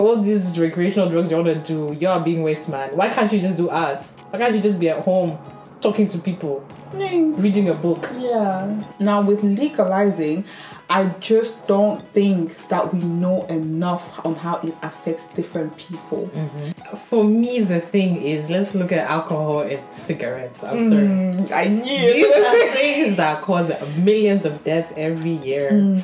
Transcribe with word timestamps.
all 0.00 0.16
these 0.16 0.56
recreational 0.60 1.08
drugs 1.08 1.28
you 1.28 1.36
want 1.36 1.48
to 1.48 1.56
do, 1.56 1.96
you're 1.98 2.20
being 2.20 2.44
waste 2.44 2.68
man. 2.68 2.90
Why 2.94 3.08
can't 3.08 3.32
you 3.32 3.40
just 3.40 3.56
do 3.56 3.68
art? 3.68 4.00
Why 4.30 4.38
can't 4.38 4.54
you 4.54 4.60
just 4.60 4.78
be 4.78 4.88
at 4.88 5.04
home 5.04 5.36
talking 5.80 6.06
to 6.06 6.18
people, 6.18 6.64
reading 6.94 7.68
a 7.68 7.74
book? 7.74 8.08
Yeah. 8.16 8.80
Now 9.00 9.22
with 9.22 9.42
legalizing, 9.42 10.44
I 10.88 11.06
just 11.18 11.66
don't 11.66 12.00
think 12.12 12.68
that 12.68 12.94
we 12.94 13.00
know 13.00 13.44
enough 13.46 14.24
on 14.24 14.36
how 14.36 14.58
it 14.58 14.76
affects 14.82 15.26
different 15.34 15.76
people. 15.76 16.30
For 17.06 17.24
me, 17.24 17.62
the 17.62 17.80
thing 17.80 18.22
is, 18.22 18.48
let's 18.48 18.76
look 18.76 18.92
at 18.92 19.10
alcohol 19.10 19.62
and 19.62 19.82
cigarettes. 19.92 20.62
I'm 20.62 20.90
sorry. 20.90 21.06
Mm, 21.06 21.50
I 21.50 21.64
knew 21.66 21.82
These 21.82 22.36
are 22.36 22.68
things 22.72 23.16
that 23.16 23.42
cause 23.42 23.72
millions 23.98 24.44
of 24.44 24.62
deaths 24.62 24.92
every 24.96 25.32
year. 25.32 26.00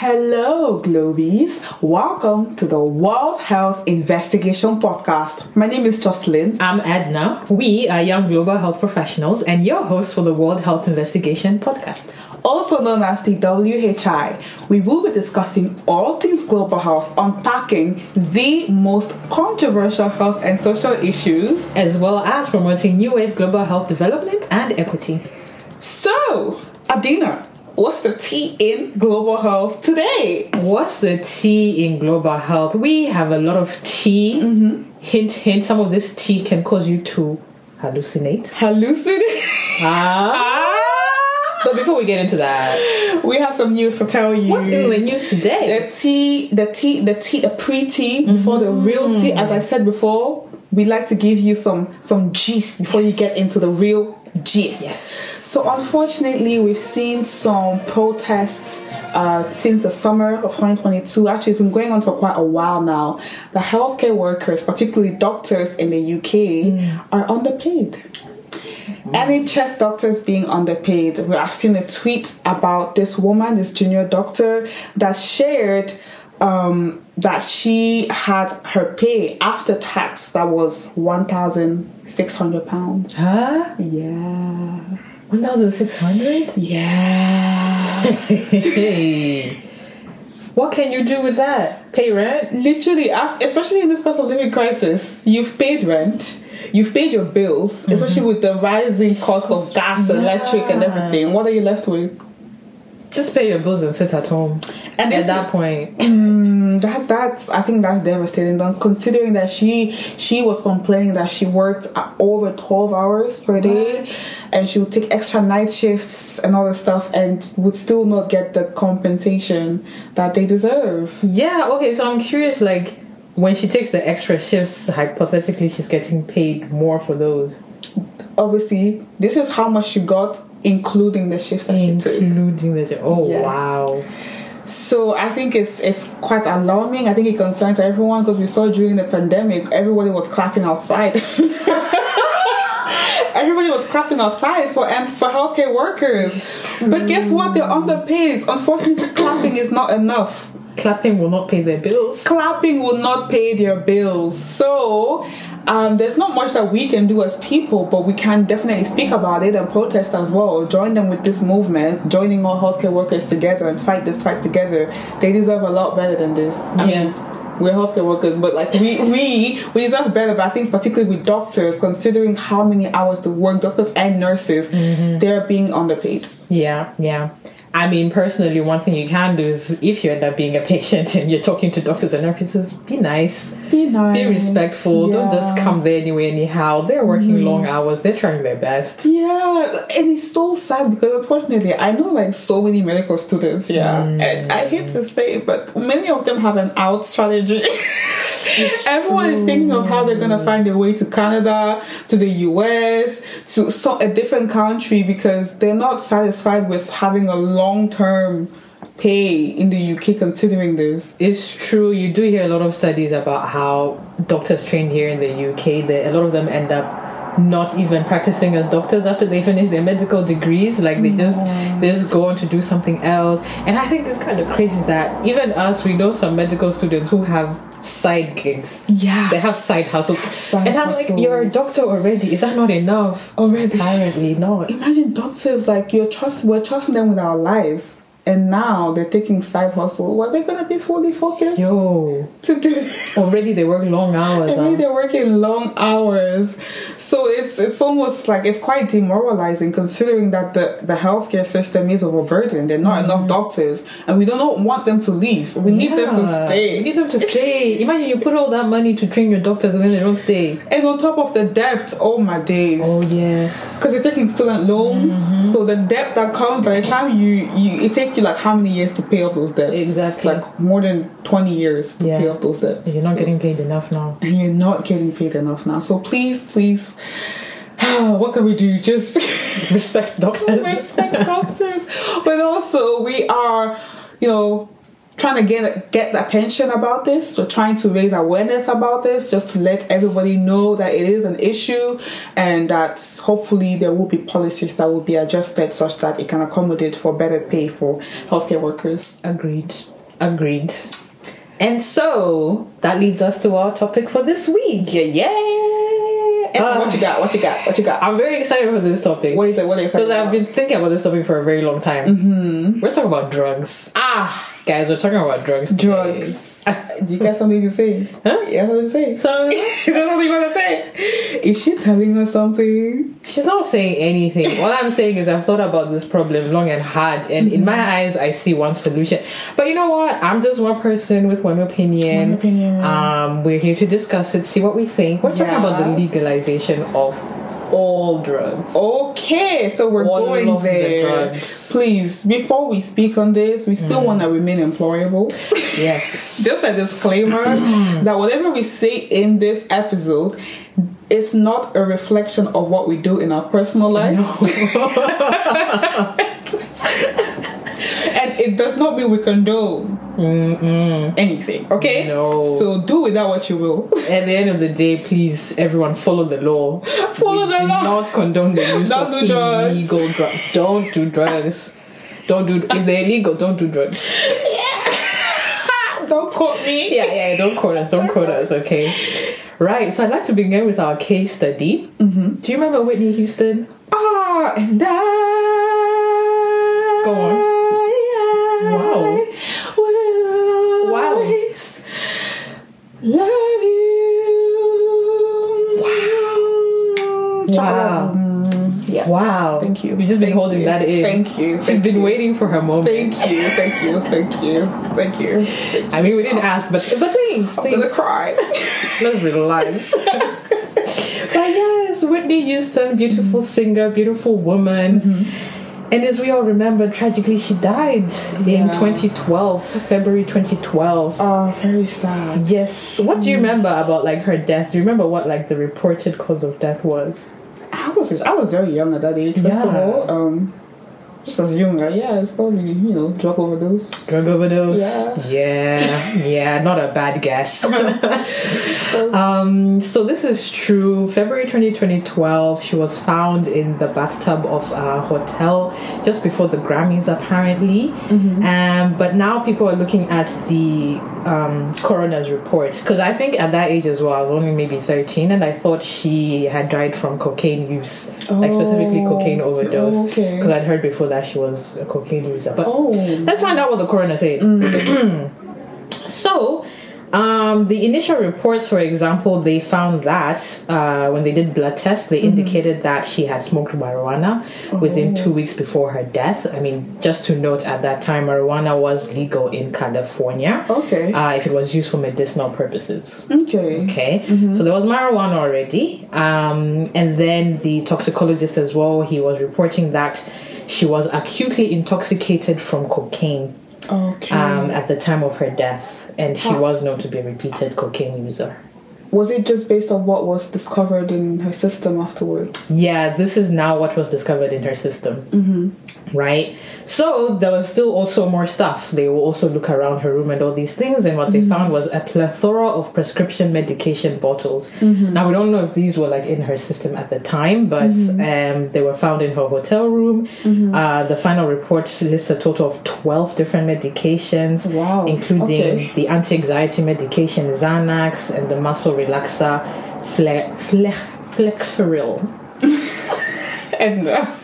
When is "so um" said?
154.42-155.96, 465.90-467.68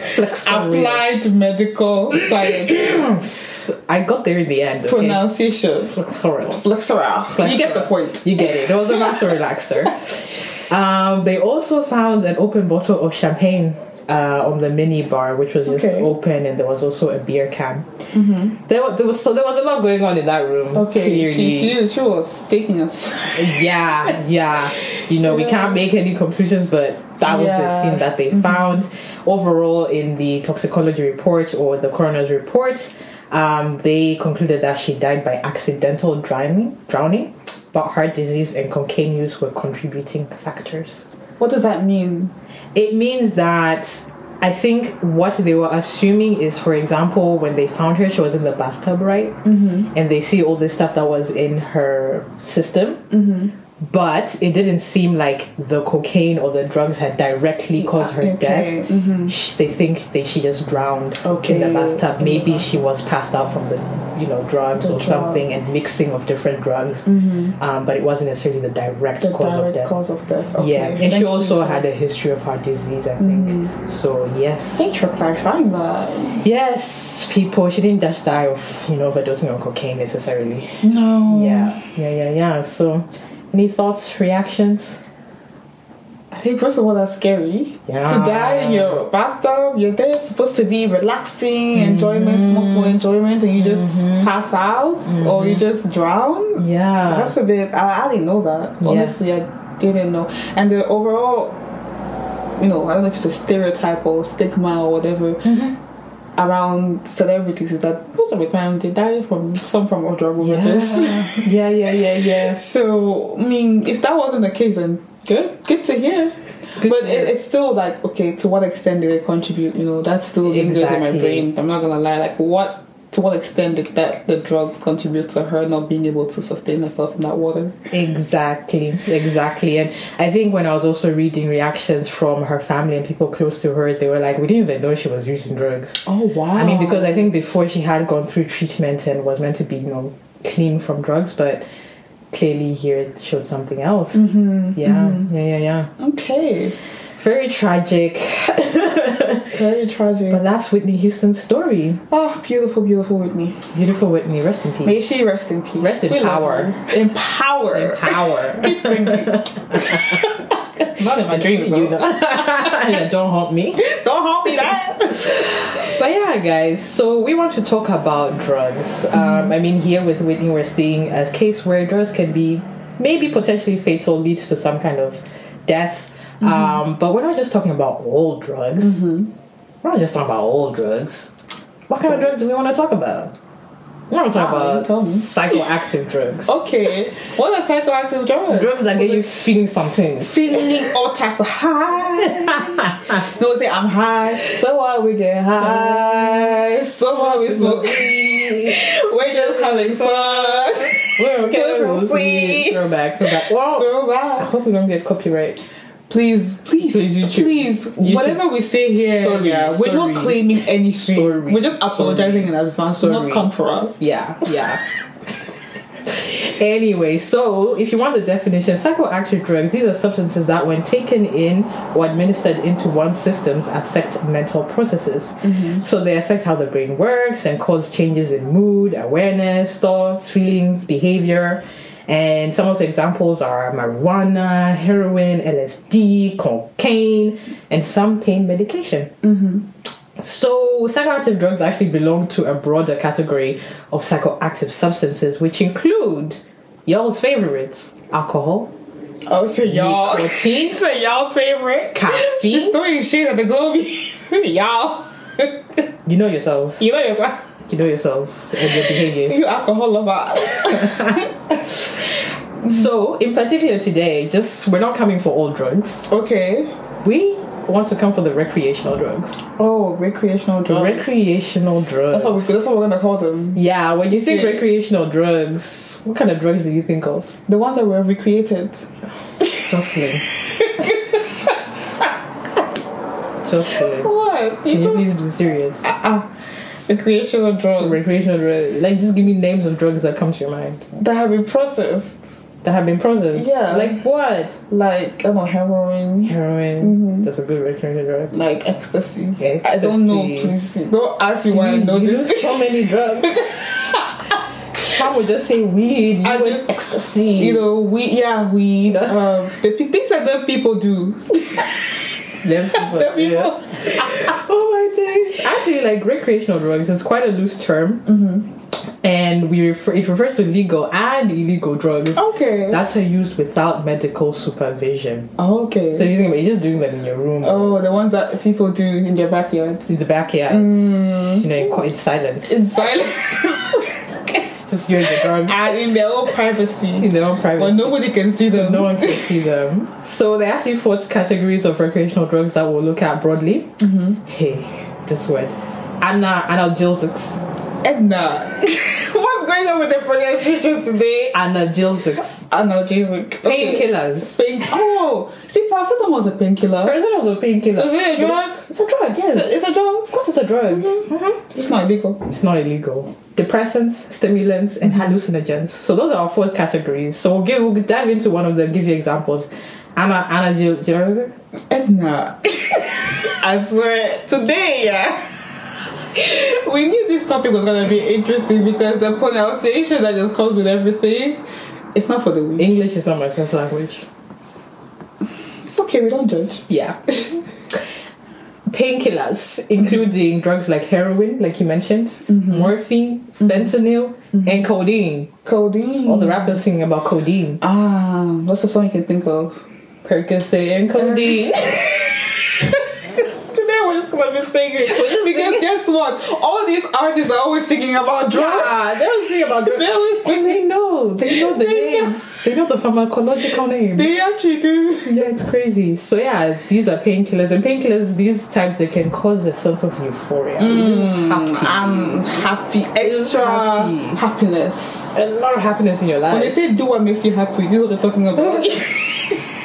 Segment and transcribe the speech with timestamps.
[0.00, 0.78] Flexeril.
[0.78, 3.70] Applied medical science.
[3.88, 4.86] I got there in the end.
[4.86, 4.96] Okay?
[4.96, 5.82] Pronunciation.
[5.82, 6.50] Flexoral.
[6.50, 7.50] Flexoral.
[7.50, 8.26] You get the point.
[8.26, 8.70] You get it.
[8.70, 9.84] It was a muscle relaxer.
[10.70, 13.74] Um, they also found an open bottle of champagne
[14.10, 17.48] uh, on the mini bar, which was just open, and there was also a beer
[17.50, 17.84] can.
[17.84, 18.66] Mm-hmm.
[18.66, 20.76] There, there was so there was a lot going on in that room.
[20.76, 21.32] Okay, clearly.
[21.32, 23.60] she, she she was taking us.
[23.62, 24.70] yeah, yeah.
[25.08, 27.68] You know, we can't make any conclusions, but that was the Yeah.
[27.68, 27.90] Mm-hmm.
[27.90, 28.90] scene that they found.
[29.26, 32.96] Overall, in the toxicology report or the coroner's report,
[33.30, 37.34] um, they concluded that she died by accidental drowning, drowning,
[37.72, 41.14] but heart disease and cocaine use were contributing factors.
[41.40, 42.30] What does that mean?
[42.74, 47.98] It means that I think what they were assuming is, for example, when they found
[47.98, 49.32] her, she was in the bathtub, right?
[49.44, 49.92] Mm-hmm.
[49.96, 52.96] And they see all this stuff that was in her system.
[53.10, 53.59] Mm-hmm.
[53.92, 58.36] But it didn't seem like the cocaine or the drugs had directly caused her Okay,
[58.82, 58.88] death.
[58.88, 59.30] mhm.
[59.30, 61.58] Sh- They think that she just drowned in Okay.
[61.58, 62.18] the bathtub.
[62.18, 63.80] In the Maybe bath- she was passed out from the,
[64.20, 65.08] you know, drugs The or drug.
[65.08, 67.06] something and mixing of different drugs.
[67.06, 69.88] Um, but it wasn't necessarily the direct The cause of death.
[69.88, 70.54] cause of death.
[70.56, 70.72] Okay.
[70.72, 71.28] Yeah, and Thank she you.
[71.28, 73.70] also had a history of heart disease, I think.
[73.88, 76.10] So yes, Thanks for clarifying that.
[76.44, 77.70] yes, people.
[77.70, 78.60] She didn't just die of
[78.90, 80.68] you know overdosing on cocaine necessarily.
[80.82, 81.40] No.
[81.42, 82.62] Yeah, yeah, yeah, yeah.
[82.62, 83.02] So,
[83.52, 85.04] any thoughts, reactions?
[86.32, 87.74] I think first of all that's scary.
[87.88, 88.04] Yeah.
[88.04, 91.90] To die in your bathtub, you're there supposed to be relaxing, Mm-hmm.
[91.90, 94.94] enjoyment, small small enjoyment, and you just pass out
[95.26, 95.48] or Mm-hmm.
[95.48, 96.64] you just drown.
[96.64, 97.74] Yeah, That's a bit.
[97.74, 98.80] I, I didn't know that.
[98.80, 98.88] Yeah.
[98.88, 99.40] Honestly, I
[99.78, 100.28] didn't know.
[100.54, 101.48] And the overall,
[102.62, 105.86] you know, I don't know if it's a stereotype or stigma or whatever Mm-hmm.
[106.40, 110.38] Around celebrities is that most of the time they die from some form of drug
[110.38, 111.46] overdose.
[111.46, 112.54] yeah, yeah, yeah, yeah.
[112.54, 116.32] so I mean, if that wasn't the case, then good, good to hear.
[116.80, 119.76] Good but it, it's still like okay, to what extent did they contribute?
[119.76, 121.58] You know, that's still lingers in my brain.
[121.58, 122.18] I'm not gonna lie.
[122.18, 122.84] Like what?
[123.12, 126.80] To what extent did that the drugs contribute to her not being able to sustain
[126.82, 127.72] herself in that water?
[127.92, 129.78] Exactly, exactly.
[129.78, 129.90] And
[130.20, 133.74] I think when I was also reading reactions from her family and people close to
[133.74, 136.56] her, they were like, "We didn't even know she was using drugs." Oh wow!
[136.56, 139.64] I mean, because I think before she had gone through treatment and was meant to
[139.64, 140.12] be, you know,
[140.44, 141.66] clean from drugs, but
[142.32, 144.14] clearly here it showed something else.
[144.16, 146.06] Mm-hmm, Yeah, yeah, yeah, yeah.
[146.10, 146.72] okay,
[147.22, 148.16] Very tragic.
[149.20, 150.32] it's very tragic.
[150.32, 151.98] but that's Whitney Houston's story.
[152.12, 153.54] oh, beautiful, beautiful Whitney.
[153.76, 154.86] Beautiful Whitney, rest in peace.
[154.86, 155.76] May she rest in peace.
[155.76, 156.74] Rest in We power.
[156.94, 157.76] In power.
[157.76, 158.60] In power.
[158.62, 159.04] Keep singing.
[161.04, 161.76] Not in my dreams, though.
[161.82, 161.98] You know.
[161.98, 163.72] yeah, don't haunt me.
[164.04, 164.96] Don't haunt me that.
[165.98, 169.06] But yeah, guys, so we want to talk about drugs.
[169.06, 172.60] Um, I mean, here with Whitney, we're seeing a case where drugs can be
[172.98, 175.26] maybe potentially fatal, leads to some kind of
[175.66, 176.14] death.
[176.40, 179.02] Um, but we're not just talking about old drugs.
[179.02, 179.26] We're
[179.84, 181.34] not just talking about old drugs.
[181.88, 183.36] What kind of drugs do we want to talk about?
[184.10, 186.48] We want to talk Ah, about psychoactive drugs.
[186.58, 187.12] okay.
[187.36, 188.60] What are psychoactive drugs?
[188.62, 190.20] Drugs that get you feeling something.
[190.20, 192.18] feeling all types of high.
[193.40, 194.36] no, say I'm high.
[194.36, 198.76] So while we get high, so while we smoke weed,
[199.12, 200.72] we're just having fun.
[201.20, 201.78] We're okay.
[201.80, 202.72] We'll sweet.
[202.72, 203.44] Throwback, throwback.
[203.44, 204.48] I Throwback.
[204.48, 205.68] hope we don't get copyright.
[206.10, 207.42] Please, please, Please, YouTube.
[207.44, 207.86] please.
[207.86, 208.14] YouTube.
[208.14, 209.92] Whatever we say here, Sorry, yeah, we're sorry.
[209.96, 211.14] not claiming anything.
[211.16, 213.00] Sorry, we're just apologizing in advance.
[213.00, 214.02] Do not come for us.
[214.02, 214.84] Yeah, yeah.
[216.60, 221.24] anyway, so if you want the definition, psychoactive drugs, these are substances that, when taken
[221.24, 221.64] in
[221.94, 225.32] or administered into one's systems, affect mental processes.
[225.42, 225.82] Mm-hmm.
[225.82, 230.84] So they affect how the brain works and cause changes in mood, awareness, thoughts, feelings,
[230.84, 231.64] behavior.
[232.08, 237.38] And some of the examples are marijuana, heroin, LSD, cocaine,
[237.70, 239.10] and some pain medication.
[239.22, 240.20] Mm-hmm.
[240.22, 243.60] So, psychoactive drugs actually belong to a broader category
[243.92, 246.36] of psychoactive substances, which include
[246.84, 248.72] y'all's favorites alcohol,
[249.28, 250.16] Oh, so y'all.
[250.16, 251.94] nicotine, So y'all's favorite.
[251.94, 252.40] Caffeine?
[252.42, 253.76] She's throwing shit at the globe.
[254.46, 255.04] y'all.
[256.06, 257.49] you know yourselves, You know yourself.
[257.72, 259.38] You know yourselves and your behaviors.
[259.38, 260.38] You alcohol lovers.
[262.68, 266.12] So, in particular today, just we're not coming for all drugs.
[266.12, 266.66] okay.
[267.06, 267.34] We
[267.66, 269.42] want to come for the recreational drugs.
[269.58, 270.96] Oh, recreational drugs.
[270.98, 272.22] Recreational drugs.
[272.22, 273.54] that's what we, that's what we're gonna call them.
[273.56, 274.50] yeah, when you think Yeah.
[274.50, 277.40] recreational drugs, what kind of drugs do you think of?
[277.48, 278.72] The ones that were recreated.
[279.38, 280.10] Jocelyn.
[283.50, 284.04] Jocelyn.
[284.04, 284.66] What?
[284.66, 285.82] You Can you please be serious?
[285.84, 286.28] Ah,
[286.90, 288.78] recreational drugs Recreational drugs.
[288.80, 290.84] Like, just give me names of drugs that come to your mind.
[291.00, 292.44] that have been processed.
[292.64, 293.48] that have been processed.
[293.48, 293.74] Yeah.
[293.76, 294.52] Like what?
[294.70, 297.22] Like I don't know heroin, Heroin.
[297.22, 298.34] That's a good recreational drug.
[298.34, 299.24] like ecstasy.
[299.40, 299.62] ecstasy.
[299.64, 300.22] I don't know.
[300.22, 302.42] Please don't ask me why I know You this.
[302.42, 303.26] so many drugs.
[305.00, 306.18] Some would just say weed.
[306.18, 307.24] You I just- ecstasy.
[307.46, 308.18] you know, weed.
[308.18, 308.96] Yeah, weed.
[308.96, 311.14] um, the p- things that the people do.
[312.44, 313.20] Them people, The people.
[313.22, 314.46] yeah.
[314.48, 315.40] oh my days!
[315.44, 318.56] Actually, like recreational drugs, it's quite a loose term, Mm-hmm.
[319.04, 322.70] and we refer, it refers to legal and illegal drugs Okay.
[322.70, 325.28] that are used without medical supervision.
[325.38, 325.94] okay.
[325.94, 328.12] So you think about it, you're just doing them in your room, oh, the ones
[328.12, 329.82] that people do in their backyard.
[329.88, 331.42] in the backyard, Mm.
[331.42, 333.74] you know, in silence, In silence.
[334.70, 336.88] just the drugs and in their own privacy.
[336.88, 337.60] in their own privacy.
[337.64, 338.72] Well, nobody can see them.
[338.72, 339.88] no one can see them.
[340.02, 343.62] So there are actually four categories of recreational drugs that we'll look at broadly.
[343.76, 344.24] Mm-hmm.
[344.26, 345.48] Hey, this word.
[346.02, 347.38] Ana- analgesics.
[347.86, 348.46] Edna.
[349.60, 351.30] Going on with the pronunciation today?
[351.34, 352.48] Analgesics.
[352.48, 353.44] Analgesic.
[353.44, 353.76] Okay.
[353.76, 354.38] Painkillers.
[354.38, 354.62] Pain.
[354.72, 356.86] Oh, see, paracetamol was a painkiller.
[356.86, 357.82] Paracetamol is a painkiller.
[357.82, 358.58] So is it a drug?
[358.70, 359.52] It's a drug, yes.
[359.52, 360.04] It's a drug.
[360.04, 360.76] Of course it's a drug.
[360.76, 361.14] Mm-hmm.
[361.14, 361.24] Mm-hmm.
[361.24, 361.50] Mm-hmm.
[361.50, 362.18] It's not illegal.
[362.22, 363.14] It's not illegal.
[363.34, 365.68] Depressants, stimulants, and hallucinogens.
[365.68, 367.18] So those are our four categories.
[367.18, 369.50] So we'll give we'll dive into one of them, give you examples.
[369.94, 371.34] Ana analgesic.
[371.70, 372.40] Edna.
[373.42, 375.29] I swear, today, yeah.
[376.72, 380.66] We knew this topic was gonna be interesting because the pronunciation that just comes with
[380.66, 381.44] everything.
[381.94, 382.60] It's not for the weak.
[382.60, 384.04] English is not my first language.
[385.20, 386.62] It's okay, we don't judge.
[386.68, 387.00] Yeah.
[388.70, 392.58] Painkillers, including drugs like heroin, like you mentioned, mm-hmm.
[392.58, 393.48] morphine, mm-hmm.
[393.48, 394.48] fentanyl, mm-hmm.
[394.48, 395.32] and codeine.
[395.44, 396.08] Codeine.
[396.08, 397.58] All the rappers singing about codeine.
[397.62, 399.66] Ah, what's the song you can think of?
[400.04, 401.52] Percocet and codeine.
[403.54, 404.86] Today we're just gonna be singing
[405.80, 406.40] guess what?
[406.42, 408.46] All these artists are always singing about drugs.
[408.64, 409.78] Ah, they don't sing about drugs.
[409.78, 411.14] They always And they know.
[411.14, 412.06] They know the They know.
[412.06, 412.44] names.
[412.44, 413.98] They know the pharmacological names.
[413.98, 414.92] They actually do.
[415.10, 415.96] Yeah, it's crazy.
[415.96, 419.98] So yeah, these are painkillers, and painkillers these types they can cause a sense of
[420.02, 420.58] euphoria.
[420.60, 421.66] We're happy.
[421.66, 423.96] I'm happy, extra happy.
[424.16, 425.18] happiness.
[425.18, 426.34] a lot of happiness in your life.
[426.34, 428.64] When they say do what makes you happy, this is what they're talking about.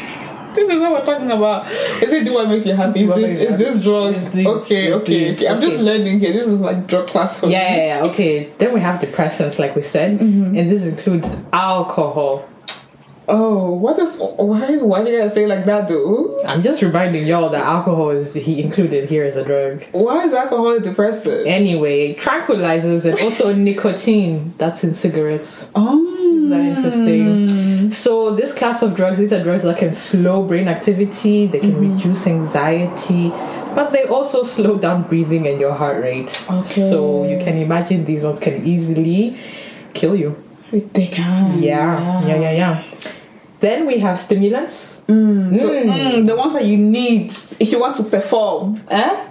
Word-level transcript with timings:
this 0.55 0.73
is 0.73 0.79
what 0.79 0.91
we're 0.93 1.05
talking 1.05 1.31
about. 1.31 1.67
Is 1.71 2.03
it 2.11 2.23
do 2.25 2.33
what 2.33 2.47
makes 2.49 2.65
you 2.65 2.73
happy. 2.75 3.01
Is 3.03 3.09
this 3.09 3.31
is 3.51 3.57
this 3.59 3.83
drugs? 3.83 4.31
This- 4.31 4.47
okay, 4.47 4.93
okay, 4.93 5.23
this- 5.29 5.39
okay. 5.41 5.47
I'm 5.49 5.61
just 5.61 5.77
learning 5.77 6.19
here. 6.19 6.33
This 6.33 6.47
is 6.47 6.59
like 6.61 6.87
drug 6.87 7.07
class 7.07 7.39
for 7.39 7.47
Yeah, 7.47 7.69
me. 7.71 7.77
yeah, 7.77 7.97
yeah, 8.03 8.09
okay. 8.11 8.45
Then 8.57 8.73
we 8.73 8.79
have 8.79 9.01
depressants, 9.01 9.59
like 9.59 9.75
we 9.75 9.81
said, 9.81 10.19
mm-hmm. 10.19 10.55
and 10.55 10.71
this 10.71 10.85
includes 10.85 11.29
alcohol. 11.53 12.47
Oh, 13.27 13.71
what 13.73 13.97
is 13.97 14.17
why 14.19 14.77
why 14.77 15.03
do 15.03 15.09
you 15.09 15.19
guys 15.21 15.33
say 15.33 15.47
like 15.47 15.65
that 15.65 15.89
though? 15.89 16.43
I'm 16.45 16.61
just 16.61 16.83
reminding 16.83 17.25
y'all 17.25 17.49
that 17.49 17.63
alcohol 17.65 18.11
is 18.11 18.35
he 18.35 18.61
included 18.61 19.09
here 19.09 19.23
as 19.23 19.35
a 19.35 19.43
drug. 19.43 19.83
Why 19.93 20.25
is 20.25 20.33
alcohol 20.35 20.75
a 20.77 20.79
depressant? 20.79 21.47
Anyway, 21.47 22.13
tranquilizers 22.13 23.03
and 23.05 23.15
also 23.21 23.51
nicotine. 23.67 24.53
That's 24.59 24.83
in 24.83 24.93
cigarettes. 24.93 25.71
Oh, 25.73 25.97
Isn't 26.35 26.49
that 26.49 26.61
interesting? 26.77 27.91
So 27.91 28.35
this 28.35 28.53
class 28.53 28.81
of 28.81 28.95
drugs, 28.95 29.19
these 29.19 29.31
are 29.33 29.43
drugs 29.43 29.63
that 29.63 29.77
can 29.77 29.93
slow 29.93 30.43
brain 30.43 30.67
activity, 30.67 31.47
they 31.47 31.59
can 31.59 31.77
reduce 31.79 32.27
anxiety, 32.27 33.29
but 33.73 33.91
they 33.91 34.03
also 34.05 34.43
slow 34.43 34.77
down 34.77 35.03
breathing 35.03 35.47
and 35.47 35.59
your 35.59 35.73
heart 35.73 36.01
rate. 36.03 36.45
Okay. 36.49 36.61
So 36.89 37.23
you 37.27 37.37
can 37.37 37.57
imagine 37.57 38.05
these 38.05 38.23
ones 38.23 38.39
can 38.39 38.65
easily 38.65 39.37
kill 39.93 40.15
you. 40.15 40.35
They 40.71 41.07
can. 41.07 41.61
Yeah, 41.61 42.25
yeah, 42.27 42.35
yeah, 42.39 42.51
yeah. 42.51 42.83
Then 43.59 43.87
we 43.87 43.99
have 43.99 44.19
stimulants. 44.19 45.03
So 45.07 45.13
mm, 45.13 46.25
the 46.25 46.35
ones 46.35 46.53
that 46.53 46.65
you 46.65 46.77
need 46.77 47.31
if 47.59 47.71
you 47.71 47.79
want 47.79 47.95
to 47.97 48.03
perform, 48.03 48.81
eh? 48.89 49.27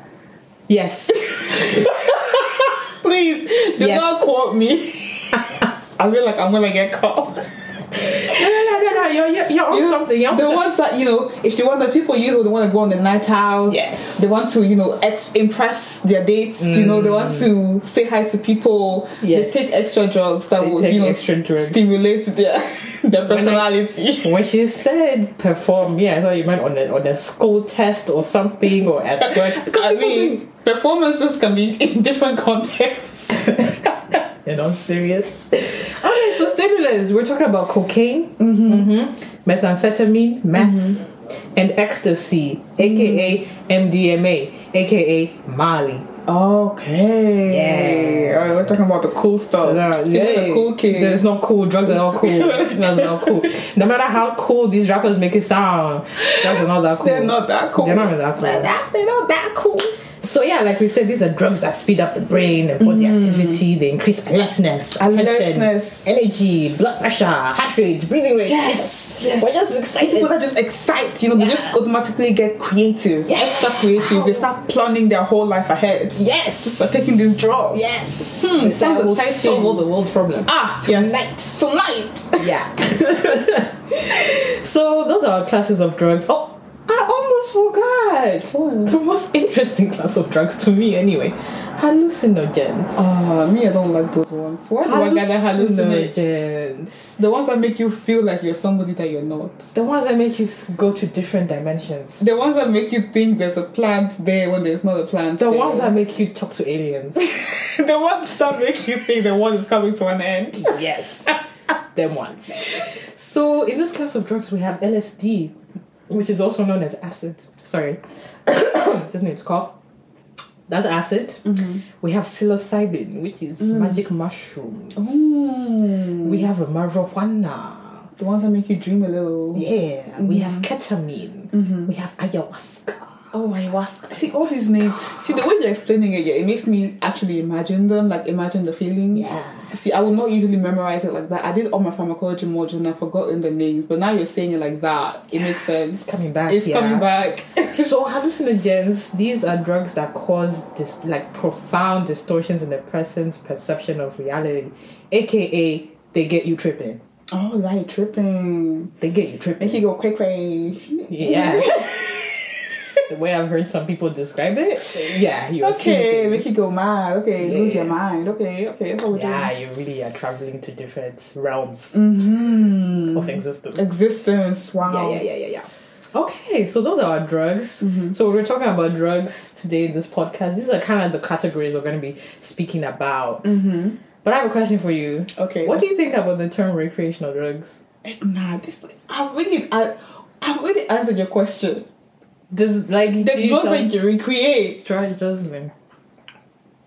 Yes. 0.68 1.10
Please 3.02 3.48
do 3.78 3.86
Yes. 3.86 4.00
not 4.00 4.20
quote 4.22 4.54
me. 4.56 4.92
I 5.98 6.10
feel 6.10 6.24
like 6.24 6.38
I'm 6.38 6.52
gonna 6.52 6.72
get 6.72 6.92
caught. 6.92 7.36
no, 8.40 8.48
no, 8.48 8.80
no, 8.82 8.92
no. 8.92 9.08
You're, 9.08 9.28
you're, 9.28 9.50
you're 9.50 9.66
on 9.70 9.78
You 9.78 9.90
something. 9.90 10.20
You're 10.20 10.30
on 10.30 10.36
the 10.36 10.42
something. 10.42 10.56
ones 10.56 10.76
that 10.78 10.98
you 10.98 11.04
know, 11.04 11.32
if 11.42 11.58
you 11.58 11.66
want 11.66 11.80
the 11.80 11.92
people 11.92 12.16
use, 12.16 12.42
they 12.42 12.48
want 12.48 12.66
to 12.68 12.72
go 12.72 12.80
on 12.80 12.90
the 12.90 12.96
night 12.96 13.30
out. 13.30 13.72
Yes. 13.72 14.18
they 14.18 14.28
want 14.28 14.50
to 14.50 14.66
you 14.66 14.76
know 14.76 14.98
ex- 15.02 15.34
impress 15.34 16.00
their 16.00 16.24
dates. 16.24 16.64
You 16.64 16.86
know, 16.86 17.02
they 17.02 17.10
want 17.10 17.30
mm. 17.30 17.80
to 17.80 17.86
say 17.86 18.08
hi 18.08 18.24
to 18.24 18.38
people. 18.38 19.08
Yes. 19.22 19.54
they 19.54 19.62
take 19.62 19.72
extra 19.72 20.06
drugs 20.08 20.48
that 20.48 20.62
They 20.62 20.70
will 20.70 20.84
you 20.84 21.00
know 21.00 21.12
stimulate 21.12 22.26
their 22.26 22.58
their 23.04 23.28
personality. 23.28 24.30
When 24.30 24.44
she 24.44 24.66
said 24.66 25.38
perform, 25.38 25.98
yeah, 25.98 26.16
I 26.16 26.22
thought 26.22 26.36
you 26.36 26.44
meant 26.44 26.62
on 26.62 26.76
a 26.78 26.92
on 26.92 27.06
a 27.06 27.16
school 27.16 27.64
test 27.64 28.10
or 28.10 28.24
something 28.24 28.88
or 28.88 29.04
at 29.04 29.36
work. 29.36 29.76
I 29.82 29.94
mean, 29.94 30.52
performances 30.64 31.38
can 31.38 31.54
be 31.54 31.76
in 31.76 32.02
different 32.02 32.38
contexts. 32.38 33.30
You 34.46 34.56
know, 34.56 34.72
serious. 34.72 35.42
Okay, 36.04 36.34
so 36.36 36.46
stimulants. 36.48 37.12
We're 37.12 37.24
talking 37.24 37.46
about 37.46 37.68
cocaine, 37.68 38.34
mm-hmm. 38.36 39.48
methamphetamine, 39.48 40.44
meth, 40.44 41.08
and 41.56 41.70
ecstasy, 41.72 42.62
aka 42.78 43.46
MDMA, 43.70 44.74
aka 44.74 45.32
Molly. 45.46 46.02
Okay. 46.28 47.54
Yeah. 47.54 48.38
Alright, 48.38 48.54
we're 48.54 48.66
talking 48.66 48.84
about 48.84 49.02
the 49.02 49.10
cool 49.10 49.38
stuff. 49.38 49.74
See, 50.04 50.18
the 50.18 50.52
cool 50.54 50.74
kids. 50.74 51.00
There's 51.00 51.24
no 51.24 51.38
cool. 51.38 51.66
Drugs 51.66 51.90
are 51.90 51.96
not 51.96 52.14
cool. 52.14 52.38
Drugs 52.48 52.74
are 52.74 52.96
not 52.96 53.22
cool. 53.22 53.42
No 53.76 53.86
matter 53.86 54.04
how 54.04 54.34
cool 54.36 54.68
these 54.68 54.88
rappers 54.88 55.18
make 55.18 55.34
it 55.36 55.42
sound, 55.42 56.06
drugs 56.42 56.60
are 56.60 56.66
not 56.66 56.80
that 56.82 56.98
cool. 56.98 57.06
They're 57.06 57.24
not 57.24 57.48
that 57.48 57.72
cool. 57.72 57.86
They're 57.86 57.96
not 57.96 58.16
that 58.16 58.34
cool. 58.34 58.42
They're 58.42 58.62
not, 58.62 58.92
they're 58.92 59.06
not 59.06 59.28
that 59.28 59.52
cool. 59.54 59.80
So 60.24 60.42
yeah, 60.42 60.60
like 60.62 60.80
we 60.80 60.88
said, 60.88 61.06
these 61.06 61.22
are 61.22 61.28
drugs 61.28 61.60
that 61.60 61.76
speed 61.76 62.00
up 62.00 62.14
the 62.14 62.20
brain 62.22 62.70
and 62.70 62.84
body 62.84 63.06
activity. 63.06 63.74
They 63.76 63.90
increase 63.90 64.26
alertness, 64.26 64.96
Mm. 64.98 65.18
Alertness. 65.20 66.06
energy, 66.06 66.74
blood 66.76 66.98
pressure, 67.00 67.26
heart 67.26 67.76
rate, 67.76 68.08
breathing 68.08 68.36
rate. 68.36 68.48
Yes, 68.48 69.22
yes. 69.26 69.42
We're 69.42 69.52
just 69.52 69.78
excited. 69.78 70.10
People 70.12 70.28
that 70.30 70.40
just 70.40 70.56
excite, 70.58 71.22
you 71.22 71.28
know, 71.28 71.36
they 71.36 71.46
just 71.48 71.74
automatically 71.74 72.32
get 72.32 72.58
creative, 72.58 73.28
Yeah. 73.28 73.38
extra 73.42 73.70
creative. 73.70 74.24
They 74.24 74.32
start 74.32 74.66
planning 74.68 75.08
their 75.10 75.22
whole 75.24 75.46
life 75.46 75.68
ahead. 75.70 76.12
yes, 76.18 76.64
Just 76.64 76.80
by 76.80 76.86
taking 76.86 77.18
these 77.18 77.36
drugs. 77.38 77.78
yes. 77.78 78.46
Hmm, 78.48 78.64
They 78.64 78.70
sounds 78.70 79.04
will 79.04 79.12
exciting. 79.12 79.34
solve 79.34 79.64
all 79.64 79.74
the 79.74 79.86
world's 79.86 80.10
problems. 80.10 80.46
Ah, 80.48 80.80
Tonight. 80.82 81.10
yes. 81.10 81.60
Tonight. 81.60 82.46
Yeah. 82.46 83.72
so 84.62 85.04
those 85.06 85.22
are 85.24 85.40
our 85.40 85.46
classes 85.46 85.80
of 85.80 85.96
drugs. 85.96 86.26
Oh, 86.28 86.50
I 86.88 87.06
almost 87.08 87.52
forgot. 87.52 88.42
What? 88.60 88.90
The 88.90 89.00
most 89.00 89.34
interesting 89.34 89.90
class 89.90 90.16
of 90.16 90.30
drugs 90.30 90.56
to 90.64 90.70
me, 90.70 90.94
anyway, 90.96 91.30
hallucinogens. 91.78 92.94
Ah, 92.98 93.50
me, 93.52 93.66
I 93.66 93.72
don't 93.72 93.92
like 93.92 94.12
those 94.12 94.30
ones. 94.30 94.68
Why 94.68 94.84
do 94.84 94.92
I 94.92 95.08
hallucinogens. 95.08 97.16
The 97.16 97.30
ones 97.30 97.48
that 97.48 97.58
make 97.58 97.78
you 97.78 97.90
feel 97.90 98.22
like 98.22 98.42
you're 98.42 98.52
somebody 98.54 98.92
that 98.94 99.10
you're 99.10 99.22
not. 99.22 99.58
The 99.58 99.84
ones 99.84 100.04
that 100.04 100.16
make 100.16 100.38
you 100.38 100.46
th- 100.46 100.76
go 100.76 100.92
to 100.92 101.06
different 101.06 101.48
dimensions. 101.48 102.20
The 102.20 102.36
ones 102.36 102.56
that 102.56 102.70
make 102.70 102.92
you 102.92 103.00
think 103.00 103.38
there's 103.38 103.56
a 103.56 103.64
plant 103.64 104.12
there 104.24 104.50
when 104.50 104.62
there's 104.62 104.84
not 104.84 105.00
a 105.00 105.06
plant. 105.06 105.38
The 105.38 105.50
there. 105.50 105.58
ones 105.58 105.78
that 105.78 105.92
make 105.92 106.18
you 106.18 106.34
talk 106.34 106.52
to 106.54 106.68
aliens. 106.68 107.14
the 107.78 107.98
ones 107.98 108.36
that 108.36 108.58
make 108.60 108.86
you 108.86 108.96
think 108.96 109.24
the 109.24 109.34
world 109.34 109.54
is 109.54 109.66
coming 109.66 109.94
to 109.96 110.06
an 110.08 110.20
end. 110.20 110.56
yes. 110.78 111.26
them 111.94 112.14
ones. 112.14 112.52
So 113.16 113.64
in 113.64 113.78
this 113.78 113.96
class 113.96 114.14
of 114.14 114.26
drugs, 114.26 114.52
we 114.52 114.58
have 114.60 114.78
LSD, 114.80 115.50
which 116.08 116.30
is 116.30 116.40
also 116.40 116.64
known 116.64 116.82
as 116.82 116.94
acid. 116.96 117.36
Sorry, 117.62 117.98
just 119.12 119.22
need 119.22 119.38
to 119.38 119.44
cough. 119.44 119.70
That's 120.68 120.86
acid. 120.86 121.28
Mm-hmm. 121.44 121.78
We 122.00 122.12
have 122.12 122.24
psilocybin, 122.24 123.20
which 123.20 123.42
is 123.42 123.60
Mm. 123.60 123.78
magic 123.80 124.10
mushrooms. 124.10 124.96
Ooh. 124.96 126.24
We 126.24 126.40
have 126.42 126.56
marijuana. 126.56 127.76
The 128.16 128.24
ones 128.24 128.42
that 128.44 128.50
make 128.50 128.70
you 128.70 128.76
dream 128.76 129.02
a 129.04 129.08
little. 129.08 129.54
Yeah, 129.58 130.20
we 130.20 130.38
have 130.38 130.52
Mm-hmm. 130.62 130.62
ketamine. 130.62 131.86
We 131.88 131.94
have 131.96 132.16
ayahuasca. 132.16 132.94
Oh, 133.36 133.48
ayahuasca. 133.48 134.14
See, 134.14 134.30
all 134.30 134.46
these 134.46 134.70
names. 134.70 134.94
See, 135.24 135.32
the 135.32 135.42
way 135.42 135.56
you're 135.60 135.70
explaining 135.70 136.12
it, 136.14 136.24
yeah, 136.24 136.34
it 136.34 136.46
makes 136.46 136.68
me 136.68 136.96
actually 137.02 137.40
imagine 137.40 137.88
them, 137.88 138.08
like 138.08 138.28
imagine 138.28 138.64
the 138.64 138.72
feeling. 138.72 139.16
Yeah. 139.16 139.42
See, 139.74 139.90
I 139.92 139.98
would 139.98 140.16
not 140.16 140.30
usually 140.30 140.56
memorize 140.56 141.04
it 141.04 141.12
like 141.12 141.28
that. 141.30 141.44
I 141.44 141.50
did 141.50 141.72
all 141.72 141.80
my 141.80 141.90
pharmacology 141.90 142.46
modules 142.46 142.74
and 142.74 142.86
I've 142.86 142.98
forgotten 142.98 143.40
the 143.40 143.50
names, 143.50 143.86
but 143.86 143.98
now 143.98 144.12
you're 144.12 144.24
saying 144.24 144.52
it 144.52 144.60
like 144.60 144.80
that. 144.82 145.16
It 145.32 145.40
makes 145.40 145.62
sense. 145.62 146.02
It's 146.02 146.10
coming 146.12 146.32
back, 146.32 146.52
It's 146.52 146.68
yeah. 146.68 146.78
coming 146.78 147.00
back. 147.00 147.40
so 147.72 148.04
hallucinogens, 148.04 149.16
these 149.16 149.44
are 149.44 149.56
drugs 149.56 149.94
that 149.94 150.14
cause 150.14 150.64
this 150.74 151.04
like 151.04 151.32
profound 151.34 152.06
distortions 152.06 152.62
in 152.62 152.70
the 152.70 152.78
person's 152.78 153.38
perception 153.38 154.00
of 154.00 154.16
reality, 154.16 154.70
aka 155.10 155.90
they 156.12 156.26
get 156.28 156.46
you 156.46 156.56
tripping. 156.56 157.00
oh, 157.32 157.50
like 157.54 157.88
tripping. 157.88 158.92
They 159.00 159.10
get 159.10 159.30
you 159.30 159.38
tripping. 159.38 159.66
Make 159.66 159.74
you 159.74 159.88
go 159.88 159.94
cray 159.94 160.12
cray. 160.12 160.80
Yeah. 161.10 161.60
the 163.10 163.16
way 163.16 163.34
I've 163.34 163.48
heard 163.48 163.68
some 163.68 163.86
people 163.86 164.10
describe 164.10 164.56
it, 164.58 164.96
yeah, 165.18 165.48
you're 165.50 165.68
Okay, 165.74 166.28
make 166.28 166.44
you 166.46 166.52
go 166.54 166.70
mad. 166.70 167.18
Okay, 167.18 167.48
Yeah. 167.48 167.58
lose 167.58 167.74
your 167.74 167.84
mind. 167.84 168.28
Okay, 168.28 168.68
okay, 168.68 168.92
that's 168.92 169.02
what 169.02 169.12
we're 169.12 169.18
Yeah, 169.18 169.50
doing. 169.50 169.60
you 169.62 169.68
really 169.76 170.02
are 170.04 170.10
traveling 170.12 170.60
to 170.62 170.72
different 170.72 171.32
realms 171.36 171.94
Mm-hmm. 171.94 173.16
of 173.16 173.28
existence. 173.28 173.78
Existence. 173.78 174.74
Wow. 174.74 175.10
Yeah, 175.12 175.20
yeah, 175.20 175.22
yeah, 175.32 175.36
yeah, 175.36 175.46
yeah. 175.48 175.62
Okay, 176.16 176.64
so 176.64 176.80
those 176.80 177.00
are 177.00 177.18
our 177.18 177.26
drugs. 177.26 177.82
Mm-hmm. 177.82 178.12
So 178.12 178.30
we're 178.30 178.44
talking 178.44 178.68
about 178.68 178.94
drugs 178.94 179.52
today 179.60 179.86
in 179.86 179.94
this 179.94 180.06
podcast. 180.06 180.54
These 180.54 180.70
are 180.70 180.80
kind 180.80 181.02
of 181.02 181.10
the 181.20 181.26
categories 181.26 181.74
we're 181.74 181.80
going 181.80 182.00
to 182.00 182.12
be 182.12 182.20
speaking 182.38 182.84
about. 182.84 183.44
Mm-hmm. 183.44 183.96
But 184.22 184.32
I 184.34 184.36
have 184.38 184.46
a 184.46 184.52
question 184.52 184.78
for 184.78 184.92
you. 184.92 185.26
Okay. 185.36 185.66
What 185.66 185.80
do 185.80 185.86
you 185.86 185.96
think 185.96 186.14
about 186.14 186.38
the 186.38 186.48
term 186.48 186.76
recreational 186.76 187.32
drugs? 187.34 187.82
Nah, 188.22 188.58
this. 188.58 188.84
I've 189.10 189.34
really, 189.34 189.66
I, 189.72 189.96
I've 190.40 190.62
really 190.62 190.88
answered 190.88 191.18
your 191.18 191.26
question. 191.26 191.84
Does 192.52 192.88
like 192.88 193.12
The 193.12 193.48
drugs 193.48 193.64
that 193.64 193.92
you 193.92 194.02
recreate. 194.02 194.84
Try 194.84 195.12
Jocelyn. 195.12 195.72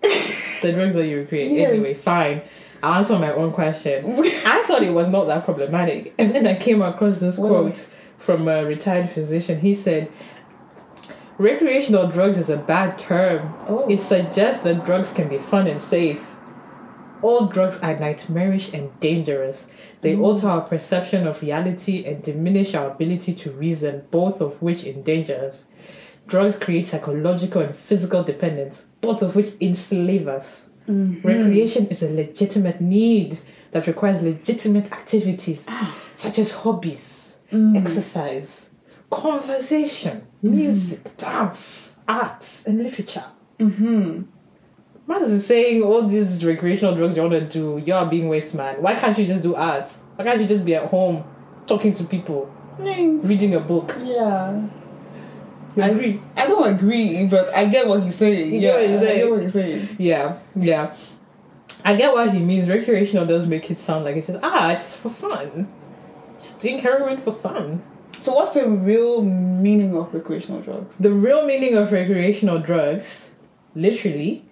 the 0.02 0.72
drugs 0.72 0.94
that 0.94 1.06
you 1.06 1.18
recreate. 1.18 1.50
Yes. 1.52 1.70
Anyway, 1.70 1.94
fine. 1.94 2.42
I'll 2.82 2.94
answer 2.94 3.18
my 3.18 3.32
own 3.32 3.52
question. 3.52 4.04
I 4.06 4.64
thought 4.66 4.82
it 4.82 4.92
was 4.92 5.08
not 5.08 5.26
that 5.26 5.44
problematic. 5.44 6.14
And 6.18 6.34
then 6.34 6.46
I 6.46 6.54
came 6.54 6.82
across 6.82 7.18
this 7.20 7.36
quote 7.36 7.90
from 8.18 8.48
a 8.48 8.64
retired 8.64 9.10
physician. 9.10 9.60
He 9.60 9.74
said, 9.74 10.10
Recreational 11.38 12.08
drugs 12.08 12.38
is 12.38 12.50
a 12.50 12.56
bad 12.56 12.98
term. 12.98 13.54
Oh. 13.68 13.88
It 13.88 14.00
suggests 14.00 14.62
that 14.62 14.84
drugs 14.84 15.12
can 15.12 15.28
be 15.28 15.38
fun 15.38 15.66
and 15.66 15.80
safe. 15.80 16.36
All 17.22 17.46
drugs 17.46 17.78
are 17.80 17.98
nightmarish 17.98 18.72
and 18.72 18.98
dangerous. 19.00 19.68
They 20.00 20.14
mm. 20.14 20.22
alter 20.22 20.48
our 20.48 20.60
perception 20.60 21.26
of 21.26 21.42
reality 21.42 22.04
and 22.04 22.22
diminish 22.22 22.74
our 22.74 22.90
ability 22.90 23.34
to 23.34 23.50
reason, 23.50 24.04
both 24.10 24.40
of 24.40 24.60
which 24.62 24.84
endanger 24.84 25.44
us. 25.46 25.66
Drugs 26.26 26.58
create 26.58 26.86
psychological 26.86 27.62
and 27.62 27.74
physical 27.74 28.22
dependence, 28.22 28.86
both 29.00 29.22
of 29.22 29.34
which 29.34 29.50
enslave 29.60 30.28
us. 30.28 30.70
Mm. 30.88 31.24
Recreation 31.24 31.86
is 31.88 32.02
a 32.02 32.10
legitimate 32.10 32.80
need 32.80 33.38
that 33.72 33.86
requires 33.86 34.22
legitimate 34.22 34.92
activities 34.92 35.64
ah. 35.68 35.96
such 36.14 36.38
as 36.38 36.52
hobbies, 36.52 37.38
mm. 37.52 37.76
exercise, 37.76 38.70
conversation, 39.10 40.26
music, 40.42 41.04
mm-hmm. 41.04 41.16
dance, 41.16 41.98
arts, 42.06 42.66
and 42.66 42.82
literature. 42.82 43.24
Mm-hmm. 43.58 44.22
Man 45.08 45.22
is 45.22 45.46
saying 45.46 45.82
all 45.82 46.02
these 46.02 46.44
recreational 46.44 46.94
drugs 46.94 47.16
you 47.16 47.22
want 47.22 47.32
to 47.32 47.40
do, 47.40 47.82
you 47.82 47.94
are 47.94 48.04
being 48.04 48.28
waste 48.28 48.54
man. 48.54 48.82
Why 48.82 48.94
can't 48.94 49.16
you 49.16 49.24
just 49.24 49.42
do 49.42 49.54
art? 49.54 49.90
Why 50.16 50.24
can't 50.24 50.38
you 50.38 50.46
just 50.46 50.66
be 50.66 50.74
at 50.74 50.90
home 50.90 51.24
talking 51.66 51.94
to 51.94 52.04
people, 52.04 52.52
reading 52.78 53.54
a 53.54 53.60
book? 53.60 53.96
Yeah. 54.02 54.66
You 55.74 55.82
I, 55.82 55.88
agree? 55.88 56.20
I 56.36 56.46
don't 56.46 56.74
agree, 56.74 57.26
but 57.26 57.54
I 57.54 57.68
get 57.68 57.86
what 57.86 58.02
he's 58.02 58.16
saying. 58.16 58.52
You 58.52 58.60
yeah, 58.60 58.74
what 58.74 58.90
he's 58.90 59.00
I 59.00 59.14
get 59.16 59.30
what 59.30 59.40
he's 59.40 59.52
saying. 59.54 59.96
Yeah, 59.98 60.38
yeah. 60.54 60.94
I 61.86 61.96
get 61.96 62.12
what 62.12 62.34
he 62.34 62.40
means. 62.40 62.68
Recreational 62.68 63.24
does 63.24 63.46
make 63.46 63.70
it 63.70 63.80
sound 63.80 64.04
like 64.04 64.16
it's 64.16 64.26
just 64.26 64.40
ah, 64.42 64.72
it's 64.72 65.00
for 65.00 65.08
fun. 65.08 65.72
Just 66.38 66.60
doing 66.60 66.80
heroin 66.80 67.16
for 67.16 67.32
fun. 67.32 67.82
So, 68.20 68.34
what's 68.34 68.52
the 68.52 68.68
real 68.68 69.22
meaning 69.22 69.96
of 69.96 70.12
recreational 70.12 70.60
drugs? 70.60 70.98
The 70.98 71.12
real 71.12 71.46
meaning 71.46 71.76
of 71.78 71.92
recreational 71.92 72.58
drugs, 72.58 73.30
literally, 73.74 74.47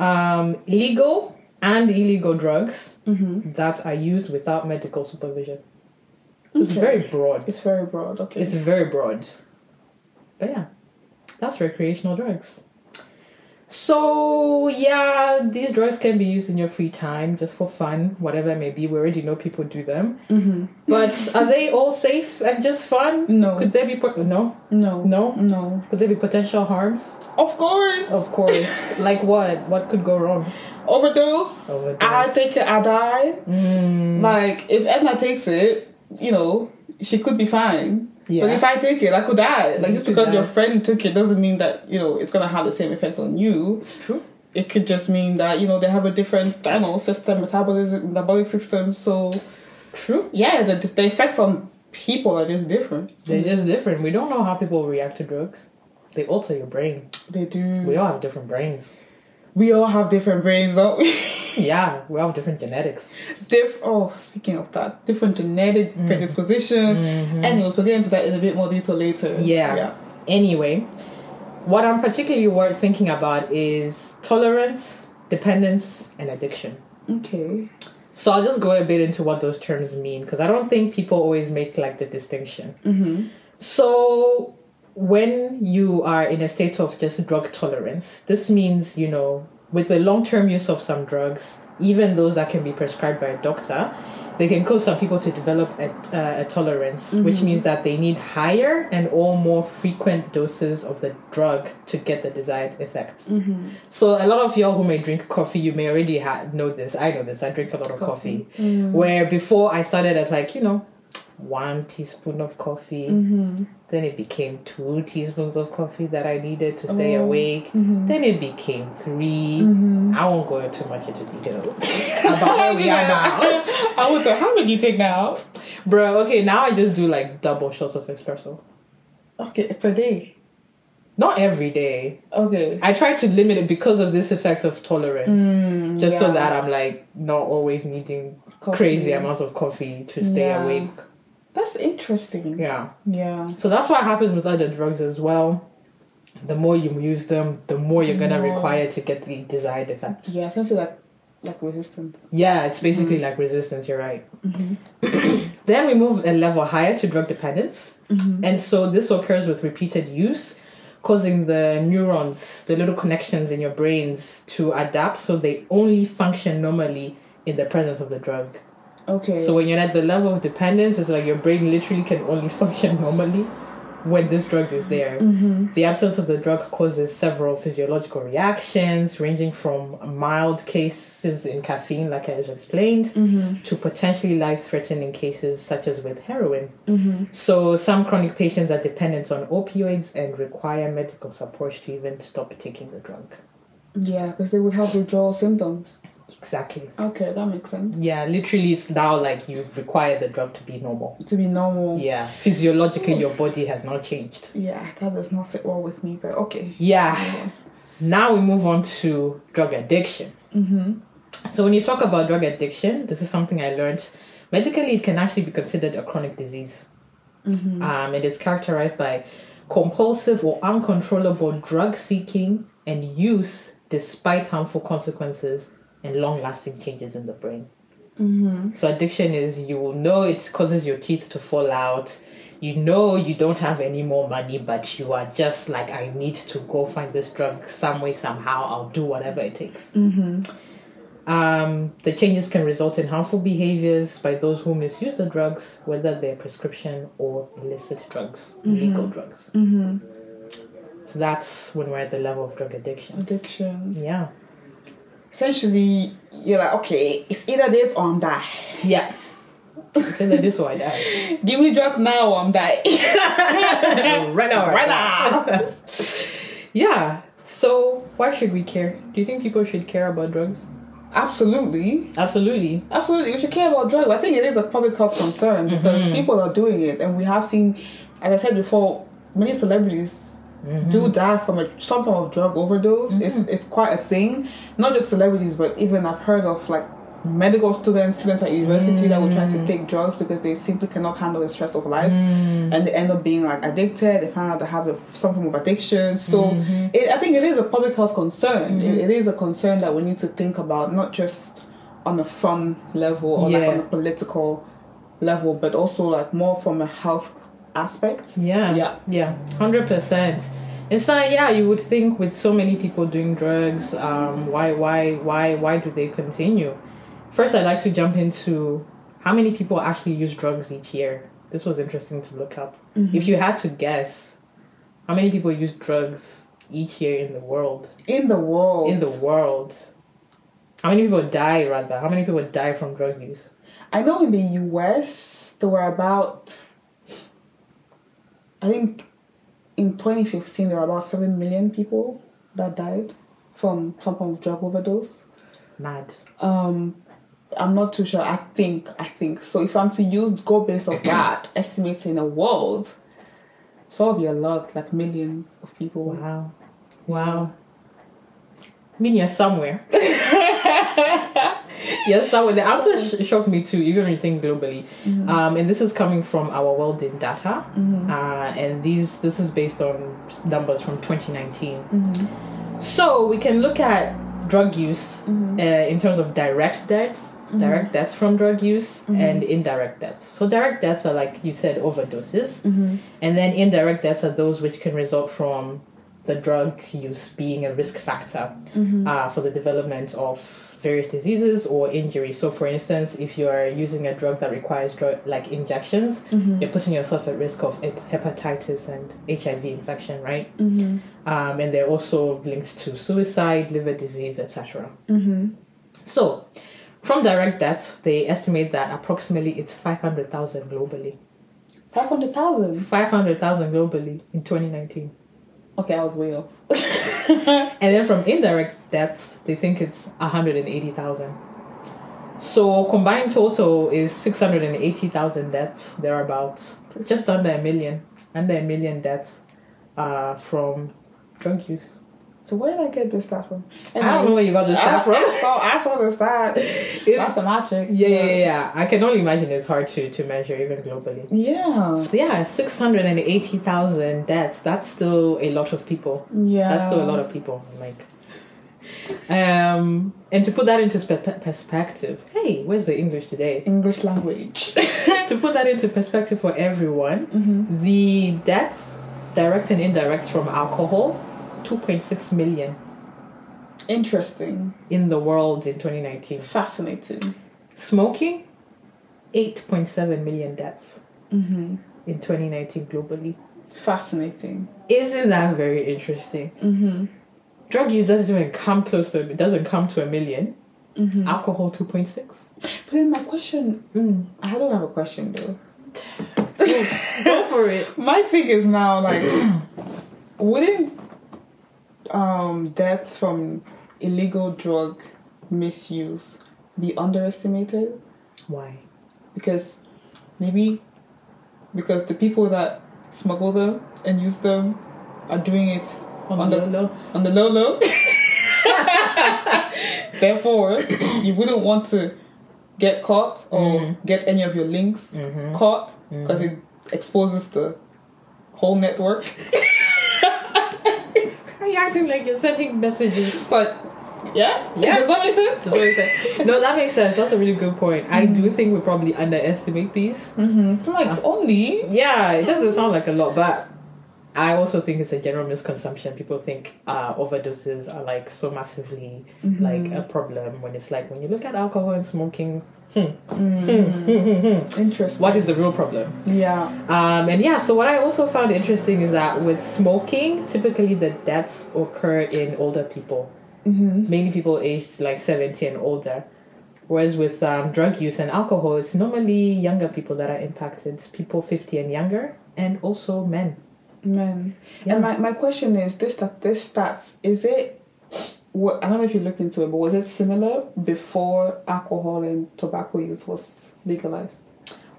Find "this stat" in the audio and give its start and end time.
433.10-433.46, 434.66-435.00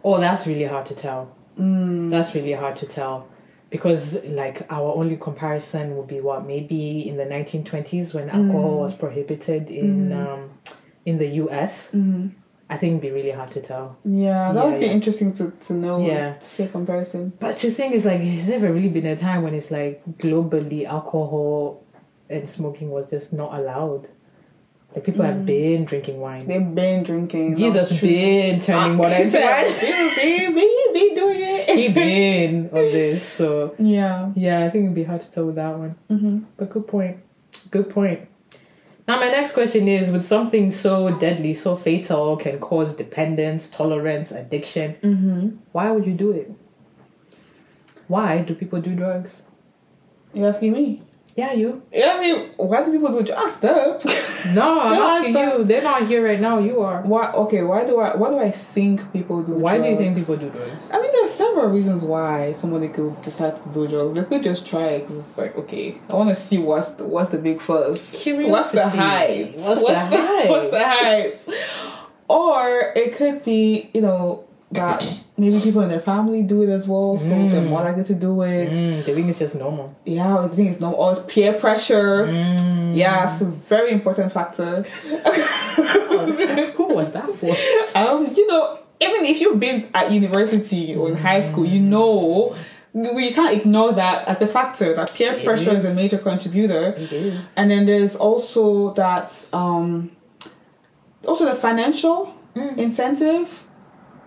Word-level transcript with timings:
Oh, 0.04 0.20
that's 0.20 0.48
really 0.48 0.64
hard 0.64 0.86
to 0.88 0.96
tell. 0.96 1.36
Mm. 1.60 2.10
That's 2.10 2.34
really 2.34 2.54
hard 2.54 2.78
to 2.78 2.86
tell. 2.86 3.28
Because, 3.70 4.24
like, 4.26 4.66
our 4.70 4.94
only 4.96 5.16
comparison 5.16 5.96
would 5.96 6.08
be 6.08 6.20
what? 6.20 6.46
Maybe 6.46 7.08
in 7.08 7.16
the 7.18 7.24
1920s 7.24 8.14
when 8.14 8.30
alcohol 8.30 8.80
was 8.80 8.94
prohibited 8.94 9.70
in 9.70 10.12
um, 10.12 10.50
in 11.06 11.18
the 11.18 11.28
US. 11.28 11.92
Mm-hmm. 11.92 12.30
I 12.72 12.78
think 12.78 12.92
it'd 12.92 13.02
be 13.02 13.12
really 13.12 13.32
hard 13.32 13.52
to 13.52 13.62
tell. 13.62 13.98
Yeah, 14.06 14.54
that 14.54 14.56
Yeah, 14.64 14.72
would 14.72 14.80
be 14.80 14.86
yeah. 14.88 14.94
interesting 14.94 15.34
to, 15.34 15.52
to 15.52 15.74
know. 15.74 16.06
Yeah. 16.08 16.34
To 16.36 16.44
see 16.46 16.64
a 16.64 16.68
comparison. 16.70 17.34
But 17.38 17.58
the 17.58 17.70
thing 17.70 17.92
is, 17.92 18.06
like, 18.06 18.22
there's 18.22 18.48
never 18.48 18.72
really 18.72 18.88
been 18.90 19.06
a 19.06 19.16
time 19.18 19.44
when 19.44 19.54
it's 19.54 19.72
like 19.72 20.02
globally 20.18 20.86
alcohol 20.86 21.84
and 22.30 22.48
smoking 22.48 22.90
was 22.90 23.10
just 23.10 23.34
not 23.34 23.54
allowed. 23.60 24.08
Like, 24.96 25.04
people 25.06 25.24
have 25.26 25.46
been 25.46 25.86
drinking 25.86 26.20
wine. 26.20 26.48
They've 26.48 26.76
been 26.76 27.04
drinking. 27.04 27.56
Jesus 27.56 28.00
been 28.02 28.60
turning 28.62 28.98
water 28.98 29.16
into 29.22 29.38
wine. 29.40 29.66
Jesus, 29.80 30.14
he 30.20 30.48
be, 30.48 30.88
be 30.94 31.16
doing 31.16 31.40
it. 31.42 31.70
He 31.78 31.94
been 31.94 32.66
on 32.70 32.86
this, 32.92 33.24
so 33.24 33.76
Yeah. 33.80 34.32
yeah, 34.36 34.66
I 34.66 34.70
think 34.70 34.84
it'd 34.86 34.96
be 34.96 35.04
hard 35.04 35.22
to 35.22 35.32
tell 35.32 35.46
with 35.46 35.56
that 35.56 35.78
one. 35.78 35.96
Mm-hmm. 36.10 36.38
But 36.58 36.70
good 36.70 36.88
point. 36.88 37.18
Good 37.70 37.90
point. 37.90 38.28
Now, 39.12 39.20
my 39.20 39.28
next 39.28 39.52
question 39.52 39.90
is 39.90 40.10
with 40.10 40.24
something 40.24 40.72
so 40.72 41.14
deadly, 41.20 41.54
so 41.54 41.76
fatal, 41.76 42.38
can 42.38 42.60
cause 42.62 42.96
dependence, 42.96 43.70
tolerance, 43.70 44.32
addiction, 44.32 44.96
Mm-hmm. 45.04 45.58
why 45.74 45.92
would 45.92 46.06
you 46.08 46.14
do 46.14 46.32
it? 46.32 46.50
Why 48.08 48.42
do 48.42 48.56
people 48.56 48.80
do 48.80 48.96
drugs? 48.96 49.44
You're 50.34 50.48
asking 50.48 50.72
me? 50.72 51.04
Yeah, 51.36 51.54
you. 51.54 51.82
You 51.94 52.04
asking 52.04 52.50
why 52.58 52.84
do 52.86 52.92
people 52.92 53.12
do 53.18 53.24
drugs? 53.24 53.58
Duh. 53.60 54.00
No, 54.54 54.80
I'm 54.82 54.94
asking 55.02 55.38
you. 55.38 55.64
They're 55.64 55.82
not 55.84 56.08
here 56.08 56.26
right 56.26 56.40
now. 56.40 56.60
You 56.60 56.82
are. 56.82 57.02
Why? 57.04 57.32
Okay. 57.32 57.62
Why 57.64 57.86
do 57.86 58.00
I? 58.00 58.16
Why 58.16 58.30
do 58.30 58.40
I 58.40 58.52
think 58.52 59.12
people 59.14 59.44
do? 59.44 59.54
Why 59.54 59.78
do 59.78 59.86
you 59.88 59.98
think 59.98 60.18
people 60.18 60.36
do 60.38 60.50
drugs? 60.50 60.90
I 60.92 61.02
mean, 61.02 61.12
there's 61.12 61.32
several 61.32 61.68
reasons 61.70 62.04
why 62.04 62.54
somebody 62.54 62.90
could 62.90 63.22
decide 63.22 63.56
to 63.64 63.70
do 63.74 63.88
drugs. 63.88 64.14
They 64.16 64.24
could 64.24 64.44
just 64.44 64.68
try 64.68 64.88
it 64.96 65.00
because 65.02 65.20
it's 65.20 65.38
like, 65.38 65.56
okay, 65.58 65.98
I 66.10 66.16
want 66.16 66.30
to 66.30 66.36
see 66.36 66.58
what's 66.58 66.90
the 66.90 67.06
what's 67.06 67.30
the 67.30 67.38
big 67.38 67.62
fuzz, 67.62 68.24
what's 68.26 68.72
the 68.72 68.88
hype, 68.90 69.56
What's 69.56 69.82
the 69.82 70.00
hype? 70.00 70.50
what's 70.50 70.70
the 70.70 70.84
hype? 70.84 71.50
Or 72.28 72.94
it 72.96 73.14
could 73.16 73.44
be, 73.44 73.90
you 73.94 74.02
know, 74.02 74.46
that 74.72 75.04
maybe 75.38 75.60
people 75.60 75.82
in 75.82 75.90
their 75.90 76.00
family 76.00 76.44
do 76.44 76.64
it 76.64 76.70
as 76.70 76.88
well, 76.88 77.18
so 77.18 77.30
they're 77.50 77.62
more 77.62 77.84
likely 77.84 78.04
to 78.06 78.14
do 78.14 78.42
it. 78.44 78.72
Mm, 78.72 79.04
they 79.06 79.14
think 79.14 79.28
it's 79.30 79.40
just 79.40 79.56
normal. 79.56 79.96
Yeah, 80.06 80.40
I 80.40 80.48
think 80.48 80.72
it's 80.72 80.80
not 80.80 80.94
always 80.94 81.20
peer 81.20 81.54
pressure. 81.54 82.26
Mm. 82.28 82.96
Yeah, 82.96 83.26
it's 83.26 83.42
a 83.42 83.46
very 83.46 83.92
important 83.92 84.32
factor. 84.32 84.82
Who 86.78 86.96
was 86.96 87.12
that 87.14 87.30
for? 87.34 87.54
Um, 87.98 88.28
you 88.36 88.48
know, 88.48 88.80
even 89.00 89.26
if 89.26 89.42
you've 89.42 89.60
been 89.60 89.90
at 89.94 90.12
university 90.12 90.96
or 90.96 91.10
in 91.10 91.16
high 91.18 91.42
school, 91.42 91.66
you 91.66 91.82
know, 91.82 92.56
we 92.94 93.32
can't 93.32 93.58
ignore 93.58 93.94
that 93.94 94.28
as 94.28 94.42
a 94.42 94.48
factor. 94.48 94.94
That 94.96 95.14
peer 95.16 95.34
It 95.34 95.46
pressure 95.46 95.72
is. 95.72 95.86
is. 95.86 95.92
a 95.92 95.96
major 96.02 96.18
contributor. 96.18 96.94
It 96.98 97.12
is. 97.12 97.40
And 97.58 97.72
then 97.72 97.86
there's 97.86 98.16
also 98.16 98.94
that, 98.94 99.48
um, 99.54 100.12
also 101.26 101.46
the 101.46 101.56
financial 101.56 102.34
Mm. 102.56 102.78
incentive. 102.78 103.66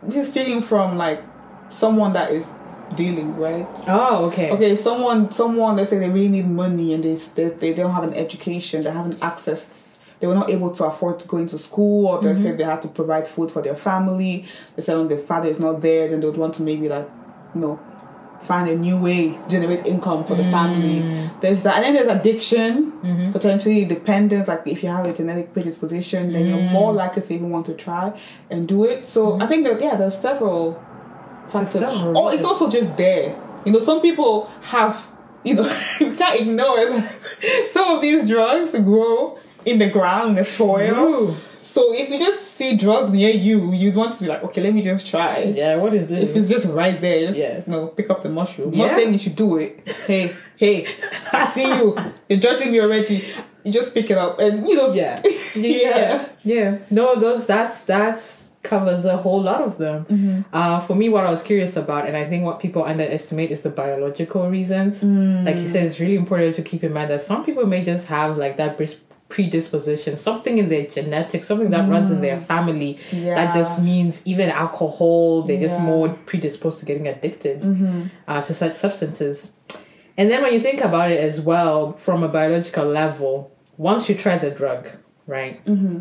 Just 0.08 0.30
speaking 0.30 0.60
from 0.60 0.96
like 0.96 1.22
someone 1.70 2.12
that 2.12 2.30
is 2.30 2.52
dealing, 2.96 3.36
right? 3.36 3.66
Oh, 3.88 4.26
okay. 4.26 4.50
Okay, 4.50 4.72
if 4.72 4.80
someone, 4.80 5.30
someone, 5.30 5.76
let's 5.76 5.90
say 5.90 5.98
they 5.98 6.08
really 6.08 6.28
need 6.28 6.46
money 6.46 6.94
and 6.94 7.02
they, 7.02 7.14
they, 7.14 7.48
they 7.48 7.74
don't 7.74 7.92
have 7.92 8.04
an 8.04 8.14
education, 8.14 8.82
they 8.82 8.90
haven't 8.90 9.20
accessed, 9.20 9.98
they 10.20 10.26
were 10.26 10.34
not 10.34 10.50
able 10.50 10.70
to 10.72 10.84
afford 10.84 11.18
to 11.18 11.28
go 11.28 11.38
into 11.38 11.58
school, 11.58 12.06
or 12.06 12.22
they 12.22 12.28
mm-hmm. 12.28 12.42
said 12.42 12.58
they 12.58 12.64
had 12.64 12.82
to 12.82 12.88
provide 12.88 13.26
food 13.26 13.50
for 13.50 13.62
their 13.62 13.76
family. 13.76 14.46
They 14.76 14.82
said 14.82 14.96
oh, 14.96 15.00
when 15.00 15.08
their 15.08 15.18
father 15.18 15.48
is 15.48 15.60
not 15.60 15.80
there, 15.80 16.08
then 16.08 16.20
they 16.20 16.26
would 16.26 16.36
want 16.36 16.54
to 16.54 16.62
maybe 16.62 16.88
like, 16.88 17.08
you 17.54 17.60
know, 17.60 17.80
find 18.44 18.68
a 18.68 18.76
new 18.76 19.00
way 19.00 19.32
to 19.32 19.48
generate 19.48 19.84
income 19.86 20.24
for 20.24 20.34
the 20.34 20.44
family. 20.44 21.00
There's 21.40 21.62
that, 21.64 21.76
and 21.76 21.84
then 21.84 21.94
there's 21.94 22.08
addiction, 22.08 23.30
potentially 23.32 23.84
dependence. 23.84 24.48
Like 24.48 24.62
if 24.66 24.82
you 24.82 24.88
have 24.88 25.06
a 25.06 25.12
genetic 25.12 25.52
predisposition, 25.52 26.32
then 26.32 26.46
you're 26.46 26.70
more 26.70 26.92
likely 26.92 27.22
to 27.22 27.34
even 27.34 27.50
want 27.50 27.66
to 27.66 27.74
try 27.74 28.18
and 28.50 28.68
do 28.68 28.84
it. 28.84 29.06
So 29.06 29.40
I 29.40 29.46
think 29.46 29.64
that 29.66 29.80
yeah, 29.80 29.96
there's 29.96 30.18
several 30.18 30.82
factors. 31.46 31.80
several 31.80 32.16
Or 32.16 32.32
it's 32.32 32.44
also 32.44 32.70
just 32.70 32.96
there. 32.96 33.36
You 33.64 33.72
know, 33.72 33.78
some 33.78 34.00
people 34.00 34.50
have. 34.62 35.08
You 35.46 35.56
know, 35.56 35.62
you 36.00 36.14
can't 36.16 36.40
ignore 36.40 36.76
that 36.88 37.20
some 37.70 37.96
of 37.96 38.00
these 38.00 38.26
drugs 38.26 38.72
grow 38.80 39.38
in 39.66 39.78
the 39.78 39.90
ground 39.90 40.30
in 40.30 40.36
the 40.36 40.44
soil. 40.44 40.94
Ooh. 40.96 41.36
So 41.64 41.94
if 41.94 42.10
you 42.10 42.18
just 42.18 42.42
see 42.58 42.76
drugs 42.76 43.10
near 43.10 43.30
you, 43.30 43.72
you'd 43.72 43.94
want 43.96 44.14
to 44.16 44.22
be 44.24 44.28
like, 44.28 44.42
okay, 44.44 44.60
let 44.62 44.74
me 44.74 44.82
just 44.82 45.06
try. 45.06 45.44
Yeah, 45.44 45.76
what 45.76 45.94
is 45.94 46.06
this? 46.08 46.28
If 46.30 46.36
it's 46.36 46.50
just 46.50 46.66
right 46.68 47.00
there, 47.00 47.26
just 47.26 47.38
Yeah. 47.38 47.62
you 47.66 47.72
know, 47.72 47.86
pick 47.88 48.10
up 48.10 48.22
the 48.22 48.28
mushroom. 48.28 48.72
Yeah. 48.72 48.86
not 48.86 48.90
saying 48.96 49.12
you 49.14 49.18
should 49.18 49.36
do 49.36 49.56
it. 49.58 49.86
Hey, 50.06 50.32
hey, 50.56 50.86
I 51.32 51.46
see 51.46 51.66
you. 51.66 51.96
You're 52.28 52.38
judging 52.40 52.70
me 52.72 52.80
already. 52.80 53.24
You 53.64 53.72
just 53.72 53.94
pick 53.94 54.10
it 54.10 54.18
up 54.18 54.38
and 54.40 54.66
you 54.68 54.76
know. 54.76 54.92
yeah. 54.92 55.22
Yeah. 55.56 56.28
yeah 56.42 56.78
no 56.90 57.18
those 57.20 57.46
that's 57.46 57.84
that's 57.84 58.50
covers 58.64 59.04
a 59.04 59.16
whole 59.16 59.40
lot 59.40 59.60
of 59.62 59.78
them 59.78 60.04
Mm-hmm. 60.06 60.40
uh 60.52 60.80
for 60.80 60.94
me 60.96 61.08
what 61.08 61.24
i 61.24 61.30
was 61.30 61.42
curious 61.44 61.76
about 61.76 62.06
and 62.08 62.16
i 62.16 62.24
think 62.28 62.44
what 62.44 62.58
people 62.58 62.82
underestimate 62.82 63.50
is 63.52 63.60
the 63.60 63.70
biological 63.70 64.50
reasons 64.50 65.02
Mm. 65.04 65.44
like 65.46 65.56
you 65.62 65.68
said 65.68 65.84
it's 65.86 66.00
really 66.00 66.16
important 66.16 66.56
to 66.56 66.62
keep 66.62 66.82
in 66.82 66.92
mind 66.92 67.10
that 67.10 67.22
some 67.22 67.44
people 67.44 67.66
may 67.66 67.84
just 67.84 68.08
have 68.08 68.36
like 68.36 68.56
that 68.56 68.76
predisposition 69.34 70.12
something 70.28 70.54
in 70.62 70.66
their 70.72 70.86
genetics 70.96 71.44
something 71.50 71.70
that 71.74 71.84
runs 71.94 72.08
in 72.14 72.20
their 72.28 72.38
family 72.52 72.92
that 73.36 73.48
Mm. 73.50 73.54
Just 73.60 73.74
means 73.90 74.14
even 74.32 74.48
alcohol 74.64 75.42
they're 75.46 75.64
just 75.68 75.78
Yeah. 75.78 75.84
Mm-hmm. 75.86 76.00
more 76.00 76.08
predisposed 76.30 76.76
to 76.80 76.84
getting 76.90 77.06
addicted 77.14 77.58
uh, 78.28 78.40
to 78.46 78.52
such 78.62 78.74
substances 78.84 79.36
and 80.18 80.26
then 80.30 80.38
when 80.44 80.52
you 80.56 80.60
think 80.68 80.80
about 80.90 81.08
it 81.14 81.20
as 81.30 81.36
well 81.50 81.76
from 82.06 82.18
a 82.22 82.28
biological 82.38 82.86
level, 83.02 83.32
once 83.90 84.08
you 84.08 84.14
try 84.24 84.34
the 84.38 84.52
drug, 84.60 84.82
right? 85.26 85.54
Mm-hmm. 85.66 85.98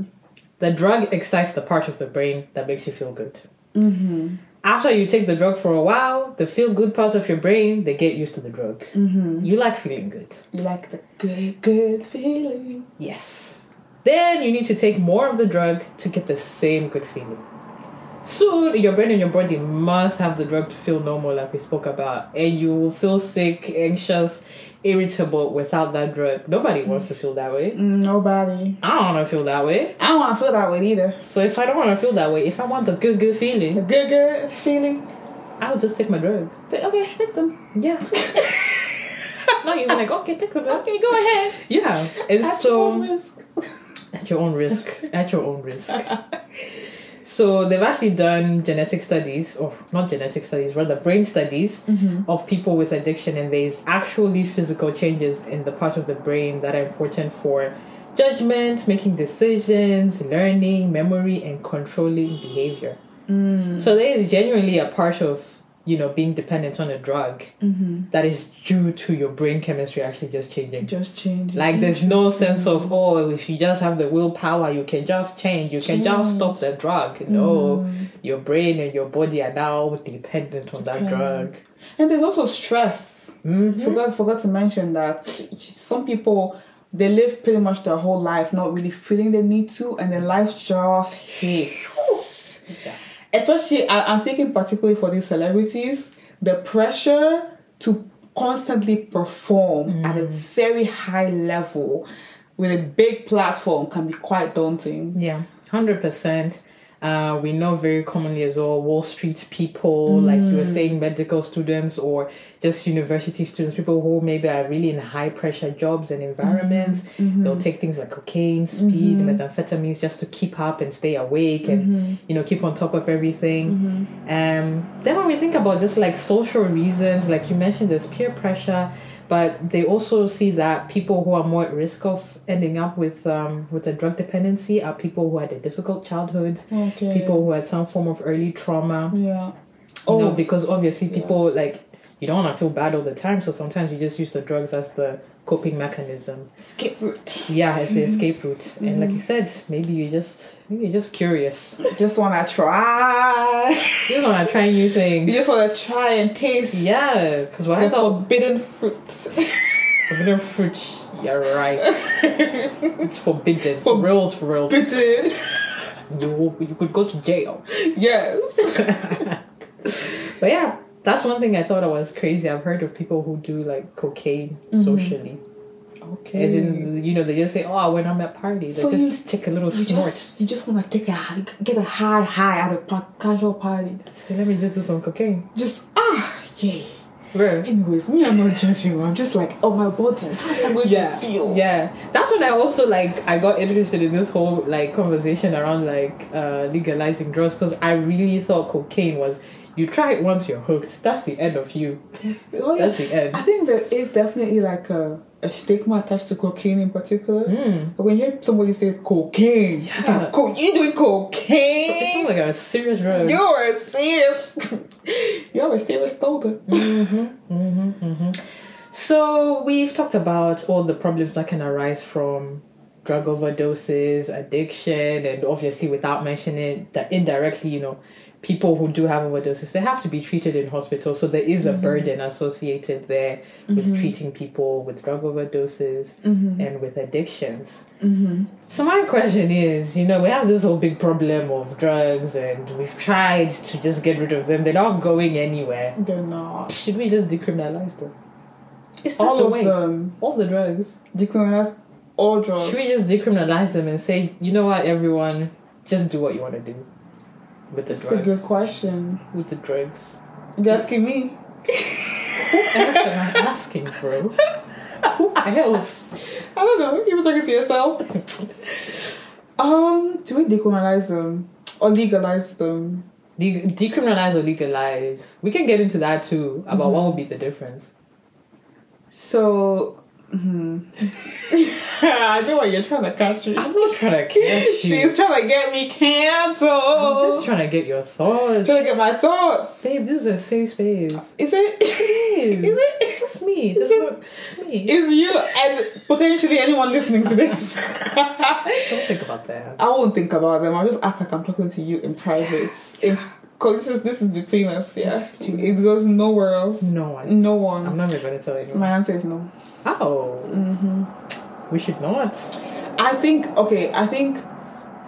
The 0.64 0.72
drug 0.82 1.02
excites 1.18 1.52
the 1.58 1.64
part 1.72 1.86
of 1.92 1.96
the 1.98 2.06
brain 2.16 2.38
that 2.54 2.68
makes 2.68 2.84
you 2.88 2.94
feel 3.00 3.12
good. 3.22 3.36
Mm-hmm. 3.76 4.36
After 4.64 4.92
you 4.92 5.08
take 5.08 5.28
the 5.28 5.36
drug 5.36 5.58
for 5.58 5.74
a 5.74 5.82
while, 5.82 6.34
the 6.38 6.48
feel 6.48 6.74
good 6.74 6.96
parts 6.96 7.16
of 7.16 7.28
your 7.28 7.38
brain 7.38 7.84
they 7.84 7.96
get 7.96 8.16
used 8.16 8.34
to 8.36 8.42
the 8.42 8.50
drug. 8.50 8.86
Mm-hmm. 8.94 9.44
You 9.44 9.58
like 9.58 9.76
feeling 9.78 10.10
good. 10.10 10.34
You 10.54 10.64
like 10.64 10.90
the 10.90 11.02
good, 11.18 11.62
good 11.62 12.06
feeling. 12.06 12.88
Yes. 12.98 13.68
Then 14.06 14.42
you 14.42 14.52
need 14.52 14.66
to 14.66 14.76
take 14.76 15.00
more 15.00 15.28
of 15.28 15.38
the 15.38 15.46
drug 15.46 15.84
to 15.98 16.10
get 16.10 16.28
the 16.28 16.38
same 16.38 16.88
good 16.88 17.06
feeling. 17.06 17.44
Soon, 18.24 18.80
your 18.82 18.94
brain 18.94 19.12
and 19.12 19.20
your 19.20 19.30
body 19.30 19.58
must 19.58 20.20
have 20.20 20.38
the 20.38 20.46
drug 20.46 20.70
to 20.70 20.76
feel 20.76 21.00
normal, 21.02 21.36
like 21.36 21.52
we 21.52 21.60
spoke 21.60 21.86
about, 21.86 22.30
and 22.34 22.58
you 22.58 22.74
will 22.74 22.92
feel 22.92 23.20
sick, 23.20 23.70
anxious, 23.70 24.46
irritable 24.84 25.54
without 25.54 25.92
that 25.92 26.16
drug. 26.16 26.48
Nobody 26.48 26.84
wants 26.84 27.10
to 27.10 27.16
feel 27.16 27.34
that 27.34 27.52
way. 27.52 27.74
Nobody. 27.76 28.78
I 28.82 28.90
don't 28.90 29.16
want 29.16 29.30
to 29.30 29.36
feel 29.36 29.44
that 29.44 29.66
way. 29.66 29.96
I 30.00 30.08
don't 30.08 30.20
want 30.22 30.38
to 30.38 30.44
feel 30.44 30.54
that 30.54 30.72
way 30.72 30.88
either. 30.88 31.16
So 31.20 31.42
if 31.42 31.60
I 31.60 31.66
don't 31.66 31.76
want 31.76 31.90
to 31.90 31.98
feel 31.98 32.14
that 32.14 32.32
way, 32.32 32.48
if 32.48 32.60
I 32.62 32.66
want 32.66 32.86
the 32.86 32.94
good, 32.94 33.20
good 33.20 33.36
feeling 33.36 33.76
The 33.76 33.82
good, 33.82 34.10
good 34.10 34.50
feeling. 34.50 35.06
I'll 35.60 35.78
just 35.78 35.98
take 35.98 36.10
my 36.10 36.18
drug. 36.18 36.50
Okay, 36.72 37.06
hit 37.06 37.36
them. 37.36 37.70
Yeah. 37.76 38.00
Not 39.66 39.78
even 39.78 39.98
like 39.98 40.12
okay, 40.12 40.38
take 40.38 40.52
the 40.52 40.62
drug. 40.62 40.82
Okay, 40.82 41.00
go 41.00 41.12
ahead. 41.12 41.54
Yeah, 41.70 42.08
and 42.30 42.44
At 42.44 42.58
so 42.58 42.70
your 42.70 42.94
own 42.94 43.02
risk. 43.02 43.46
At 44.14 44.30
your 44.30 44.40
own 44.40 44.54
risk. 44.54 45.04
At 45.14 45.32
your 45.32 45.44
own 45.44 45.62
risk. 45.62 45.92
So 47.24 47.68
they've 47.70 47.82
actually 47.82 48.12
done 48.12 48.64
genetic 48.64 49.02
studies, 49.02 49.56
or 49.56 49.74
not 49.92 50.10
genetic 50.10 50.44
studies, 50.44 50.76
rather 50.76 50.98
brain 50.98 51.24
studies 51.24 51.84
mm-hmm. 51.86 52.30
of 52.30 52.46
people 52.46 52.76
with 52.76 52.92
addiction, 52.92 53.38
and 53.38 53.52
there's 53.52 53.82
actually 53.88 54.44
physical 54.44 54.92
changes 54.92 55.46
in 55.48 55.64
the 55.64 55.72
parts 55.72 55.96
of 55.96 56.06
the 56.06 56.16
brain 56.16 56.62
that 56.62 56.76
are 56.76 56.86
important 56.86 57.32
for 57.32 57.74
judgment, 58.16 58.88
making 58.88 59.16
decisions, 59.16 60.22
learning, 60.22 60.92
memory, 60.92 61.42
and 61.44 61.64
controlling 61.64 62.38
behavior. 62.42 62.98
Mm. 63.30 63.82
So 63.82 63.96
there 63.96 64.16
is 64.18 64.30
genuinely 64.30 64.78
a 64.78 64.90
part 64.90 65.22
of 65.22 65.53
you 65.86 65.98
know 65.98 66.10
being 66.10 66.34
dependent 66.34 66.80
on 66.80 66.90
a 66.90 66.98
drug 66.98 67.44
that 68.12 68.24
is 68.26 68.52
due 68.66 68.94
to 68.94 69.14
your 69.14 69.30
brain 69.30 69.60
chemistry 69.62 70.02
actually 70.02 70.30
just 70.30 70.52
changing. 70.52 70.88
Just 70.88 71.18
change. 71.18 71.56
Like 71.56 71.80
there's 71.80 72.04
no 72.04 72.30
sense 72.32 72.66
of 72.68 72.92
oh 72.92 73.30
if 73.30 73.50
you 73.50 73.58
just 73.58 73.82
have 73.82 73.98
the 73.98 74.08
willpower 74.08 74.72
you 74.72 74.84
can 74.84 75.06
just 75.06 75.38
change 75.38 75.72
you 75.74 75.82
can 75.82 76.04
just 76.04 76.36
stop 76.36 76.60
the 76.60 76.74
drug. 76.74 77.28
No, 77.28 77.90
your 78.22 78.38
brain 78.38 78.80
and 78.80 78.94
your 78.94 79.08
body 79.08 79.42
are 79.44 79.54
now 79.54 79.96
dependent 79.96 80.74
on 80.74 80.84
that 80.86 81.08
drug. 81.10 81.58
And 81.98 82.10
there's 82.10 82.24
also 82.24 82.46
stress. 82.46 83.38
Mm-hmm. 83.44 83.82
Forgot 83.82 84.16
forgot 84.16 84.42
to 84.42 84.48
mention 84.48 84.94
that 84.94 85.24
some 85.24 86.06
people 86.06 86.62
they 86.94 87.10
live 87.10 87.44
pretty 87.44 87.60
much 87.60 87.84
their 87.84 87.98
whole 87.98 88.22
life 88.22 88.54
not 88.54 88.72
really 88.74 88.92
feeling 88.92 89.32
the 89.32 89.42
need 89.42 89.70
to, 89.72 89.98
and 89.98 90.14
then 90.14 90.26
life 90.26 90.58
just 90.64 91.42
hits. 91.42 92.64
Especially, 93.34 93.88
I, 93.90 94.14
I'm 94.14 94.20
thinking 94.20 94.54
particularly 94.54 95.00
for 95.00 95.10
these 95.10 95.26
celebrities, 95.26 96.16
the 96.42 96.56
pressure 96.56 97.50
to 97.80 98.10
constantly 98.36 98.98
perform 98.98 99.94
mm. 99.94 100.06
at 100.06 100.18
a 100.18 100.26
very 100.26 100.86
high 100.86 101.30
level 101.30 102.08
with 102.58 102.72
a 102.72 102.78
big 102.78 103.26
platform 103.26 103.88
can 103.88 104.08
be 104.08 104.14
quite 104.14 104.54
daunting. 104.56 105.14
Yeah, 105.16 105.44
hundred 105.70 106.02
percent. 106.02 106.62
Uh, 107.04 107.38
we 107.44 107.52
know 107.52 107.76
very 107.76 108.02
commonly 108.02 108.44
as 108.44 108.56
well 108.56 108.82
Wall 108.82 109.04
Street 109.04 109.46
people, 109.50 110.22
like 110.22 110.42
you 110.42 110.56
were 110.56 110.64
mm. 110.64 110.74
saying, 110.74 111.02
medical 111.02 111.44
students 111.44 112.00
or 112.00 112.32
just 112.62 112.88
university 112.88 113.44
students, 113.44 113.76
people 113.76 114.00
who 114.00 114.22
maybe 114.22 114.48
are 114.48 114.66
really 114.70 114.90
in 114.90 114.98
high 114.98 115.28
pressure 115.28 115.70
jobs 115.70 116.12
and 116.12 116.24
environments. 116.24 117.02
Mm-hmm. 117.02 117.24
Mm-hmm. 117.24 117.44
They'll 117.44 117.60
take 117.60 117.82
things 117.82 117.98
like 117.98 118.10
cocaine, 118.10 118.68
speed, 118.68 119.18
mm-hmm. 119.18 119.32
methamphetamines 119.32 120.00
just 120.00 120.22
to 120.22 120.26
keep 120.28 120.58
up 120.62 120.80
and 120.80 120.94
stay 120.94 121.16
awake 121.16 121.68
and 121.68 122.18
you 122.30 122.36
know 122.36 122.44
keep 122.44 122.64
on 122.64 122.74
top 122.74 122.94
of 122.94 123.10
everything. 123.10 124.08
Um, 124.30 124.90
then 125.02 125.18
when 125.18 125.28
we 125.28 125.36
think 125.36 125.56
about 125.56 125.82
just 125.82 125.98
like 125.98 126.16
social 126.16 126.64
reasons, 126.64 127.28
like 127.28 127.50
you 127.50 127.58
mentioned, 127.58 127.92
there's 127.92 128.08
peer 128.08 128.32
pressure 128.32 128.90
but 129.36 129.50
they 129.74 129.84
also 129.94 130.18
see 130.38 130.52
that 130.64 130.78
people 130.96 131.18
who 131.26 131.32
are 131.40 131.48
more 131.54 131.64
at 131.68 131.74
risk 131.84 132.00
of 132.14 132.20
ending 132.48 132.76
up 132.84 132.94
with 133.04 133.18
um, 133.38 133.54
with 133.74 133.86
a 133.94 133.94
drug 134.02 134.16
dependency 134.24 134.76
are 134.88 134.94
people 135.06 135.24
who 135.30 135.38
had 135.44 135.52
a 135.60 135.60
difficult 135.68 136.00
childhood, 136.12 136.56
Okay. 136.72 137.12
people 137.20 137.38
who 137.44 137.50
had 137.58 137.66
some 137.74 137.86
form 137.94 138.08
of 138.14 138.18
early 138.32 138.52
trauma. 138.62 139.02
Yeah. 139.30 139.48
You 139.48 139.54
Oh, 140.12 140.20
know, 140.20 140.32
because 140.44 140.64
obviously 140.76 141.08
people 141.20 141.42
like 141.64 141.76
you 142.20 142.28
don't 142.28 142.44
want 142.44 142.54
to 142.54 142.58
feel 142.58 142.70
bad 142.70 142.96
all 142.96 143.02
the 143.02 143.16
time, 143.16 143.42
so 143.42 143.52
sometimes 143.52 143.92
you 143.92 143.98
just 143.98 144.20
use 144.20 144.32
the 144.32 144.42
drugs 144.42 144.74
as 144.74 144.94
the 144.94 145.20
coping 145.46 145.78
mechanism. 145.78 146.50
escape 146.58 147.02
route. 147.02 147.50
Yeah, 147.50 147.78
as 147.78 147.94
the 147.94 148.02
mm-hmm. 148.02 148.14
escape 148.14 148.44
route. 148.44 148.78
And 148.78 149.02
like 149.02 149.10
you 149.10 149.16
mm-hmm. 149.16 149.46
said, 149.48 149.52
maybe 149.68 149.94
you 149.94 150.10
just 150.10 150.58
maybe 150.70 150.84
you're 150.84 150.92
just 150.92 151.14
curious. 151.14 151.82
Just 151.98 152.18
wanna 152.18 152.46
try. 152.48 153.70
You 154.10 154.16
just 154.16 154.28
want 154.28 154.48
to 154.48 154.52
try 154.52 154.70
new 154.70 154.90
things. 154.90 155.30
You 155.30 155.40
just 155.40 155.50
wanna 155.50 155.76
try 155.76 156.14
and 156.14 156.36
taste. 156.36 156.76
Yeah, 156.76 157.46
because 157.46 157.68
what 157.68 157.80
I 157.80 157.90
thought 157.90 158.22
forbidden 158.22 158.60
fruit. 158.60 159.12
forbidden 160.08 160.40
fruit. 160.40 161.08
You're 161.22 161.56
right. 161.56 161.80
it's 163.04 163.20
forbidden. 163.20 163.82
For 163.82 163.98
reals, 163.98 164.36
for 164.36 164.46
reals. 164.46 164.74
Forbidden. 164.74 165.32
You 166.20 166.56
you 166.60 166.76
could 166.76 166.94
go 166.94 167.08
to 167.08 167.18
jail. 167.18 167.64
Yes. 167.98 168.60
But 170.40 170.50
yeah, 170.50 170.78
that's 171.04 171.24
one 171.26 171.40
thing 171.42 171.56
I 171.58 171.64
thought 171.64 171.84
I 171.84 171.88
was 171.88 172.12
crazy. 172.12 172.50
I've 172.50 172.64
heard 172.64 172.82
of 172.84 172.96
people 172.96 173.22
who 173.24 173.38
do 173.38 173.64
like 173.64 173.96
cocaine 173.96 174.58
socially. 174.72 175.38
Okay. 176.02 176.44
As 176.46 176.54
in, 176.56 177.04
you 177.04 177.14
know, 177.14 177.24
they 177.24 177.36
just 177.36 177.54
say, 177.54 177.64
"Oh, 177.64 177.94
when 177.94 178.06
I'm 178.06 178.20
at 178.22 178.36
parties, 178.36 178.82
So 178.82 178.90
I 178.90 178.92
you- 178.94 179.10
just 179.10 179.30
take 179.30 179.48
a 179.48 179.52
little 179.52 179.70
you 179.72 179.84
snort." 179.86 180.04
just 180.04 180.42
you 180.42 180.48
just 180.48 180.68
wanna 180.68 180.84
take 180.84 181.08
a 181.08 181.12
high- 181.14 181.46
get 181.64 181.78
a 181.78 181.82
high 181.82 182.22
high 182.24 182.58
at 182.60 182.74
a 182.74 182.78
pa- 182.78 183.08
casual 183.20 183.54
party. 183.54 183.98
So 184.14 184.34
let 184.34 184.48
me 184.48 184.58
just 184.58 184.76
do 184.76 184.82
some 184.82 185.02
cocaine. 185.02 185.48
Just 185.56 185.86
ah 185.96 186.42
yay. 186.58 186.84
Bro. 187.34 187.64
Anyways, 187.66 188.10
me 188.10 188.26
I'm 188.26 188.38
not 188.38 188.56
judging. 188.58 189.02
I'm 189.02 189.16
just 189.16 189.34
like 189.36 189.54
oh 189.64 189.72
my 189.76 189.90
body. 189.90 190.28
How's 190.36 190.62
that 190.62 190.74
going 190.74 190.88
Yeah, 190.90 191.10
to 191.12 191.18
feel? 191.26 191.56
yeah. 191.56 191.92
That's 192.12 192.32
when 192.32 192.44
I 192.44 192.50
also 192.50 192.86
like 192.88 193.26
I 193.28 193.38
got 193.40 193.60
interested 193.60 194.02
in 194.02 194.12
this 194.14 194.30
whole 194.30 194.64
like 194.68 194.94
conversation 194.96 195.56
around 195.56 195.86
like 195.86 196.28
uh 196.34 196.68
legalizing 196.72 197.32
drugs 197.32 197.56
because 197.56 197.76
I 197.82 197.94
really 197.94 198.40
thought 198.42 198.70
cocaine 198.70 199.18
was 199.18 199.40
you 199.76 199.88
try 199.88 200.14
it 200.14 200.24
once 200.24 200.48
you're 200.48 200.60
hooked. 200.60 201.02
That's 201.04 201.24
the 201.24 201.40
end 201.40 201.56
of 201.58 201.72
you. 201.72 202.02
Oh, 202.54 202.76
yeah. 202.76 202.86
That's 202.86 202.98
the 202.98 203.14
end. 203.14 203.36
I 203.36 203.42
think 203.42 203.68
there 203.68 203.82
is 203.92 204.12
definitely 204.12 204.60
like 204.62 204.90
a, 204.90 205.22
a 205.42 205.50
stigma 205.50 206.00
attached 206.00 206.28
to 206.30 206.36
cocaine 206.36 206.80
in 206.80 206.90
particular. 206.92 207.44
Hmm. 207.50 207.90
But 207.96 208.04
when 208.04 208.18
you 208.18 208.26
hear 208.26 208.38
somebody 208.42 208.74
say 208.74 208.94
cocaine, 209.04 209.80
it's. 209.82 210.08
Yeah. 210.08 210.18
like, 210.18 210.32
co- 210.32 210.56
you 210.56 210.74
doing 210.74 210.94
cocaine? 210.94 211.90
It 211.92 212.14
sounds 212.14 212.30
like 212.30 212.38
a 212.38 212.54
serious 212.54 213.00
drug. 213.00 213.30
You're 213.30 213.64
a 213.74 213.78
serious. 213.78 214.54
You're 215.54 215.74
a 215.74 215.80
serious 215.80 216.16
stoner. 216.16 216.60
So 218.92 219.64
we've 219.64 219.94
talked 219.94 220.14
about 220.16 220.70
all 220.70 220.84
the 220.84 220.94
problems 220.94 221.34
that 221.34 221.48
can 221.48 221.62
arise 221.62 222.04
from 222.04 222.62
drug 223.06 223.26
overdoses, 223.26 224.30
addiction, 224.30 225.26
and 225.26 225.44
obviously 225.44 225.88
without 225.88 226.24
mentioning 226.24 226.88
that 226.94 227.12
indirectly, 227.12 227.72
you 227.72 227.80
know, 227.80 228.00
people 228.44 228.76
who 228.76 228.90
do 228.90 229.08
have 229.08 229.24
overdoses, 229.24 229.72
they 229.72 229.80
have 229.80 230.04
to 230.04 230.10
be 230.10 230.22
treated 230.22 230.56
in 230.56 230.70
hospital. 230.70 231.16
So 231.16 231.28
there 231.28 231.42
is 231.42 231.66
a 231.66 231.72
mm-hmm. 231.72 231.82
burden 231.82 232.22
associated 232.22 233.08
there 233.08 233.42
with 233.68 233.88
mm-hmm. 233.88 233.96
treating 233.96 234.32
people 234.34 234.84
with 234.84 235.02
drug 235.02 235.24
overdoses 235.24 236.16
mm-hmm. 236.20 236.60
and 236.60 236.82
with 236.82 236.98
addictions. 236.98 237.86
So 238.66 238.84
my 238.84 239.06
question 239.06 239.50
is, 239.50 239.98
you 239.98 240.06
know, 240.06 240.22
we 240.22 240.30
have 240.30 240.46
this 240.46 240.64
whole 240.64 240.76
big 240.76 241.00
problem 241.00 241.50
of 241.52 241.78
drugs 241.78 242.36
and 242.36 242.70
we've 242.78 242.98
tried 243.00 243.52
to 243.52 243.82
just 243.82 244.04
get 244.04 244.20
rid 244.20 244.34
of 244.34 244.46
them. 244.46 244.66
They're 244.66 244.74
not 244.74 245.00
going 245.00 245.38
anywhere. 245.38 245.96
They're 245.98 246.22
not. 246.22 246.74
Should 246.74 246.98
we 246.98 247.10
just 247.10 247.30
decriminalize 247.30 247.98
them? 247.98 248.14
It's 249.06 249.18
All 249.22 249.38
the 249.38 249.46
of 249.46 249.52
way. 249.54 249.64
them. 249.64 250.16
All 250.20 250.36
the 250.36 250.48
drugs. 250.48 250.98
Decriminalize 251.16 251.78
all 252.18 252.42
drugs. 252.42 252.72
Should 252.72 252.80
we 252.80 252.88
just 252.90 253.08
decriminalize 253.08 253.72
them 253.72 253.88
and 253.88 254.02
say, 254.02 254.34
you 254.42 254.52
know 254.52 254.66
what, 254.66 254.86
everyone, 254.86 255.50
just 255.86 256.12
do 256.12 256.20
what 256.20 256.36
you 256.36 256.42
want 256.42 256.56
to 256.56 256.60
do 256.60 256.86
with 257.76 257.88
the 257.88 257.94
That's 257.94 258.12
a 258.12 258.18
good 258.22 258.42
question. 258.42 259.20
With 259.34 259.50
the 259.50 259.56
drugs. 259.56 260.20
You're 260.58 260.76
asking 260.76 261.04
me? 261.04 261.38
Who 262.52 262.60
else 262.60 262.96
am 262.96 263.36
I 263.36 263.40
asking, 263.40 263.90
bro? 264.00 264.30
Who 265.18 265.34
else? 265.36 266.42
I 266.56 266.62
don't 266.62 266.80
know. 266.80 267.04
You 267.06 267.18
were 267.18 267.24
talking 267.24 267.46
to 267.46 267.52
yourself. 267.52 268.02
um, 269.60 270.22
do 270.24 270.38
we 270.38 270.46
decriminalize 270.46 271.08
them 271.08 271.50
or 271.80 271.90
legalize 271.90 272.58
them? 272.58 273.04
De- 273.40 273.64
decriminalize 273.64 274.36
or 274.36 274.44
legalize? 274.44 275.38
We 275.42 275.52
can 275.52 275.66
get 275.66 275.82
into 275.82 275.98
that 276.00 276.24
too 276.24 276.64
about 276.68 276.92
what 276.92 277.06
would 277.06 277.16
be 277.16 277.24
the 277.24 277.38
difference. 277.38 277.94
So, 279.10 280.03
hmm. 280.38 280.80
I 282.06 282.42
know 282.46 282.58
what 282.58 282.72
you're 282.72 282.84
trying 282.84 283.04
to 283.04 283.14
catch 283.14 283.48
me. 283.48 283.56
I'm 283.58 283.72
not 283.72 283.96
trying 283.96 284.12
to 284.12 284.28
catch 284.28 284.38
you. 284.38 284.74
She's 284.82 285.16
trying 285.16 285.44
to 285.44 285.48
get 285.48 285.72
me 285.72 285.90
canceled. 285.90 286.70
I'm 286.72 287.32
just 287.32 287.46
trying 287.46 287.60
to 287.60 287.68
get 287.68 287.86
your 287.86 288.04
thoughts. 288.04 288.68
trying 288.68 288.84
to 288.84 288.90
get 288.90 288.98
my 288.98 289.14
thoughts. 289.14 289.84
Babe, 289.84 290.06
this 290.06 290.22
is 290.22 290.28
a 290.28 290.38
safe 290.38 290.70
space. 290.72 291.34
Is 291.38 291.54
it? 291.54 291.82
Is 291.82 292.64
Is 292.64 292.78
it? 292.78 292.96
It's 293.02 293.20
just 293.20 293.44
me. 293.46 293.72
It's 293.72 293.80
It's 293.82 293.90
just- 293.90 294.12
not, 294.12 294.20
it's 294.22 294.56
just 294.58 294.68
me. 294.68 294.86
Is 294.90 295.10
you 295.14 295.32
and 295.40 296.02
potentially 296.08 296.60
anyone 296.60 296.92
listening 296.92 297.24
to 297.28 297.36
this? 297.36 297.76
Don't 298.16 299.04
think 299.04 299.22
about 299.22 299.46
that. 299.48 299.76
I 299.80 299.86
won't 299.90 300.14
think 300.16 300.34
about 300.34 300.62
them. 300.62 300.76
I'll 300.76 300.88
just 300.88 301.04
act 301.04 301.20
like 301.22 301.32
I'm 301.32 301.44
talking 301.44 301.70
to 301.70 301.82
you 301.82 302.00
in 302.00 302.16
private. 302.16 302.72
Because 303.00 303.86
this 303.86 303.88
is 303.88 304.04
this 304.04 304.22
is 304.22 304.32
between 304.32 304.68
us, 304.68 304.98
yeah. 304.98 305.26
Between 305.38 305.60
It 305.60 305.82
goes 305.82 306.06
nowhere 306.06 306.54
else. 306.56 306.82
No 306.82 307.12
one. 307.12 307.42
No 307.42 307.56
one. 307.56 307.86
I'm 307.88 307.96
not 307.96 308.10
even 308.10 308.22
going 308.22 308.38
to 308.38 308.44
tell 308.44 308.58
anyone. 308.58 308.80
My 308.80 308.90
answer 308.90 309.14
is 309.16 309.24
no. 309.24 309.50
Oh. 309.86 311.08
We 311.72 311.80
should 311.80 312.00
not. 312.02 312.36
I 313.00 313.14
think 313.16 313.48
okay. 313.58 313.92
I 313.94 314.06
think. 314.08 314.38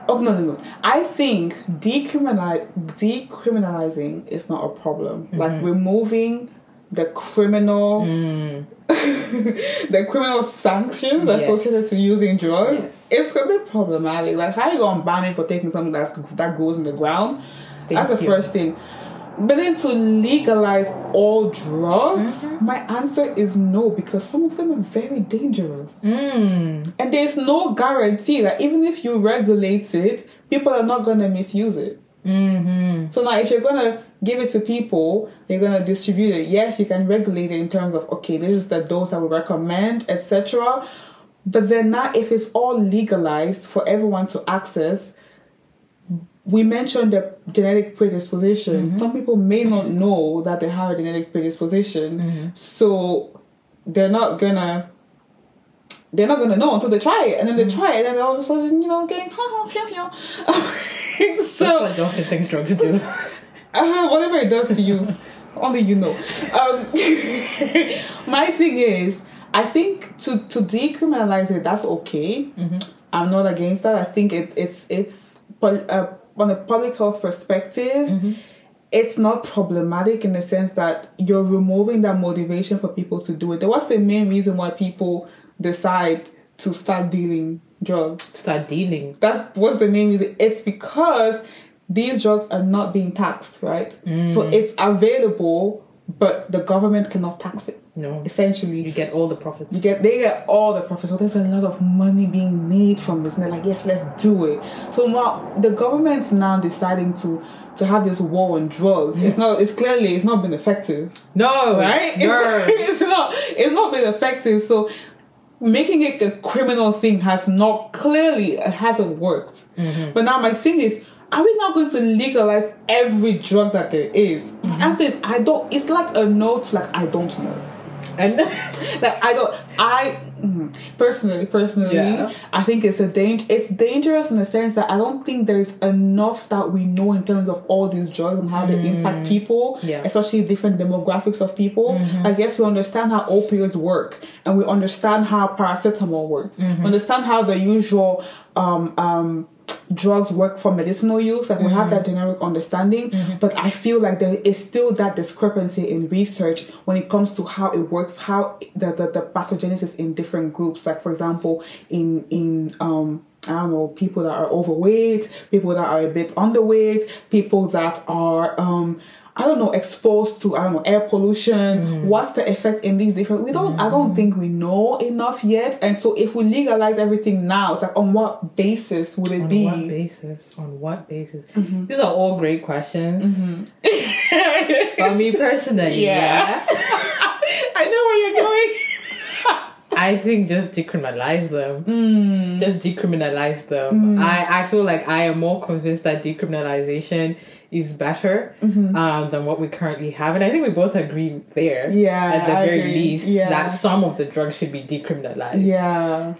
Oh 0.08 0.20
no 0.20 0.34
no 0.34 0.42
no! 0.54 0.58
I 0.84 1.04
think 1.04 1.56
decriminalize 1.68 2.68
decriminalizing 2.96 4.28
is 4.28 4.50
not 4.50 4.64
a 4.64 4.70
problem. 4.70 5.30
Like 5.34 5.62
removing 5.64 6.54
the 6.92 7.06
criminal 7.06 8.02
Mm. 8.02 8.66
the 8.88 10.06
criminal 10.10 10.44
sanctions 10.44 11.28
Yes. 11.28 11.42
associated 11.42 11.90
to 11.90 11.96
using 11.96 12.38
drugs, 12.38 12.82
Yes. 12.84 13.08
it's 13.12 13.34
gonna 13.34 13.58
be 13.60 13.66
problematic. 13.66 14.38
Like 14.38 14.54
how 14.56 14.72
you 14.72 14.78
gonna 14.80 15.04
ban 15.04 15.24
it 15.26 15.36
for 15.36 15.46
taking 15.46 15.72
something 15.72 15.92
that's 15.92 16.14
that 16.36 16.58
goes 16.58 16.78
in 16.78 16.84
the 16.84 16.94
ground? 16.94 17.42
that's 17.90 18.10
the 18.10 18.22
you. 18.22 18.28
first 18.30 18.52
thing. 18.54 18.76
But 19.38 19.56
then 19.56 19.76
to 19.78 19.88
legalize 19.90 20.88
all 21.14 21.50
drugs, 21.50 22.46
Mm-hmm. 22.46 22.66
my 22.66 22.78
answer 22.98 23.34
is 23.36 23.56
no 23.58 23.90
because 23.90 24.24
some 24.24 24.46
of 24.46 24.56
them 24.58 24.72
are 24.72 24.82
very 24.82 25.20
dangerous. 25.20 26.04
Mm. 26.04 26.94
And 26.98 27.14
there's 27.14 27.36
no 27.38 27.74
guarantee 27.74 28.42
that 28.42 28.62
even 28.62 28.84
if 28.84 29.04
you 29.04 29.18
regulate 29.18 29.94
it, 29.94 30.30
people 30.50 30.74
are 30.74 30.84
not 30.84 31.04
gonna 31.04 31.30
misuse 31.30 31.78
it. 31.78 32.02
Mm-hmm. 32.26 33.12
So 33.12 33.22
now, 33.22 33.38
if 33.38 33.52
you're 33.52 33.62
gonna 33.62 34.04
give 34.24 34.40
it 34.40 34.50
to 34.52 34.60
people, 34.60 35.30
you're 35.48 35.60
gonna 35.60 35.86
distribute 35.86 36.34
it. 36.34 36.48
Yes, 36.48 36.80
you 36.80 36.86
can 36.86 37.06
regulate 37.08 37.52
it 37.52 37.60
in 37.60 37.70
terms 37.70 37.94
of 37.94 38.10
okay, 38.10 38.38
this 38.38 38.52
is 38.52 38.68
the 38.68 38.82
dose 38.82 39.14
I 39.14 39.18
would 39.18 39.32
recommend, 39.32 40.06
etc. 40.10 40.88
But 41.46 41.70
then 41.70 41.92
now, 41.92 42.12
if 42.16 42.32
it's 42.32 42.50
all 42.52 42.80
legalized 42.80 43.66
for 43.66 43.88
everyone 43.88 44.26
to 44.28 44.44
access, 44.48 45.16
we 46.46 46.64
mentioned 46.64 47.14
the 47.14 47.36
genetic 47.52 47.98
predisposition. 47.98 48.92
Some 48.92 49.14
people 49.14 49.36
may 49.36 49.64
not 49.64 49.88
know 49.88 50.42
that 50.42 50.60
they 50.60 50.70
have 50.70 50.92
a 50.92 50.96
genetic 50.96 51.32
predisposition, 51.32 52.52
so 52.56 53.42
they're 53.86 54.10
not 54.10 54.40
gonna. 54.40 54.92
They're 56.14 56.28
not 56.28 56.40
gonna 56.40 56.56
know 56.56 56.76
until 56.76 56.90
they 56.90 57.00
try 57.00 57.26
it, 57.26 57.40
and 57.40 57.50
then 57.50 57.58
they 57.58 57.68
try 57.68 57.94
it, 57.96 58.06
and 58.06 58.16
then 58.16 58.24
all 58.24 58.34
of 58.34 58.40
a 58.40 58.44
sudden, 58.44 58.82
you 58.82 58.88
know, 58.88 59.06
getting 59.08 59.30
ha 59.32 59.42
ha 59.42 59.68
pew 59.68 59.86
pew. 59.88 60.08
That's 61.36 61.52
so 61.52 61.84
what 61.84 61.96
Johnson 61.96 62.24
thinks 62.26 62.48
drugs 62.48 62.76
do. 62.76 62.94
uh, 63.74 64.08
whatever 64.10 64.38
it 64.38 64.50
does 64.50 64.70
to 64.70 64.82
you, 64.82 65.08
only 65.56 65.80
you 65.80 65.96
know. 65.96 66.12
Um, 66.12 66.86
my 68.28 68.48
thing 68.52 68.78
is, 68.78 69.24
I 69.54 69.64
think 69.64 70.18
to 70.20 70.48
to 70.50 70.60
decriminalize 70.60 71.52
it, 71.52 71.64
that's 71.64 71.86
okay. 71.86 72.52
I'm 73.12 73.32
not 73.32 73.48
against 73.48 73.84
that. 73.84 73.96
I 73.96 74.04
think 74.04 74.32
it 74.32 74.54
it's 74.56 74.90
it's 74.90 75.44
uh, 75.62 76.08
on 76.38 76.50
a 76.52 76.56
public 76.56 76.98
health 76.98 77.22
perspective. 77.22 78.10
Mm-hmm. 78.10 78.34
It's 78.92 79.18
not 79.18 79.44
problematic 79.44 80.24
in 80.24 80.34
the 80.34 80.42
sense 80.42 80.74
that 80.74 81.10
you're 81.18 81.44
removing 81.44 82.02
that 82.02 82.20
motivation 82.20 82.80
for 82.80 82.88
people 82.88 83.20
to 83.22 83.34
do 83.34 83.54
it. 83.54 83.64
What's 83.64 83.88
the 83.88 83.98
main 83.98 84.30
reason 84.30 84.58
why 84.58 84.70
people 84.70 85.30
decide 85.60 86.30
to 86.58 86.74
start 86.74 87.12
dealing 87.12 87.62
drugs? 87.84 88.24
Start 88.24 88.68
dealing. 88.68 89.18
that's 89.20 89.58
what's 89.58 89.78
the 89.78 89.88
main 89.88 90.12
reason. 90.12 90.36
It's 90.40 90.62
because 90.62 91.46
these 91.90 92.24
drugs 92.24 92.48
are 92.50 92.64
not 92.64 92.94
being 92.94 93.12
taxed, 93.12 93.62
right? 93.62 93.92
So 93.94 94.00
mm. 94.02 94.54
it's 94.54 94.74
available, 94.78 95.85
but 96.08 96.52
the 96.52 96.60
government 96.60 97.10
cannot 97.10 97.40
tax 97.40 97.68
it. 97.68 97.82
No. 97.96 98.22
Essentially, 98.26 98.82
You 98.82 98.92
get 98.92 99.14
all 99.14 99.28
the 99.28 99.36
profits. 99.38 99.74
you 99.74 99.80
get 99.80 100.04
they 100.04 100.20
get 100.20 100.46
all 100.48 100.74
the 100.74 100.82
profits. 100.82 101.12
So 101.12 101.18
there's 101.18 101.36
a 101.36 101.40
lot 101.44 101.64
of 101.64 101.82
money 101.82 102.26
being 102.28 102.68
made 102.70 103.00
from 103.00 103.24
this, 103.24 103.36
and 103.36 103.44
they're 103.44 103.50
like, 103.52 103.66
yes, 103.66 103.86
let's 103.86 104.22
do 104.22 104.46
it. 104.46 104.64
So 104.94 105.08
now 105.08 105.54
the 105.60 105.72
government's 105.72 106.32
now 106.32 106.60
deciding 106.60 107.14
to 107.16 107.42
to 107.78 107.86
have 107.86 108.04
this 108.06 108.20
war 108.22 108.58
on 108.58 108.68
drugs. 108.68 109.18
It's 109.22 109.38
not. 109.38 109.62
It's 109.62 109.74
clearly 109.74 110.16
it's 110.16 110.26
not 110.26 110.42
been 110.42 110.54
effective 110.54 111.12
No. 111.36 111.78
right? 111.78 112.14
No. 112.20 112.66
It's, 112.68 112.92
it's 112.92 113.02
not. 113.02 113.32
It's 113.36 113.74
not 113.74 113.92
been 113.94 114.06
effective. 114.14 114.62
So 114.62 114.90
making 115.60 116.02
it 116.02 116.22
a 116.22 116.32
criminal 116.32 116.92
thing 116.92 117.20
has 117.22 117.48
not 117.48 117.94
clearly 117.94 118.54
it 118.58 118.74
hasn't 118.74 119.18
worked. 119.20 119.54
Mm-hmm. 119.78 120.12
But 120.14 120.24
now 120.26 120.40
my 120.40 120.54
thing 120.54 120.82
is. 120.82 121.02
Are 121.36 121.44
we 121.44 121.54
now 121.58 121.74
going 121.74 121.90
to 121.92 122.00
legalize 122.00 122.72
every 122.88 123.40
drug 123.40 123.74
that 123.74 123.92
there 123.92 124.10
is? 124.14 124.56
My 124.64 124.76
answer 124.86 125.04
is 125.04 125.18
I 125.24 125.40
don't. 125.40 125.72
It's 125.74 125.90
like 125.90 126.16
a 126.16 126.26
no 126.26 126.60
to 126.60 126.76
like 126.76 126.90
I 126.96 127.06
don't 127.08 127.38
know. 127.40 127.62
and 128.18 128.38
Like 129.02 129.24
I 129.24 129.34
don't. 129.34 129.54
I 129.78 130.20
mm, 130.42 130.98
personally, 130.98 131.46
personally, 131.46 131.96
Yeah. 131.96 132.32
I 132.54 132.64
think 132.64 132.86
it's 132.86 133.00
a 133.02 133.08
danger. 133.08 133.46
It's 133.50 133.68
dangerous 133.68 134.32
in 134.32 134.38
the 134.38 134.46
sense 134.46 134.76
that 134.76 134.90
I 134.90 134.96
don't 134.98 135.26
think 135.26 135.48
there's 135.48 135.78
enough 135.80 136.48
that 136.50 136.72
we 136.72 136.86
know 136.86 137.12
in 137.14 137.24
terms 137.26 137.50
of 137.50 137.66
all 137.68 137.90
these 137.90 138.10
drugs 138.10 138.40
and 138.40 138.50
how 138.50 138.66
they 138.66 138.80
impact 138.88 139.28
people, 139.28 139.80
Yeah. 139.84 140.04
especially 140.06 140.44
different 140.46 140.78
demographics 140.80 141.42
of 141.42 141.56
people. 141.56 142.00
I 142.24 142.32
guess 142.34 142.58
we 142.60 142.64
understand 142.66 143.12
how 143.12 143.24
opioids 143.26 143.76
work, 143.76 144.24
and 144.46 144.58
we 144.58 144.64
understand 144.66 145.26
how 145.26 145.48
paracetamol 145.48 146.30
works. 146.30 146.60
We 146.60 146.86
understand 146.86 147.26
how 147.26 147.44
the 147.44 147.58
usual 147.58 148.24
um 148.56 148.94
um 148.98 149.48
drugs 149.94 150.32
work 150.32 150.58
for 150.58 150.74
medicinal 150.74 151.20
use 151.20 151.50
like 151.50 151.60
we 151.60 151.72
have 151.72 151.90
that 151.92 152.06
generic 152.06 152.38
understanding 152.42 153.14
but 153.40 153.56
i 153.58 153.70
feel 153.70 154.00
like 154.00 154.18
there 154.20 154.34
is 154.44 154.64
still 154.64 154.92
that 154.92 155.16
discrepancy 155.16 155.88
in 155.90 156.10
research 156.10 156.68
when 156.86 156.98
it 156.98 157.08
comes 157.08 157.36
to 157.36 157.44
how 157.44 157.70
it 157.72 157.92
works 157.92 158.18
how 158.18 158.58
the, 158.76 158.88
the, 158.88 159.12
the 159.12 159.22
pathogenesis 159.36 159.96
in 159.98 160.14
different 160.14 160.54
groups 160.54 160.86
like 160.86 161.02
for 161.02 161.12
example 161.12 161.64
in 161.90 162.26
in 162.30 162.76
um 162.80 163.26
I 163.48 163.52
don't 163.52 163.72
know, 163.72 163.90
people 163.90 164.24
that 164.24 164.32
are 164.32 164.48
overweight, 164.48 165.48
people 165.52 165.70
that 165.76 165.88
are 165.88 166.02
a 166.02 166.10
bit 166.10 166.34
underweight, 166.34 167.08
people 167.30 167.68
that 167.68 168.04
are 168.08 168.60
um 168.60 169.00
I 169.38 169.44
don't 169.44 169.60
know, 169.60 169.72
exposed 169.72 170.42
to 170.44 170.56
I 170.56 170.64
don't 170.64 170.74
know 170.74 170.82
air 170.86 171.02
pollution. 171.02 171.56
Mm. 171.58 172.04
What's 172.06 172.32
the 172.34 172.50
effect 172.50 172.86
in 172.86 172.96
these 172.96 173.14
different? 173.14 173.44
We 173.44 173.52
don't. 173.52 173.78
I 173.78 173.90
don't 173.90 174.14
mm. 174.14 174.16
think 174.16 174.38
we 174.38 174.48
know 174.48 174.98
enough 174.98 175.44
yet. 175.44 175.78
And 175.82 175.98
so, 175.98 176.14
if 176.14 176.36
we 176.36 176.46
legalize 176.46 176.98
everything 176.98 177.46
now, 177.46 177.74
it's 177.74 177.82
like 177.82 177.98
on 177.98 178.14
what 178.14 178.56
basis 178.56 179.18
would 179.18 179.34
it 179.34 179.42
on 179.42 179.48
be? 179.50 179.68
On 179.68 179.82
what 179.82 179.90
basis? 179.90 180.58
On 180.58 180.80
what 180.80 181.10
basis? 181.10 181.46
Mm-hmm. 181.48 181.88
These 181.88 182.00
are 182.00 182.14
all 182.14 182.40
great 182.40 182.64
questions. 182.64 183.42
Mm-hmm. 183.42 184.96
but 184.98 185.16
me 185.18 185.34
personally, 185.34 186.02
Yeah. 186.06 186.48
yeah. 186.48 186.66
I 187.76 187.86
know 187.86 188.06
where 188.06 188.18
you're 188.26 188.42
going. 188.42 188.80
I 189.98 190.18
think 190.18 190.48
just 190.48 190.74
decriminalize 190.74 191.50
them. 191.50 191.84
Mm. 191.84 192.60
Just 192.60 192.80
decriminalize 192.80 193.68
them. 193.68 194.20
I, 194.20 194.64
I 194.64 194.68
feel 194.68 194.84
like 194.84 195.08
I 195.08 195.24
am 195.24 195.40
more 195.40 195.62
convinced 195.62 196.04
that 196.04 196.24
decriminalization 196.24 197.38
is 197.72 197.94
better 197.94 198.56
um, 198.62 199.30
than 199.30 199.46
what 199.46 199.60
we 199.60 199.68
currently 199.68 200.12
have. 200.12 200.36
And 200.36 200.44
I 200.44 200.50
think 200.50 200.66
we 200.66 200.74
both 200.74 200.96
agree 200.96 201.42
there. 201.54 201.90
Yeah, 201.92 202.34
At 202.34 202.48
the 202.48 202.58
I 202.58 202.66
very 202.66 202.80
agree. 202.82 202.94
least, 202.94 203.28
Yeah. 203.28 203.50
that 203.50 203.70
some 203.70 204.04
of 204.04 204.18
the 204.18 204.26
drugs 204.26 204.58
should 204.58 204.72
be 204.72 204.84
decriminalized. 204.84 205.66
Yeah. 205.66 206.36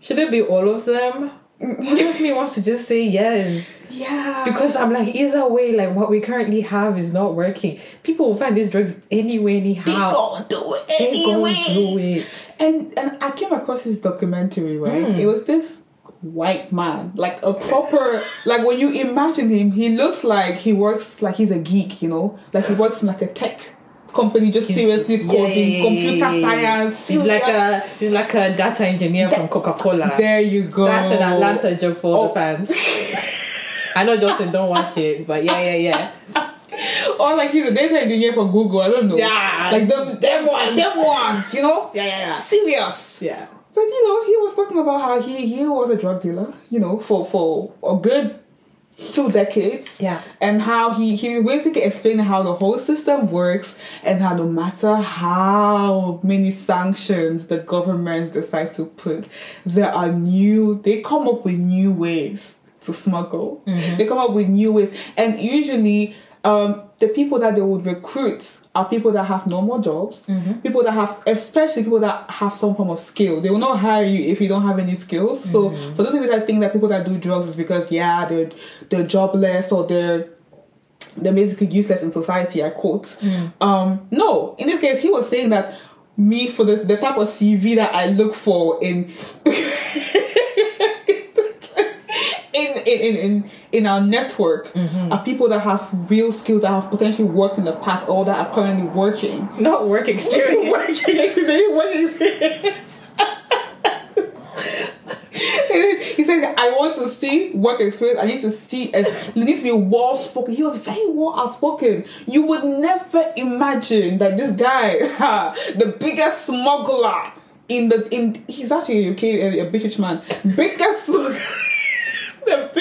Should 0.00 0.18
it 0.18 0.30
be 0.30 0.42
all 0.42 0.68
of 0.68 0.84
them? 0.84 1.30
Part 1.60 2.00
of 2.00 2.20
me 2.20 2.32
wants 2.32 2.54
to 2.54 2.62
just 2.62 2.88
say 2.88 3.02
yes. 3.04 3.68
Yeah. 3.90 4.44
Because 4.46 4.76
I'm 4.76 4.92
like, 4.92 5.14
either 5.14 5.46
way, 5.46 5.72
like 5.76 5.94
what 5.94 6.08
we 6.10 6.20
currently 6.20 6.62
have 6.62 6.96
is 6.96 7.12
not 7.12 7.34
working. 7.34 7.78
People 8.02 8.28
will 8.28 8.36
find 8.36 8.56
these 8.56 8.70
drugs 8.70 9.00
anyway, 9.10 9.58
anyhow. 9.58 9.84
they 9.84 9.92
gonna 9.92 10.46
do 10.48 10.74
it 10.74 10.84
anyway. 11.00 12.24
And 12.58 12.98
and 12.98 13.22
I 13.22 13.30
came 13.32 13.52
across 13.52 13.84
this 13.84 13.98
documentary, 14.00 14.78
right? 14.78 15.12
Hmm. 15.12 15.18
It 15.18 15.26
was 15.26 15.44
this 15.44 15.82
white 16.22 16.70
man, 16.72 17.12
like 17.14 17.42
a 17.42 17.52
proper 17.54 18.22
like 18.46 18.64
when 18.66 18.78
you 18.78 18.90
imagine 19.08 19.48
him, 19.48 19.72
he 19.72 19.96
looks 19.96 20.22
like 20.24 20.56
he 20.56 20.72
works 20.72 21.22
like 21.22 21.36
he's 21.36 21.50
a 21.50 21.58
geek, 21.58 22.02
you 22.02 22.08
know? 22.08 22.38
Like 22.52 22.66
he 22.66 22.74
works 22.74 23.02
in 23.02 23.08
like 23.08 23.22
a 23.22 23.26
tech 23.26 23.74
company 24.12 24.50
just 24.50 24.66
seriously 24.68 25.22
Yeah, 25.22 25.28
coding 25.32 25.72
yeah, 25.72 25.82
computer 25.84 26.16
yeah, 26.16 26.40
science. 26.40 27.08
He's 27.08 27.22
like 27.24 27.44
a 27.44 27.80
he's 27.98 28.10
like 28.12 28.34
a 28.34 28.56
data 28.56 28.86
engineer 28.86 29.30
from 29.30 29.48
Coca 29.48 29.72
Cola. 29.74 30.12
There 30.16 30.40
you 30.40 30.64
go. 30.68 30.84
That's 30.84 31.10
an 31.14 31.22
Atlanta 31.22 31.76
joke 31.76 31.98
for 31.98 32.14
all 32.16 32.24
Oh. 32.24 32.28
the 32.28 32.34
fans. 32.34 32.70
I 33.96 34.04
know 34.04 34.16
Justin 34.16 34.52
don't 34.52 34.68
watch 34.68 34.96
it, 34.98 35.26
but 35.26 35.42
yeah, 35.44 35.60
yeah, 35.74 36.10
yeah. 36.34 36.50
Or 37.20 37.36
like 37.36 37.50
he's 37.50 37.66
a 37.68 37.74
data 37.74 38.00
engineer 38.00 38.32
for 38.32 38.50
Google. 38.50 38.80
I 38.80 38.88
don't 38.88 39.08
know. 39.08 39.16
Yeah, 39.16 39.68
like 39.72 39.88
them, 39.88 40.18
them 40.20 40.46
ones, 40.46 40.76
them 40.76 40.98
ones. 41.06 41.54
You 41.54 41.62
know. 41.62 41.90
Yeah, 41.94 42.04
yeah, 42.06 42.18
yeah. 42.18 42.36
Serious. 42.38 43.22
Yeah. 43.22 43.46
But 43.80 43.86
you 43.86 44.08
know, 44.08 44.26
he 44.26 44.36
was 44.36 44.54
talking 44.54 44.78
about 44.78 45.00
how 45.00 45.22
he 45.22 45.46
he 45.46 45.66
was 45.66 45.88
a 45.88 45.96
drug 45.96 46.20
dealer. 46.20 46.52
You 46.68 46.80
know, 46.80 47.00
for 47.00 47.24
for 47.24 47.72
a 47.82 47.96
good 47.96 48.38
two 49.12 49.32
decades. 49.32 50.02
Yeah. 50.02 50.20
And 50.38 50.60
how 50.60 50.92
he 50.92 51.16
he 51.16 51.42
basically 51.42 51.84
explained 51.84 52.20
how 52.20 52.42
the 52.42 52.52
whole 52.52 52.78
system 52.78 53.28
works 53.28 53.78
and 54.04 54.20
how 54.20 54.34
no 54.34 54.46
matter 54.46 54.96
how 54.96 56.20
many 56.22 56.50
sanctions 56.50 57.46
the 57.46 57.60
governments 57.60 58.32
decide 58.32 58.72
to 58.72 58.84
put, 58.84 59.30
there 59.64 59.90
are 59.90 60.12
new. 60.12 60.82
They 60.82 61.00
come 61.00 61.26
up 61.26 61.46
with 61.46 61.58
new 61.58 61.90
ways 61.90 62.60
to 62.82 62.92
smuggle. 62.92 63.62
They 63.96 64.04
come 64.06 64.18
up 64.18 64.32
with 64.32 64.48
new 64.48 64.72
ways, 64.72 64.94
and 65.16 65.40
usually. 65.40 66.14
Um, 66.44 66.82
the 67.00 67.08
people 67.08 67.38
that 67.38 67.54
they 67.54 67.62
would 67.62 67.84
recruit 67.86 68.58
are 68.74 68.86
people 68.88 69.10
that 69.12 69.24
have 69.24 69.46
normal 69.46 69.78
jobs, 69.78 70.26
mm-hmm. 70.26 70.60
people 70.60 70.82
that 70.84 70.92
have, 70.92 71.22
especially 71.26 71.82
people 71.82 71.98
that 71.98 72.30
have 72.30 72.52
some 72.52 72.74
form 72.74 72.90
of 72.90 73.00
skill. 73.00 73.40
They 73.40 73.50
will 73.50 73.58
not 73.58 73.78
hire 73.78 74.04
you 74.04 74.30
if 74.30 74.40
you 74.40 74.48
don't 74.48 74.62
have 74.62 74.78
any 74.78 74.94
skills. 74.94 75.42
So, 75.42 75.70
mm-hmm. 75.70 75.96
for 75.96 76.02
those 76.02 76.14
of 76.14 76.22
you 76.22 76.28
that 76.28 76.46
think 76.46 76.60
that 76.60 76.74
people 76.74 76.88
that 76.88 77.06
do 77.06 77.18
drugs 77.18 77.48
is 77.48 77.56
because 77.56 77.90
yeah 77.90 78.26
they're 78.26 78.50
they're 78.90 79.06
jobless 79.06 79.72
or 79.72 79.86
they're 79.86 80.28
they're 81.16 81.32
basically 81.32 81.68
useless 81.68 82.02
in 82.02 82.10
society. 82.10 82.62
I 82.62 82.70
quote. 82.70 83.04
Mm. 83.04 83.52
Um, 83.62 84.06
no, 84.10 84.54
in 84.58 84.66
this 84.66 84.80
case, 84.80 85.00
he 85.00 85.08
was 85.08 85.28
saying 85.28 85.48
that 85.50 85.78
me 86.18 86.48
for 86.48 86.64
the 86.64 86.76
the 86.76 86.98
type 86.98 87.16
of 87.16 87.28
CV 87.28 87.76
that 87.76 87.94
I 87.94 88.06
look 88.06 88.34
for 88.34 88.78
in. 88.82 89.10
In, 92.90 93.16
in, 93.16 93.50
in, 93.70 93.86
our 93.86 94.00
network 94.00 94.72
mm-hmm. 94.72 95.12
are 95.12 95.22
people 95.24 95.48
that 95.50 95.60
have 95.60 96.10
real 96.10 96.32
skills 96.32 96.62
that 96.62 96.70
have 96.70 96.90
potentially 96.90 97.28
worked 97.28 97.56
in 97.56 97.64
the 97.64 97.76
past 97.76 98.08
or 98.08 98.24
that 98.24 98.36
are 98.36 98.52
currently 98.52 98.86
working. 98.88 99.48
Not 99.60 99.86
work 99.88 100.08
experience. 100.08 100.70
working 100.72 101.18
experience. 101.18 101.72
Working 101.72 102.04
experience. 102.04 103.06
he 106.16 106.24
said, 106.24 106.54
I 106.58 106.70
want 106.70 106.96
to 106.96 107.08
see 107.08 107.52
work 107.52 107.80
experience. 107.80 108.20
I 108.20 108.26
need 108.26 108.40
to 108.42 108.50
see, 108.50 108.92
uh, 108.92 108.98
as 108.98 109.28
it 109.28 109.36
needs 109.36 109.62
to 109.62 109.64
be 109.64 109.86
well 109.86 110.16
spoken. 110.16 110.54
He 110.54 110.62
was 110.62 110.76
very 110.78 111.08
well 111.08 111.38
outspoken. 111.38 112.04
You 112.26 112.46
would 112.46 112.64
never 112.64 113.32
imagine 113.36 114.18
that 114.18 114.36
this 114.36 114.52
guy, 114.52 114.98
the 115.76 115.96
biggest 115.98 116.46
smuggler 116.46 117.32
in 117.68 117.88
the, 117.88 118.08
in, 118.12 118.44
he's 118.48 118.72
actually 118.72 119.06
a 119.06 119.12
UK, 119.12 119.22
a, 119.22 119.60
a 119.60 119.70
British 119.70 119.98
man, 119.98 120.22
biggest 120.56 121.06
smuggler. 121.06 121.40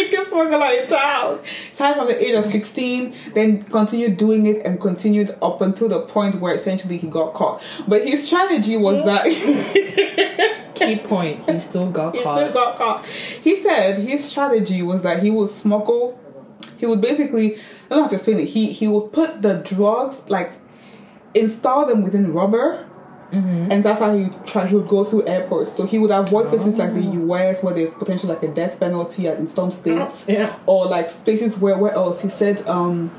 Biggest 0.10 0.32
smuggler 0.32 0.82
in 0.82 0.88
town. 0.88 1.40
Started 1.72 2.00
from 2.00 2.08
the 2.08 2.24
age 2.24 2.36
of 2.36 2.46
16, 2.46 3.16
then 3.34 3.64
continued 3.64 4.18
doing 4.18 4.46
it 4.46 4.66
and 4.66 4.80
continued 4.80 5.36
up 5.42 5.62
until 5.62 5.90
the 5.90 6.02
point 6.02 6.40
where 6.40 6.54
essentially 6.54 6.98
he 6.98 7.08
got 7.08 7.34
caught. 7.34 7.62
But 7.88 8.08
his 8.08 8.26
strategy 8.26 8.78
was 8.78 9.04
that 9.06 9.26
Key 10.76 10.98
point, 10.98 11.50
he 11.50 11.60
still 11.60 11.92
got 11.92 12.16
he 12.16 12.24
caught. 12.24 12.38
still 12.38 12.54
got 12.54 12.78
caught. 12.78 13.06
He 13.06 13.56
said 13.58 13.98
his 13.98 14.24
strategy 14.24 14.82
was 14.82 15.02
that 15.02 15.22
he 15.22 15.30
would 15.30 15.50
smuggle, 15.50 16.18
he 16.78 16.86
would 16.86 17.02
basically, 17.02 17.58
I 17.58 17.60
don't 17.90 18.04
how 18.04 18.08
to 18.08 18.16
explain 18.16 18.40
it, 18.40 18.46
he, 18.46 18.72
he 18.72 18.88
would 18.88 19.12
put 19.12 19.42
the 19.42 19.56
drugs, 19.56 20.30
like, 20.30 20.54
install 21.34 21.86
them 21.86 22.04
within 22.04 22.32
rubber. 22.34 22.89
Mm-hmm. 23.32 23.72
And 23.72 23.84
that's 23.86 24.00
how 24.00 24.16
he 24.18 24.30
try. 24.46 24.66
He 24.66 24.76
would 24.76 24.88
go 24.88 25.04
through 25.04 25.28
airports, 25.28 25.72
so 25.74 25.86
he 25.86 26.00
would 26.00 26.12
avoid 26.12 26.50
places 26.50 26.78
like 26.78 26.94
the 26.96 27.02
Oh. 27.08 27.14
U.S. 27.28 27.62
where 27.64 27.74
there's 27.74 27.92
potentially 27.92 28.34
like 28.34 28.42
a 28.44 28.48
death 28.48 28.80
penalty 28.80 29.28
in 29.28 29.46
some 29.48 29.70
states, 29.72 30.26
Yeah. 30.28 30.56
or 30.66 30.88
like 30.88 31.10
places 31.24 31.60
where 31.60 31.78
where 31.78 31.92
else? 31.94 32.22
He 32.22 32.30
said 32.30 32.68
um, 32.68 33.12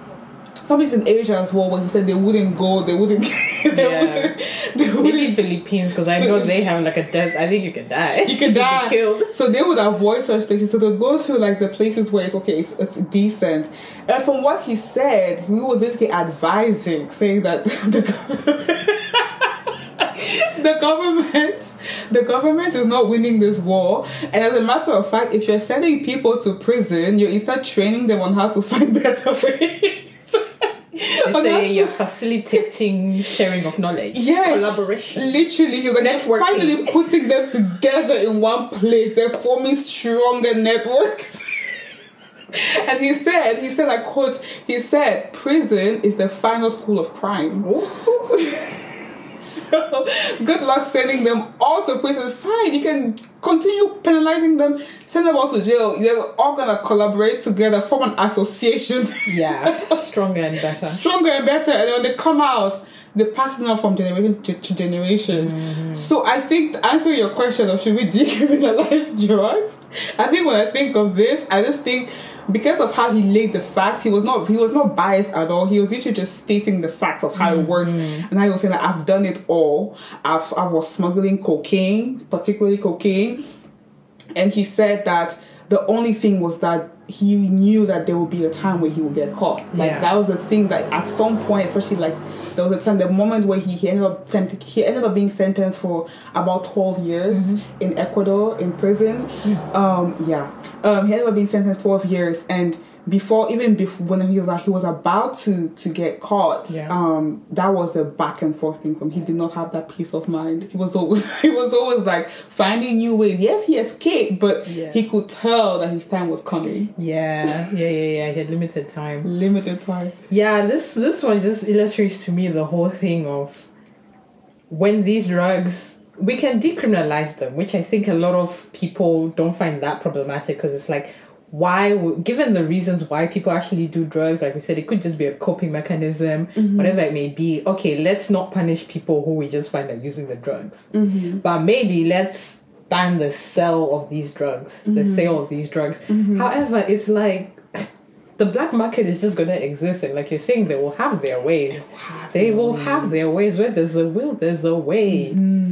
some 0.55 0.79
places 0.79 1.01
in 1.01 1.07
Asia 1.09 1.39
as 1.39 1.53
well. 1.53 1.71
Where 1.71 1.81
he 1.81 1.89
said 1.89 2.07
they 2.09 2.15
wouldn't 2.15 2.59
go, 2.59 2.83
they 2.83 2.95
wouldn't, 2.95 3.23
they 3.65 3.71
Yeah. 3.77 4.15
wouldn't, 4.15 5.03
Maybe 5.03 5.33
Philippines, 5.35 5.91
because 5.91 6.09
I 6.09 6.21
know 6.21 6.41
they 6.41 6.63
have 6.63 6.83
like 6.83 6.97
a 6.97 7.11
death. 7.11 7.37
I 7.39 7.47
think 7.47 7.65
you 7.65 7.73
can 7.73 7.89
die. 7.89 8.23
you 8.23 8.37
can 8.37 8.53
die. 8.67 8.89
killed. 8.89 9.23
So 9.33 9.49
they 9.49 9.63
would 9.63 9.79
avoid 9.79 10.25
such 10.25 10.47
places. 10.49 10.71
So 10.73 10.79
they'd 10.79 10.99
go 10.99 11.19
through 11.19 11.39
like 11.39 11.59
the 11.61 11.69
places 11.69 12.11
where 12.11 12.27
it's 12.27 12.35
okay, 12.35 12.59
it's, 12.61 12.73
it's 12.81 12.97
decent. 12.97 13.71
And 14.09 14.23
from 14.25 14.43
what 14.43 14.63
he 14.65 14.75
said, 14.77 15.41
he 15.43 15.53
was 15.53 15.79
basically 15.79 16.11
advising, 16.11 17.11
saying 17.11 17.43
that 17.43 17.65
the 17.65 18.91
the 20.63 20.79
government 20.81 21.75
the 22.11 22.23
government 22.23 22.75
is 22.75 22.87
not 22.87 23.09
winning 23.09 23.39
this 23.39 23.59
war 23.59 24.07
and 24.23 24.37
as 24.37 24.55
a 24.55 24.63
matter 24.63 24.93
of 24.93 25.09
fact 25.11 25.33
if 25.33 25.47
you're 25.49 25.61
sending 25.61 26.05
people 26.05 26.39
to 26.39 26.55
prison 26.55 27.19
you're 27.19 27.31
instead 27.31 27.65
training 27.65 28.07
them 28.07 28.21
on 28.21 28.35
how 28.35 28.49
to 28.49 28.63
find 28.63 28.95
better 29.03 29.31
ways 29.31 29.97
They 30.93 31.33
say 31.33 31.73
you're 31.73 31.87
facilitating 31.87 33.23
sharing 33.23 33.65
of 33.65 33.79
knowledge. 33.79 34.19
Yes. 34.19 34.59
Collaboration. 34.59 35.23
Literally, 35.33 35.81
he 35.81 35.89
was 35.89 35.95
like, 35.95 36.05
they're 36.05 36.19
Networking. 36.19 36.41
finally 36.41 36.87
putting 36.93 37.29
them 37.29 37.49
together 37.51 38.15
in 38.17 38.41
one 38.41 38.69
place. 38.69 39.15
They're 39.15 39.31
forming 39.31 39.77
stronger 39.77 40.55
networks. 40.55 41.49
and 42.89 43.01
he 43.01 43.15
said, 43.15 43.61
he 43.61 43.71
said, 43.71 43.89
I 43.89 43.99
quote, 44.03 44.37
he 44.67 44.81
said, 44.81 45.33
prison 45.33 46.03
is 46.03 46.17
the 46.17 46.29
final 46.29 46.71
school 46.71 46.99
of 46.99 47.11
crime. 47.15 47.65
So 49.71 50.07
good 50.45 50.63
luck 50.63 50.85
sending 50.85 51.25
them 51.25 51.55
all 51.61 51.85
to 51.87 51.99
prison. 51.99 52.31
Fine, 52.31 52.75
you 52.75 52.83
can 52.83 53.19
continue 53.41 53.95
penalizing 54.03 54.57
them, 54.57 54.83
send 55.07 55.27
them 55.27 55.37
all 55.37 55.51
to 55.51 55.63
jail. 55.63 55.99
They're 55.99 56.23
all 56.39 56.57
gonna 56.57 56.79
collaborate 56.85 57.41
together, 57.41 57.81
form 57.81 58.11
an 58.11 58.19
association. 58.19 59.07
Yeah. 59.27 59.95
Stronger 59.97 60.43
and 60.43 60.61
better. 60.61 60.87
stronger 60.87 61.31
and 61.31 61.47
better. 61.47 61.71
And 61.73 61.91
when 61.91 62.03
they 62.03 62.15
come 62.15 62.41
out, 62.41 62.85
they're 63.15 63.33
passing 63.33 63.67
on 63.67 63.79
from 63.79 63.97
generation 63.97 64.43
to, 64.43 64.75
generation. 64.75 65.49
Mm-hmm. 65.49 65.95
So 65.95 66.27
I 66.27 66.41
think 66.41 66.75
to 66.75 66.87
answer 66.87 67.13
your 67.13 67.31
question 67.31 67.69
of 67.69 67.81
should 67.81 67.97
we 67.97 68.07
decriminalize 68.11 69.27
drugs, 69.27 69.85
I 70.19 70.29
think 70.29 70.47
when 70.47 70.57
I 70.57 70.71
think 70.71 70.97
of 70.97 71.17
this, 71.17 71.47
I 71.51 71.63
just 71.63 71.83
think 71.83 72.11
because 72.53 72.81
of 72.81 72.95
how 72.95 73.13
he 73.13 73.23
laid 73.23 73.53
the 73.53 73.61
facts, 73.61 74.03
he 74.03 74.11
was 74.11 74.25
not 74.25 74.47
he 74.49 74.57
was 74.57 74.73
not 74.73 74.97
biased 74.97 75.31
at 75.31 75.51
all. 75.51 75.67
He 75.67 75.81
was 75.81 75.91
literally 75.91 76.15
just 76.15 76.41
stating 76.45 76.81
the 76.81 76.89
facts 76.89 77.23
of 77.23 77.37
how 77.37 77.55
it 77.55 77.67
works. 77.67 77.93
Mm-hmm. 77.93 78.29
And 78.31 78.41
I 78.41 78.49
was 78.49 78.61
saying 78.61 78.73
that 78.73 78.83
I've 78.83 79.07
done 79.07 79.27
it 79.27 79.45
all. 79.49 79.97
I've 80.25 80.53
I 80.55 80.67
was 80.67 80.93
smuggling 80.93 81.43
cocaine, 81.43 82.21
particularly 82.27 82.79
cocaine. 82.79 83.45
And 84.37 84.53
he 84.53 84.65
said 84.65 85.05
that 85.07 85.39
the 85.71 85.85
only 85.87 86.13
thing 86.13 86.41
was 86.41 86.61
that 86.61 86.91
he 87.07 87.37
knew 87.37 87.87
that 87.87 88.07
there 88.07 88.17
would 88.19 88.31
be 88.31 88.45
a 88.45 88.51
time 88.51 88.81
where 88.81 88.91
he 88.91 89.01
would 89.01 89.15
get 89.15 89.35
caught. 89.35 89.61
Like 89.75 89.91
Yeah. 89.91 90.01
that 90.01 90.15
was 90.17 90.27
the 90.27 90.37
thing 90.37 90.69
that 90.69 90.83
at 90.93 91.09
some 91.09 91.39
point, 91.47 91.65
especially 91.67 91.97
like 91.97 92.15
there 92.55 92.65
was 92.65 92.73
a 92.73 92.81
time, 92.81 92.99
the 92.99 93.09
moment 93.09 93.47
where 93.47 93.59
he, 93.59 93.73
he 93.73 93.89
ended 93.89 94.05
up 94.05 94.27
sent, 94.27 94.63
he 94.63 94.85
ended 94.85 95.05
up 95.05 95.15
being 95.15 95.29
sentenced 95.29 95.79
for 95.79 96.07
about 96.35 96.65
twelve 96.65 96.99
years 97.05 97.51
in 97.81 97.97
Ecuador 97.97 98.59
in 98.61 98.73
prison. 98.75 99.29
Um, 99.75 100.15
yeah, 100.27 100.51
um, 100.85 101.07
he 101.07 101.13
ended 101.15 101.29
up 101.29 101.35
being 101.35 101.47
sentenced 101.47 101.81
twelve 101.83 102.05
years, 102.05 102.47
and 102.49 102.77
before 103.11 103.51
even 103.53 103.75
before 103.75 104.07
when 104.07 104.21
he 104.29 104.39
was 104.39 104.49
like 104.49 104.63
he 104.63 104.71
was 104.71 104.85
about 104.85 105.37
to 105.39 105.69
to 105.83 105.89
get 105.91 106.21
caught, 106.21 106.71
Yeah. 106.71 106.89
um, 106.91 107.43
that 107.51 107.69
was 107.69 107.97
a 107.97 108.05
back 108.05 108.41
and 108.43 108.55
forth 108.57 108.83
thing 108.83 108.95
from 108.95 109.11
him. 109.11 109.21
He 109.21 109.27
did 109.27 109.35
not 109.37 109.53
have 109.55 109.73
that 109.73 109.89
peace 109.89 110.15
of 110.15 110.29
mind. 110.29 110.65
He 110.65 110.77
was 110.79 110.97
always 110.97 111.25
he 111.47 111.51
was 111.51 111.75
always 111.75 112.01
like 112.07 112.29
finding 112.31 112.99
new 112.99 113.15
ways. 113.17 113.39
Yes, 113.41 113.67
he 113.67 113.77
escaped, 113.77 114.39
but 114.41 114.67
Yeah. 114.69 114.93
he 114.93 115.09
could 115.09 115.29
tell 115.29 115.79
that 115.81 115.91
his 115.91 116.07
time 116.07 116.31
was 116.31 116.43
coming. 116.43 116.95
Yeah, 116.97 117.69
yeah, 117.73 117.89
yeah, 117.89 117.89
yeah. 118.19 118.33
He 118.33 118.39
had 118.39 118.51
limited 118.51 118.89
time. 118.89 119.25
Limited 119.39 119.81
time. 119.81 120.13
Yeah, 120.31 120.65
this 120.67 120.95
this 120.95 121.23
one 121.23 121.41
just 121.41 121.65
illustrates 121.69 122.25
to 122.27 122.33
me 122.33 122.49
the 122.49 122.65
whole 122.65 122.89
thing 122.91 123.27
of 123.27 123.67
when 124.69 125.03
these 125.05 125.27
drugs 125.29 125.99
we 126.19 126.37
can 126.37 126.61
decriminalize 126.61 127.39
them, 127.39 127.57
which 127.57 127.75
I 127.75 127.83
think 127.83 128.07
a 128.07 128.13
lot 128.13 128.35
of 128.35 128.71
people 128.75 129.29
don't 129.31 129.57
find 129.57 129.83
that 129.83 130.03
problematic 130.03 130.59
because 130.59 130.75
it's 130.75 130.91
like 130.91 131.15
why 131.51 131.97
given 132.23 132.53
the 132.55 132.65
reasons 132.65 133.09
why 133.11 133.27
people 133.27 133.51
actually 133.53 133.87
do 133.87 134.05
drugs 134.05 134.41
like 134.41 134.55
we 134.55 134.61
said 134.61 134.79
it 134.79 134.87
could 134.87 135.03
just 135.03 135.19
be 135.19 135.27
a 135.27 135.35
coping 135.35 135.73
mechanism 135.73 136.47
mm-hmm. 136.47 136.77
whatever 136.77 137.01
it 137.01 137.13
may 137.13 137.29
be. 137.29 137.63
Okay 137.67 137.99
let's 138.03 138.31
not 138.31 138.53
punish 138.53 138.87
people 138.89 139.25
who 139.25 139.35
we 139.35 139.49
just 139.49 139.71
find 139.71 139.91
are 139.91 139.97
using 139.97 140.29
the 140.29 140.37
drugs. 140.37 140.89
Mm-hmm. 140.93 141.39
But 141.39 141.61
maybe 141.61 142.05
let's 142.05 142.63
ban 142.89 143.19
the 143.19 143.31
sale 143.31 143.95
of 143.95 144.11
these 144.11 144.35
drugs 144.35 144.85
the 144.85 144.91
mm-hmm. 144.91 145.15
sale 145.15 145.43
of 145.43 145.49
these 145.49 145.69
drugs. 145.69 146.01
However 146.07 146.79
it's 146.79 147.09
like 147.09 147.60
the 148.41 148.47
black 148.47 148.73
market 148.73 149.07
is 149.07 149.21
just 149.21 149.37
gonna 149.37 149.53
exist 149.53 150.03
and 150.03 150.15
like 150.15 150.31
you're 150.31 150.39
saying 150.39 150.67
they 150.67 150.75
will 150.75 150.93
have 150.93 151.23
their 151.23 151.41
ways 151.41 151.89
they 152.33 152.51
will 152.51 152.75
have 152.75 153.11
their 153.11 153.31
ways 153.31 153.59
where 153.59 153.71
there's 153.71 153.97
a 153.97 154.07
will 154.07 154.35
there's 154.35 154.65
a 154.65 154.75
way 154.75 155.31
mm-hmm. 155.31 155.71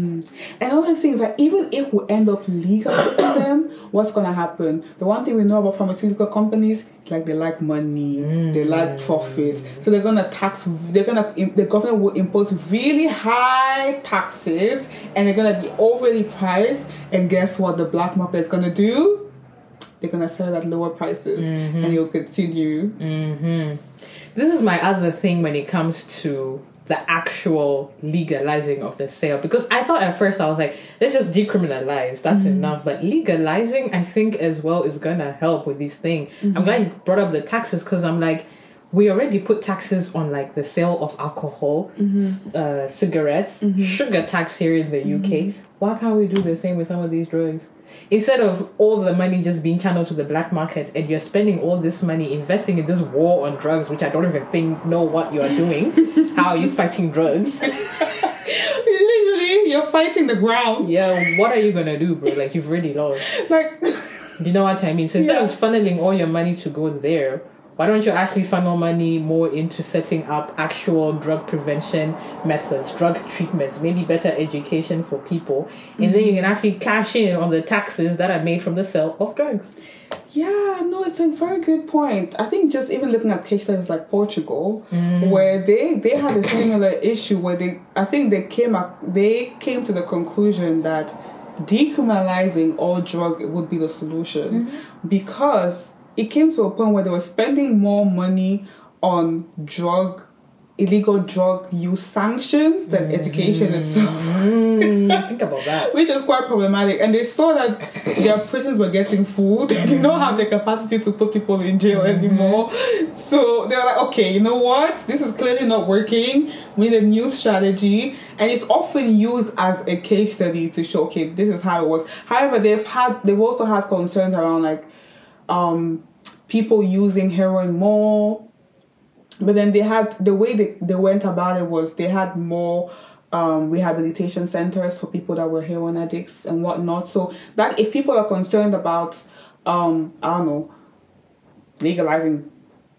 And 0.61 0.73
other 0.73 0.95
things 0.97 1.21
that 1.21 1.39
even 1.39 1.69
if 1.73 1.93
we 1.93 2.01
end 2.09 2.29
up 2.29 2.45
legalizing 2.49 3.17
them, 3.17 3.71
what's 3.91 4.13
gonna 4.13 4.33
happen? 4.33 4.85
The 4.99 5.05
one 5.05 5.25
thing 5.25 5.37
we 5.37 5.45
know 5.45 5.61
about 5.61 5.77
pharmaceutical 5.77 6.27
companies, 6.27 6.89
like 7.09 7.25
they 7.25 7.35
like 7.35 7.61
money, 7.61 8.21
they 8.53 8.65
like 8.65 8.91
mm. 8.91 9.07
profit, 9.07 9.59
so 9.83 9.91
they're 9.91 10.03
gonna 10.03 10.29
tax. 10.31 10.65
They're 10.67 11.05
gonna 11.05 11.33
the 11.35 11.67
government 11.67 12.03
will 12.03 12.15
impose 12.15 12.71
really 12.71 13.09
high 13.09 14.01
taxes, 14.03 14.91
and 15.15 15.29
they're 15.29 15.35
gonna 15.35 15.61
be 15.61 15.71
overly 15.79 16.25
priced. 16.25 16.89
And 17.13 17.31
guess 17.31 17.59
what? 17.59 17.79
The 17.79 17.85
black 17.85 18.17
market 18.17 18.39
is 18.39 18.49
gonna 18.49 18.75
do? 18.75 19.28
They're 20.01 20.11
gonna 20.11 20.29
sell 20.29 20.55
it 20.55 20.57
at 20.57 20.67
lower 20.67 20.91
prices, 20.91 21.45
mm-hmm. 21.45 21.85
and 21.85 21.93
you'll 21.93 22.09
continue. 22.09 22.91
Mm-hmm. 22.91 23.77
This 24.35 24.55
is 24.55 24.63
my 24.63 24.81
other 24.81 25.11
thing 25.11 25.43
when 25.43 25.57
it 25.57 25.67
comes 25.67 26.23
to 26.23 26.65
the 26.89 27.11
actual 27.11 27.93
legalizing 28.03 28.83
of 28.83 28.97
the 28.97 29.07
sale 29.07 29.39
because 29.39 29.67
I 29.71 29.83
thought 29.85 30.03
at 30.03 30.19
first 30.19 30.41
I 30.41 30.49
was 30.49 30.59
like, 30.59 30.77
let's 31.01 31.13
just 31.13 31.33
decriminalize, 31.33 32.23
that's 32.23 32.41
mm-hmm. 32.41 32.49
enough. 32.49 32.85
But 32.85 33.05
legalizing, 33.05 33.95
I 33.95 34.03
think 34.03 34.37
as 34.37 34.63
well 34.63 34.83
is 34.85 34.99
gonna 34.99 35.33
help 35.33 35.67
with 35.67 35.79
these 35.79 35.97
things. 35.97 36.33
I'm 36.43 36.65
glad 36.65 36.81
you 36.81 36.87
brought 37.05 37.19
up 37.19 37.33
the 37.33 37.43
taxes 37.43 37.85
because 37.85 38.05
I'm 38.05 38.21
like, 38.21 38.47
we 38.91 39.11
already 39.11 39.39
put 39.39 39.61
taxes 39.61 40.15
on 40.15 40.31
like 40.31 40.55
the 40.55 40.65
sale 40.65 40.99
of 41.03 41.15
alcohol, 41.19 41.93
s- 41.99 42.47
uh, 42.55 42.89
cigarettes, 42.89 43.63
sugar 43.83 44.23
tax 44.23 44.59
here 44.59 44.75
in 44.75 44.91
the 44.91 45.03
UK. 45.15 45.55
Why 45.79 45.97
can't 45.97 46.17
we 46.17 46.27
do 46.27 46.43
the 46.43 46.57
same 46.57 46.77
with 46.77 46.89
some 46.89 47.01
of 47.01 47.11
these 47.11 47.29
drugs? 47.29 47.71
Instead 48.11 48.41
of 48.41 48.69
all 48.79 49.01
the 49.01 49.13
money 49.15 49.43
just 49.43 49.63
being 49.63 49.79
channeled 49.79 50.09
to 50.09 50.15
the 50.15 50.25
black 50.25 50.53
market 50.53 50.91
and 50.97 51.09
you're 51.09 51.21
spending 51.21 51.61
all 51.61 51.79
this 51.79 52.03
money 52.03 52.33
investing 52.35 52.79
in 52.79 52.87
this 52.87 53.01
war 53.01 53.47
on 53.47 53.57
drugs, 53.57 53.89
which 53.89 54.03
I 54.03 54.09
don't 54.09 54.27
even 54.27 54.45
think 54.47 54.85
know 54.85 55.03
what 55.03 55.33
you're 55.33 55.49
doing. 55.49 55.93
How 56.37 56.51
are 56.51 56.57
you 56.57 56.69
fighting 56.71 57.13
drugs? 57.13 57.61
Literally, 58.87 59.71
you're 59.71 59.87
fighting 59.87 60.27
the 60.27 60.37
ground. 60.37 60.89
Yeah, 60.89 61.39
what 61.39 61.53
are 61.53 61.61
you 61.61 61.73
gonna 61.73 61.99
do, 61.99 62.15
bro? 62.15 62.33
Like 62.33 62.55
you've 62.55 62.69
already 62.69 62.95
lost. 62.95 63.23
Like, 63.51 63.81
You 64.41 64.53
know 64.53 64.63
what 64.65 64.83
I 64.85 64.93
mean? 64.93 65.09
So 65.09 65.19
instead 65.19 65.35
Yeah. 65.37 65.43
of 65.45 65.51
funneling 65.51 65.99
all 65.99 66.15
your 66.15 66.29
money 66.29 66.55
to 66.57 66.71
go 66.71 66.91
there, 66.91 67.43
why 67.79 67.87
don't 67.87 68.05
you 68.05 68.11
actually 68.11 68.43
funnel 68.43 68.77
money 68.77 69.21
more 69.21 69.49
into 69.49 69.85
setting 69.85 70.25
up 70.25 70.53
actual 70.59 71.13
drug 71.13 71.47
prevention 71.47 72.11
methods, 72.45 72.93
drug 72.93 73.17
treatments, 73.31 73.81
maybe 73.81 74.03
better 74.03 74.35
education 74.37 75.05
for 75.05 75.21
people, 75.21 75.71
and 75.97 76.13
then 76.13 76.25
you 76.25 76.33
can 76.33 76.45
actually 76.45 76.73
cash 76.73 77.15
in 77.15 77.37
on 77.37 77.51
the 77.51 77.63
taxes 77.63 78.17
that 78.17 78.33
are 78.33 78.43
made 78.43 78.65
from 78.65 78.75
the 78.75 78.83
sale 78.83 79.17
of 79.21 79.37
drugs. 79.37 79.77
Yeah, 80.33 80.81
no, 80.87 81.05
it's 81.05 81.21
a 81.21 81.31
very 81.31 81.61
good 81.61 81.87
point. 81.87 82.35
I 82.41 82.47
think 82.47 82.73
just 82.73 82.91
even 82.91 83.13
looking 83.13 83.31
at 83.31 83.45
case 83.45 83.63
studies 83.63 83.89
like 83.89 84.11
Portugal, 84.11 84.85
mm. 84.91 85.31
where 85.31 85.65
they 85.65 86.01
they 86.01 86.17
had 86.17 86.37
a 86.37 86.43
similar 86.43 86.91
issue 86.91 87.39
where 87.39 87.55
they 87.55 87.81
I 87.95 88.07
think 88.07 88.31
they 88.31 88.43
came 88.43 88.75
up 88.75 88.99
they 89.07 89.55
came 89.61 89.85
to 89.85 89.93
the 89.93 90.03
conclusion 90.03 90.83
that 90.83 91.17
decriminalizing 91.59 92.77
all 92.77 93.01
drug 93.01 93.41
would 93.41 93.71
be 93.71 93.79
the 93.79 93.89
solution 93.89 94.67
mm-hmm. 94.67 95.09
because 95.09 95.95
it 96.19 96.33
came 96.33 96.51
to 96.51 96.65
a 96.65 96.71
point 96.71 96.93
where 96.93 97.05
they 97.05 97.11
were 97.11 97.21
spending 97.21 97.79
more 97.79 98.05
money 98.05 98.65
on 99.01 99.49
drug 99.65 100.23
illegal 100.79 101.19
drug 101.19 101.67
use 101.73 102.01
sanctions 102.01 102.87
than 102.87 103.11
education 103.13 103.75
itself. 103.75 104.15
Mm, 104.39 105.29
think 105.29 105.43
about 105.43 105.65
that. 105.65 105.93
which 105.95 106.09
is 106.09 106.23
quite 106.23 106.47
problematic. 106.47 107.01
And 107.01 107.13
they 107.13 107.25
saw 107.25 107.55
that 107.55 107.93
their 108.05 108.39
prisons 108.39 108.79
were 108.79 108.91
getting 108.91 109.25
full. 109.25 109.67
They 109.79 109.87
did 109.87 110.03
not 110.03 110.21
have 110.21 110.37
the 110.37 110.47
capacity 110.47 111.01
to 111.01 111.11
put 111.11 111.33
people 111.33 111.61
in 111.61 111.81
jail 111.81 112.03
anymore. 112.03 112.71
So 113.11 113.67
they 113.67 113.75
were 113.75 113.85
like, 113.85 114.03
okay, 114.09 114.33
you 114.33 114.41
know 114.41 114.57
what? 114.57 114.99
This 115.09 115.21
is 115.21 115.33
clearly 115.33 115.67
not 115.67 115.89
working. 115.89 116.53
We 116.77 116.91
need 116.91 117.03
a 117.03 117.07
new 117.07 117.29
strategy. 117.31 118.17
And 118.39 118.49
it's 118.49 118.65
often 118.69 119.19
used 119.19 119.55
as 119.59 119.85
a 119.89 119.97
case 119.97 120.35
study 120.35 120.71
to 120.71 120.85
show, 120.85 121.07
okay, 121.07 121.29
this 121.29 121.49
is 121.49 121.63
how 121.63 121.85
it 121.85 121.89
works. 121.89 122.09
However, 122.27 122.61
they've 122.61 122.87
had, 122.87 123.21
they've 123.25 123.41
also 123.41 123.65
had 123.65 123.83
concerns 123.89 124.37
around 124.37 124.63
like, 124.63 124.85
um, 125.49 126.07
people 126.49 126.83
using 126.83 127.31
heroin 127.31 127.79
more 127.79 128.49
but 129.41 129.55
then 129.55 129.73
they 129.73 129.81
had 129.81 130.13
the 130.25 130.35
way 130.35 130.57
they, 130.57 130.77
they 130.81 130.95
went 130.95 131.25
about 131.25 131.61
it 131.61 131.67
was 131.67 131.95
they 131.95 132.09
had 132.09 132.37
more 132.37 132.91
um, 133.33 133.71
rehabilitation 133.71 134.47
centers 134.47 134.99
for 134.99 135.07
people 135.07 135.35
that 135.37 135.49
were 135.49 135.63
heroin 135.63 135.97
addicts 135.97 136.45
and 136.45 136.63
whatnot. 136.63 137.09
So 137.09 137.35
that 137.57 137.79
if 137.79 137.93
people 137.93 138.17
are 138.17 138.25
concerned 138.25 138.75
about 138.75 139.23
um, 139.67 140.15
I 140.23 140.39
don't 140.39 140.47
know 140.47 140.75
legalizing 141.81 142.51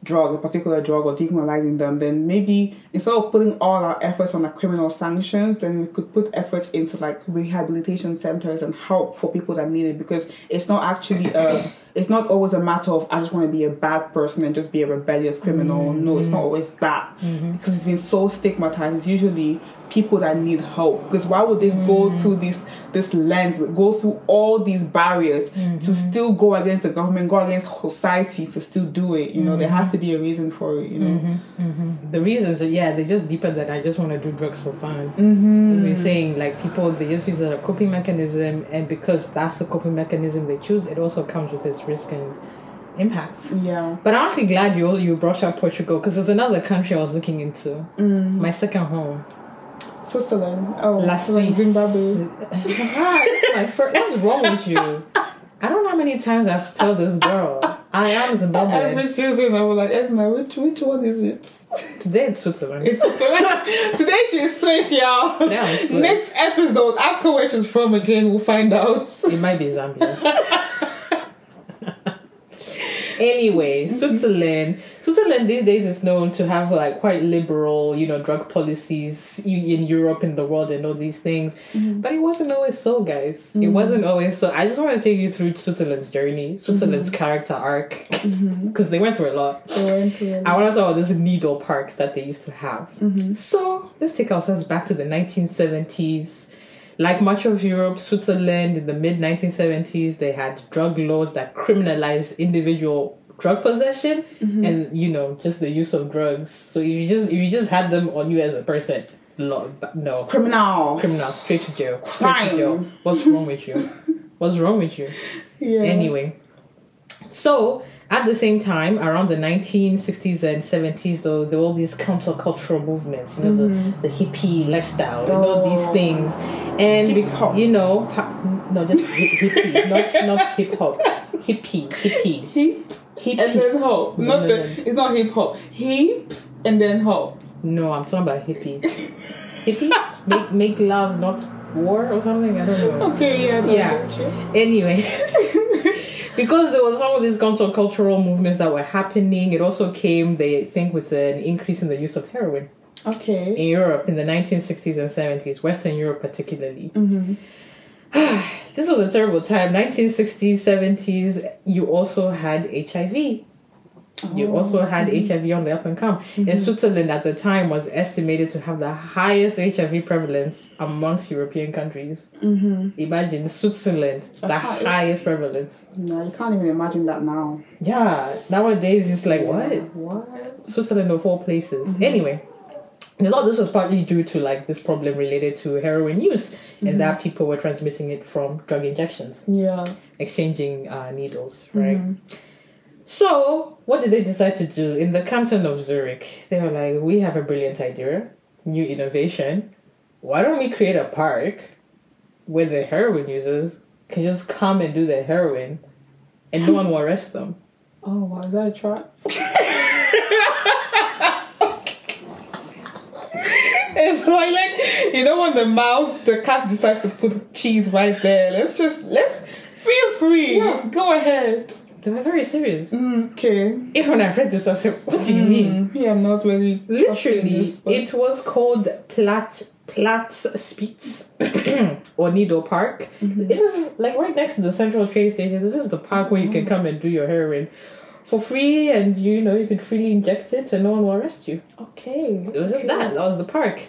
drug, 0.04 0.34
a 0.34 0.38
particular 0.38 0.82
drug, 0.82 1.06
or 1.06 1.16
decriminalizing 1.16 1.78
them, 1.78 2.00
then 2.00 2.26
maybe 2.26 2.78
instead 2.94 3.14
of 3.14 3.32
putting 3.32 3.58
all 3.60 3.84
our 3.84 4.00
efforts 4.02 4.34
on 4.34 4.44
like 4.44 4.56
criminal 4.56 4.90
sanctions, 4.90 5.60
then 5.60 5.82
we 5.82 5.88
could 5.88 6.14
put 6.14 6.30
efforts 6.34 6.70
into 6.72 6.98
like 6.98 7.22
rehabilitation 7.28 8.16
centers 8.16 8.64
and 8.64 8.74
help 8.76 9.18
for 9.18 9.32
people 9.32 9.56
that 9.56 9.70
need 9.70 9.86
it 9.86 9.98
because 9.98 10.32
it's 10.50 10.68
not 10.70 10.84
actually 10.84 11.28
a 11.34 11.72
it's 11.96 12.10
not 12.10 12.28
always 12.28 12.54
a 12.54 12.60
matter 12.60 12.92
of 12.92 13.08
I 13.12 13.20
just 13.20 13.34
want 13.34 13.46
to 13.48 13.52
be 13.52 13.66
a 13.66 13.70
bad 13.70 14.14
person 14.14 14.44
and 14.44 14.56
just 14.56 14.72
be 14.72 14.84
a 14.84 14.88
rebellious 14.88 15.40
criminal. 15.40 15.92
No, 15.92 16.18
it's 16.18 16.30
not 16.30 16.38
mm-hmm. 16.38 16.46
always 16.46 16.70
that 16.76 17.18
mm-hmm. 17.20 17.52
because 17.54 17.76
it's 17.76 17.86
been 17.86 17.98
so 17.98 18.28
stigmatized. 18.30 18.96
It's 18.96 19.08
usually 19.08 19.60
people 19.90 20.20
that 20.20 20.38
need 20.38 20.60
help 20.60 21.04
because 21.04 21.26
why 21.28 21.42
would 21.42 21.60
they 21.60 21.72
go 21.72 22.10
mm. 22.10 22.22
through 22.22 22.36
this 22.36 22.66
this 22.92 23.14
lens, 23.14 23.58
go 23.58 23.92
through 23.92 24.20
all 24.28 24.60
these 24.60 24.84
barriers 24.84 25.52
to 25.52 25.60
mm-hmm. 25.60 25.94
still 25.94 26.34
go 26.34 26.56
against 26.56 26.84
the 26.84 26.90
government, 26.90 27.30
go 27.30 27.40
against 27.40 27.80
society 27.82 28.46
to 28.48 28.60
still 28.62 28.86
do 28.86 29.16
it? 29.16 29.32
You 29.32 29.44
know, 29.44 29.58
there 29.58 29.70
has 29.70 29.92
to 29.92 29.98
mm-hmm. 29.98 30.06
be 30.08 30.16
a 30.16 30.20
reason 30.20 30.52
for 30.52 30.80
it. 30.82 30.92
You 30.92 31.00
know. 31.00 31.38
Mm-hmm. 31.60 32.12
The 32.12 32.22
reasons, 32.22 32.62
are, 32.62 32.68
yeah, 32.68 32.96
they're 32.96 33.06
just 33.06 33.28
deeper 33.28 33.52
than 33.52 33.70
I 33.70 33.82
just 33.82 34.00
want 34.00 34.12
to 34.12 34.18
do 34.18 34.32
drugs 34.32 34.62
for 34.62 34.74
fun. 34.74 35.10
Mm-hmm. 35.10 35.72
We've 35.76 35.84
been 35.84 35.96
saying 35.96 36.40
like 36.40 36.62
people 36.62 36.92
they 36.92 37.08
just 37.08 37.28
use 37.28 37.42
it 37.42 37.46
as 37.46 37.52
a 37.52 37.58
coping 37.60 37.92
mechanism, 37.92 38.66
and 38.72 38.88
because 38.88 39.30
that's 39.32 39.58
the 39.58 39.66
coping 39.66 39.96
mechanism 39.96 40.48
they 40.48 40.58
choose, 40.58 40.88
it 40.88 40.98
also 40.98 41.24
comes 41.24 41.52
with 41.52 41.66
its 41.66 41.84
risk 41.84 42.12
and 42.12 42.36
impacts. 43.00 43.54
Yeah. 43.54 43.98
But 44.04 44.14
I'm 44.14 44.28
actually 44.28 44.48
glad 44.48 44.78
you 44.78 44.98
you 44.98 45.16
brought 45.16 45.44
up 45.44 45.58
Portugal 45.58 46.00
because 46.00 46.16
there's 46.16 46.30
another 46.30 46.62
country 46.62 46.96
I 46.96 47.00
was 47.00 47.14
looking 47.14 47.40
into. 47.40 47.86
Mm. 47.98 48.36
My 48.36 48.52
second 48.52 48.86
home, 48.86 49.26
Switzerland. 50.04 50.76
Oh, 50.82 50.98
La 51.00 51.18
Suisse. 51.18 51.56
Zimbabwe. 51.56 52.28
Ah, 52.96 53.26
my 53.56 53.66
first. 53.68 53.96
What's 53.96 54.18
wrong 54.18 54.42
with 54.42 54.68
you? 54.68 54.78
I 55.62 55.68
don't 55.68 55.84
know 55.84 55.90
how 55.90 55.96
many 55.98 56.20
times 56.20 56.48
I 56.48 56.54
have 56.54 56.72
to 56.72 56.74
tell 56.74 56.96
this 56.96 57.18
girl 57.18 57.60
I 57.92 58.10
am 58.10 58.38
Zimbabwean. 58.38 58.92
Every 58.92 59.08
season, 59.08 59.56
I 59.56 59.62
was 59.62 59.78
like, 59.78 59.90
Edna, 59.92 60.30
which 60.30 60.56
which 60.58 60.82
one 60.82 61.04
is 61.04 61.22
it? 61.22 61.44
Today 62.02 62.28
it's 62.28 62.42
Switzerland. 62.42 62.88
It's 62.88 63.02
today 63.98 64.24
she's 64.30 64.60
Swiss, 64.60 64.92
y'all. 64.92 65.38
Swiss. 65.40 65.92
Next 65.92 66.34
episode, 66.36 66.98
ask 66.98 67.22
her 67.22 67.32
where 67.34 67.50
she's 67.50 67.70
from 67.70 67.94
again. 67.96 68.30
We'll 68.30 68.40
find 68.40 68.72
out. 68.74 69.10
It 69.26 69.40
might 69.40 69.58
be 69.58 69.66
Zambia. 69.66 70.18
anyway, 73.20 73.88
Switzerland. 74.00 74.82
Switzerland 75.02 75.50
these 75.50 75.66
days 75.66 75.86
is 75.86 76.04
known 76.04 76.32
to 76.34 76.48
have 76.48 76.72
like 76.72 77.00
quite 77.00 77.24
liberal, 77.24 77.96
you 77.96 78.08
know, 78.08 78.22
drug 78.22 78.50
policies 78.50 79.40
in 79.46 79.84
Europe, 79.84 80.24
in 80.24 80.36
the 80.36 80.46
world, 80.46 80.72
and 80.72 80.86
all 80.86 80.94
these 80.94 81.20
things. 81.20 81.56
Mm-hmm. 81.74 82.02
But 82.02 82.14
it 82.14 82.20
wasn't 82.20 82.52
always 82.52 82.78
so, 82.78 83.04
guys. 83.04 83.56
It 83.56 83.60
mm-hmm. 83.60 83.74
wasn't 83.74 84.06
always 84.06 84.38
so. 84.38 84.52
I 84.52 84.68
just 84.68 84.80
want 84.80 84.96
to 84.96 85.02
take 85.02 85.20
you 85.20 85.32
through 85.32 85.56
Switzerland's 85.56 86.10
journey, 86.10 86.58
Switzerland's 86.58 87.10
mm-hmm. 87.10 87.18
character 87.18 87.54
arc, 87.54 88.06
because 88.64 88.90
they 88.90 89.00
went 89.00 89.18
through 89.18 89.32
a 89.32 89.36
lot. 89.36 89.68
They 89.68 89.86
went 89.86 90.14
through 90.14 90.44
I 90.46 90.56
want 90.56 90.68
to 90.68 90.80
talk 90.80 90.92
about 90.92 90.96
this 90.96 91.12
needle 91.12 91.58
park 91.58 91.92
that 91.94 92.16
they 92.16 92.24
used 92.24 92.44
to 92.46 92.52
have. 92.52 92.90
So 93.36 93.92
let's 94.00 94.16
take 94.16 94.32
ourselves 94.32 94.64
back 94.64 94.86
to 94.88 94.94
the 94.94 95.04
1970s. 95.04 96.49
Like 97.00 97.22
much 97.22 97.46
of 97.46 97.64
Europe, 97.64 97.98
Switzerland 97.98 98.78
in 98.78 98.86
the 98.86 98.94
mid 98.94 99.20
1970s, 99.20 100.18
they 100.18 100.34
had 100.34 100.62
drug 100.70 100.98
laws 100.98 101.34
that 101.34 101.56
criminalized 101.56 102.38
individual 102.38 103.20
drug 103.40 103.62
possession 103.62 104.24
mm-hmm. 104.42 104.66
and 104.66 104.98
you 104.98 105.10
know 105.10 105.36
just 105.42 105.62
the 105.62 105.70
use 105.70 105.94
of 105.94 106.12
drugs. 106.12 106.52
So 106.52 106.82
if 106.82 106.88
you 106.88 107.08
just 107.08 107.32
if 107.32 107.40
you 107.40 107.50
just 107.50 107.72
had 107.72 107.90
them 107.90 108.10
on 108.10 108.30
you 108.30 108.42
as 108.42 108.54
a 108.54 108.64
person, 108.64 109.06
lo- 109.38 109.74
no 109.96 110.26
criminal. 110.26 111.00
criminal 111.00 111.32
straight 111.32 111.62
to 111.62 111.76
jail. 111.76 112.06
Straight 112.06 112.18
Crime. 112.18 112.50
to 112.50 112.58
jail. 112.58 112.86
What's 113.04 113.26
wrong 113.26 113.46
with 113.46 113.68
you? 113.68 113.76
What's 114.38 114.58
wrong 114.58 114.80
with 114.80 115.00
you? 115.00 115.12
Yeah. 115.60 115.82
Anyway, 115.82 116.36
so 117.30 117.86
at 118.12 118.26
the 118.26 118.34
same 118.34 118.60
time, 118.60 118.98
around 119.00 119.28
the 119.30 119.36
1960s 119.36 120.44
and 120.44 120.64
70s, 120.64 121.22
though, 121.22 121.46
there 121.46 121.60
were 121.60 121.66
all 121.66 121.74
these 121.74 121.96
countercultural 121.96 122.84
movements, 122.84 123.38
you 123.38 123.46
know, 123.46 123.56
the, 123.56 123.74
mm-hmm. 123.74 124.02
the 124.02 124.08
hippie 124.10 124.68
lifestyle, 124.68 125.24
and 125.26 125.32
all 125.34 125.70
these 125.70 125.86
Oh. 125.88 125.94
things. 125.94 126.34
And, 126.80 127.12
Hip-hop. 127.12 127.56
you 127.58 127.68
know, 127.70 128.06
pa- 128.14 128.34
no, 128.72 128.86
just 128.86 129.06
hi- 129.08 129.28
hippie, 129.48 129.90
not, 129.90 130.26
not 130.28 130.56
hip 130.56 130.78
hop. 130.78 131.00
Hippie, 131.40 131.88
hippie, 131.90 132.84
Hip 133.20 133.40
and 133.40 133.60
then 133.60 133.78
hop. 133.82 134.18
No, 134.18 134.26
Not 134.26 134.42
no, 134.44 134.48
the. 134.48 134.56
no. 134.64 134.64
It's 134.86 134.94
not 134.94 135.16
hip 135.16 135.32
hop. 135.32 135.58
Hip 135.58 136.34
and 136.66 136.80
then 136.82 137.02
hop. 137.02 137.42
no, 137.64 137.92
I'm 137.94 138.06
talking 138.06 138.20
about 138.20 138.48
hippies. 138.48 138.82
hippies? 139.66 140.28
Make, 140.28 140.52
make 140.52 140.80
love, 140.80 141.20
not 141.20 141.46
war 141.76 142.08
or 142.12 142.22
something? 142.22 142.60
I 142.60 142.66
don't 142.66 143.00
know. 143.00 143.14
Okay, 143.14 143.48
yeah. 143.48 143.66
Yeah. 143.66 144.52
Anyway, 144.56 145.02
because 146.40 146.72
there 146.72 146.84
was 146.84 146.98
some 146.98 147.16
of 147.16 147.22
these 147.22 147.38
countercultural 147.38 148.24
movements 148.24 148.60
that 148.60 148.72
were 148.72 148.84
happening, 148.84 149.54
it 149.54 149.62
also 149.62 149.92
came, 149.92 150.38
they 150.38 150.66
think, 150.66 150.94
with 150.94 151.12
an 151.12 151.40
increase 151.40 151.82
in 151.82 151.90
the 151.90 151.98
use 151.98 152.16
of 152.16 152.30
heroin. 152.30 152.70
Okay. 153.08 153.56
in 153.56 153.68
Europe 153.68 154.10
in 154.10 154.16
the 154.16 154.24
1960s 154.24 154.98
and 154.98 155.10
70s, 155.10 155.64
Western 155.64 155.96
Europe 155.96 156.20
particularly. 156.20 156.92
Mm-hmm. 156.94 157.36
this 158.76 158.90
was 158.90 159.00
a 159.00 159.12
terrible 159.12 159.42
time. 159.42 159.74
1960s, 159.74 160.56
70s, 160.56 161.50
you 161.66 161.86
also 161.86 162.32
had 162.32 162.70
HIV. 162.70 163.46
You 164.36 164.48
Oh, 164.48 164.58
also 164.58 164.86
had 164.86 165.08
HIV 165.10 165.52
on 165.52 165.64
the 165.64 165.72
up 165.72 165.86
and 165.86 165.98
come. 165.98 166.22
In 166.38 166.58
Switzerland 166.58 167.10
at 167.12 167.24
the 167.24 167.34
time 167.34 167.70
was 167.70 167.88
estimated 167.92 168.50
to 168.52 168.60
have 168.62 168.80
the 168.80 168.92
highest 168.94 169.58
HIV 169.58 170.06
prevalence 170.06 170.68
amongst 170.80 171.32
European 171.32 171.72
countries. 171.72 172.28
Mm-hmm. 172.44 173.00
Imagine 173.00 173.48
Switzerland, 173.50 174.24
the 174.24 174.58
highest. 174.58 174.86
highest 174.86 175.24
prevalence. 175.24 175.80
No, 175.96 176.26
you 176.26 176.32
can't 176.32 176.56
even 176.56 176.68
imagine 176.68 177.06
that 177.06 177.22
now. 177.24 177.62
Yeah, 177.80 178.36
nowadays 178.50 179.10
it's 179.12 179.26
like 179.26 179.42
Yeah. 179.42 179.48
what? 179.48 179.96
What? 179.96 180.68
Switzerland 180.68 181.12
of 181.12 181.26
all 181.26 181.40
places. 181.44 182.02
Anyway, 182.02 182.42
and 183.18 183.28
a 183.28 183.32
lot 183.32 183.42
of 183.44 183.48
this 183.50 183.60
was 183.60 183.70
partly 183.70 184.04
due 184.04 184.24
to 184.24 184.40
like 184.40 184.68
this 184.68 184.82
problem 184.82 185.16
related 185.18 185.56
to 185.58 185.76
heroin 185.76 186.20
use, 186.22 186.56
and 186.82 187.00
that 187.00 187.22
people 187.22 187.46
were 187.48 187.58
transmitting 187.58 188.12
it 188.12 188.26
from 188.26 188.58
drug 188.68 188.84
injections, 188.86 189.44
Yeah. 189.48 189.86
exchanging 190.20 190.88
uh, 190.90 191.12
needles, 191.12 191.70
right? 191.74 192.00
So, 193.12 193.80
what 193.86 194.02
did 194.02 194.12
they 194.12 194.24
decide 194.24 194.54
to 194.58 194.68
do 194.68 194.94
in 194.94 195.14
the 195.14 195.24
canton 195.24 195.66
of 195.66 195.82
Zurich? 195.82 196.46
They 196.50 196.62
were 196.62 196.70
like, 196.70 197.02
"We 197.02 197.22
have 197.22 197.36
a 197.36 197.42
brilliant 197.42 197.82
idea, 197.82 198.30
new 198.66 198.86
innovation. 198.86 199.74
Why 200.22 200.44
don't 200.44 200.60
we 200.60 200.70
create 200.70 200.96
a 200.96 201.06
park 201.06 201.72
where 202.46 202.68
the 202.68 202.84
heroin 202.84 203.28
users 203.28 203.80
can 204.10 204.26
just 204.26 204.48
come 204.48 204.80
and 204.80 204.94
do 204.94 205.08
their 205.08 205.24
heroin, 205.24 205.80
and 206.54 206.68
no 206.68 206.74
one 206.74 206.92
will 206.92 207.00
arrest 207.00 207.34
them?" 207.34 207.56
Oh, 208.04 208.26
wow, 208.26 208.42
is 208.44 208.52
that 208.52 208.68
a 208.68 208.72
trap? 208.80 209.12
it's 214.06 214.28
like, 214.28 214.54
like 214.54 215.16
you 215.16 215.26
know 215.26 215.42
when 215.42 215.56
the 215.56 215.66
mouse, 215.66 216.26
the 216.26 216.44
cat 216.44 216.70
decides 216.70 217.02
to 217.02 217.10
put 217.10 217.56
cheese 217.56 217.92
right 217.92 218.22
there. 218.22 218.52
Let's 218.52 218.78
just 218.78 219.02
let's 219.02 219.48
feel 219.48 220.14
free. 220.20 220.58
Yeah. 220.58 220.86
Go 220.92 221.18
ahead. 221.18 221.74
They 222.02 222.12
were 222.12 222.24
very 222.24 222.44
serious. 222.44 222.94
Okay. 222.94 223.80
Even 223.94 224.12
when 224.12 224.22
I 224.22 224.34
read 224.34 224.52
this, 224.52 224.68
I 224.68 224.76
said, 224.76 224.94
"What 225.06 225.24
do 225.26 225.34
you 225.34 225.44
mean?" 225.44 225.90
Mm, 225.90 225.96
yeah, 226.02 226.12
I'm 226.12 226.24
not 226.24 226.46
really 226.46 226.82
Literally, 226.88 227.60
this, 227.64 227.78
but- 227.78 227.94
it 227.94 228.14
was 228.14 228.42
called 228.42 228.88
Plat 229.08 229.64
Platz 229.88 230.46
Spitz 230.56 231.32
or 232.18 232.32
Needle 232.32 232.62
Park. 232.62 233.10
Mm-hmm. 233.22 233.50
It 233.52 233.60
was 233.60 233.90
like 233.98 234.16
right 234.18 234.36
next 234.36 234.56
to 234.56 234.62
the 234.62 234.72
central 234.72 235.08
train 235.08 235.30
station. 235.32 235.64
This 235.64 235.76
is 235.76 235.90
the 235.90 235.98
park 235.98 236.30
where 236.32 236.40
you 236.42 236.50
Mm-hmm. 236.50 236.60
can 236.60 236.66
come 236.66 236.86
and 236.86 237.02
do 237.02 237.10
your 237.10 237.28
heroin 237.28 237.68
for 238.24 238.40
free, 238.40 238.92
and 238.92 239.18
you 239.18 239.42
know 239.42 239.56
you 239.56 239.66
could 239.68 239.82
freely 239.82 240.12
inject 240.12 240.54
it, 240.54 240.72
and 240.74 240.84
no 240.84 240.92
one 240.92 241.02
will 241.04 241.14
arrest 241.14 241.48
you. 241.48 241.62
okay. 241.80 242.46
It 242.54 242.60
was 242.60 242.72
just 242.72 242.88
that. 242.88 243.14
That 243.16 243.20
was 243.30 243.38
the 243.40 243.44
park. 243.60 243.82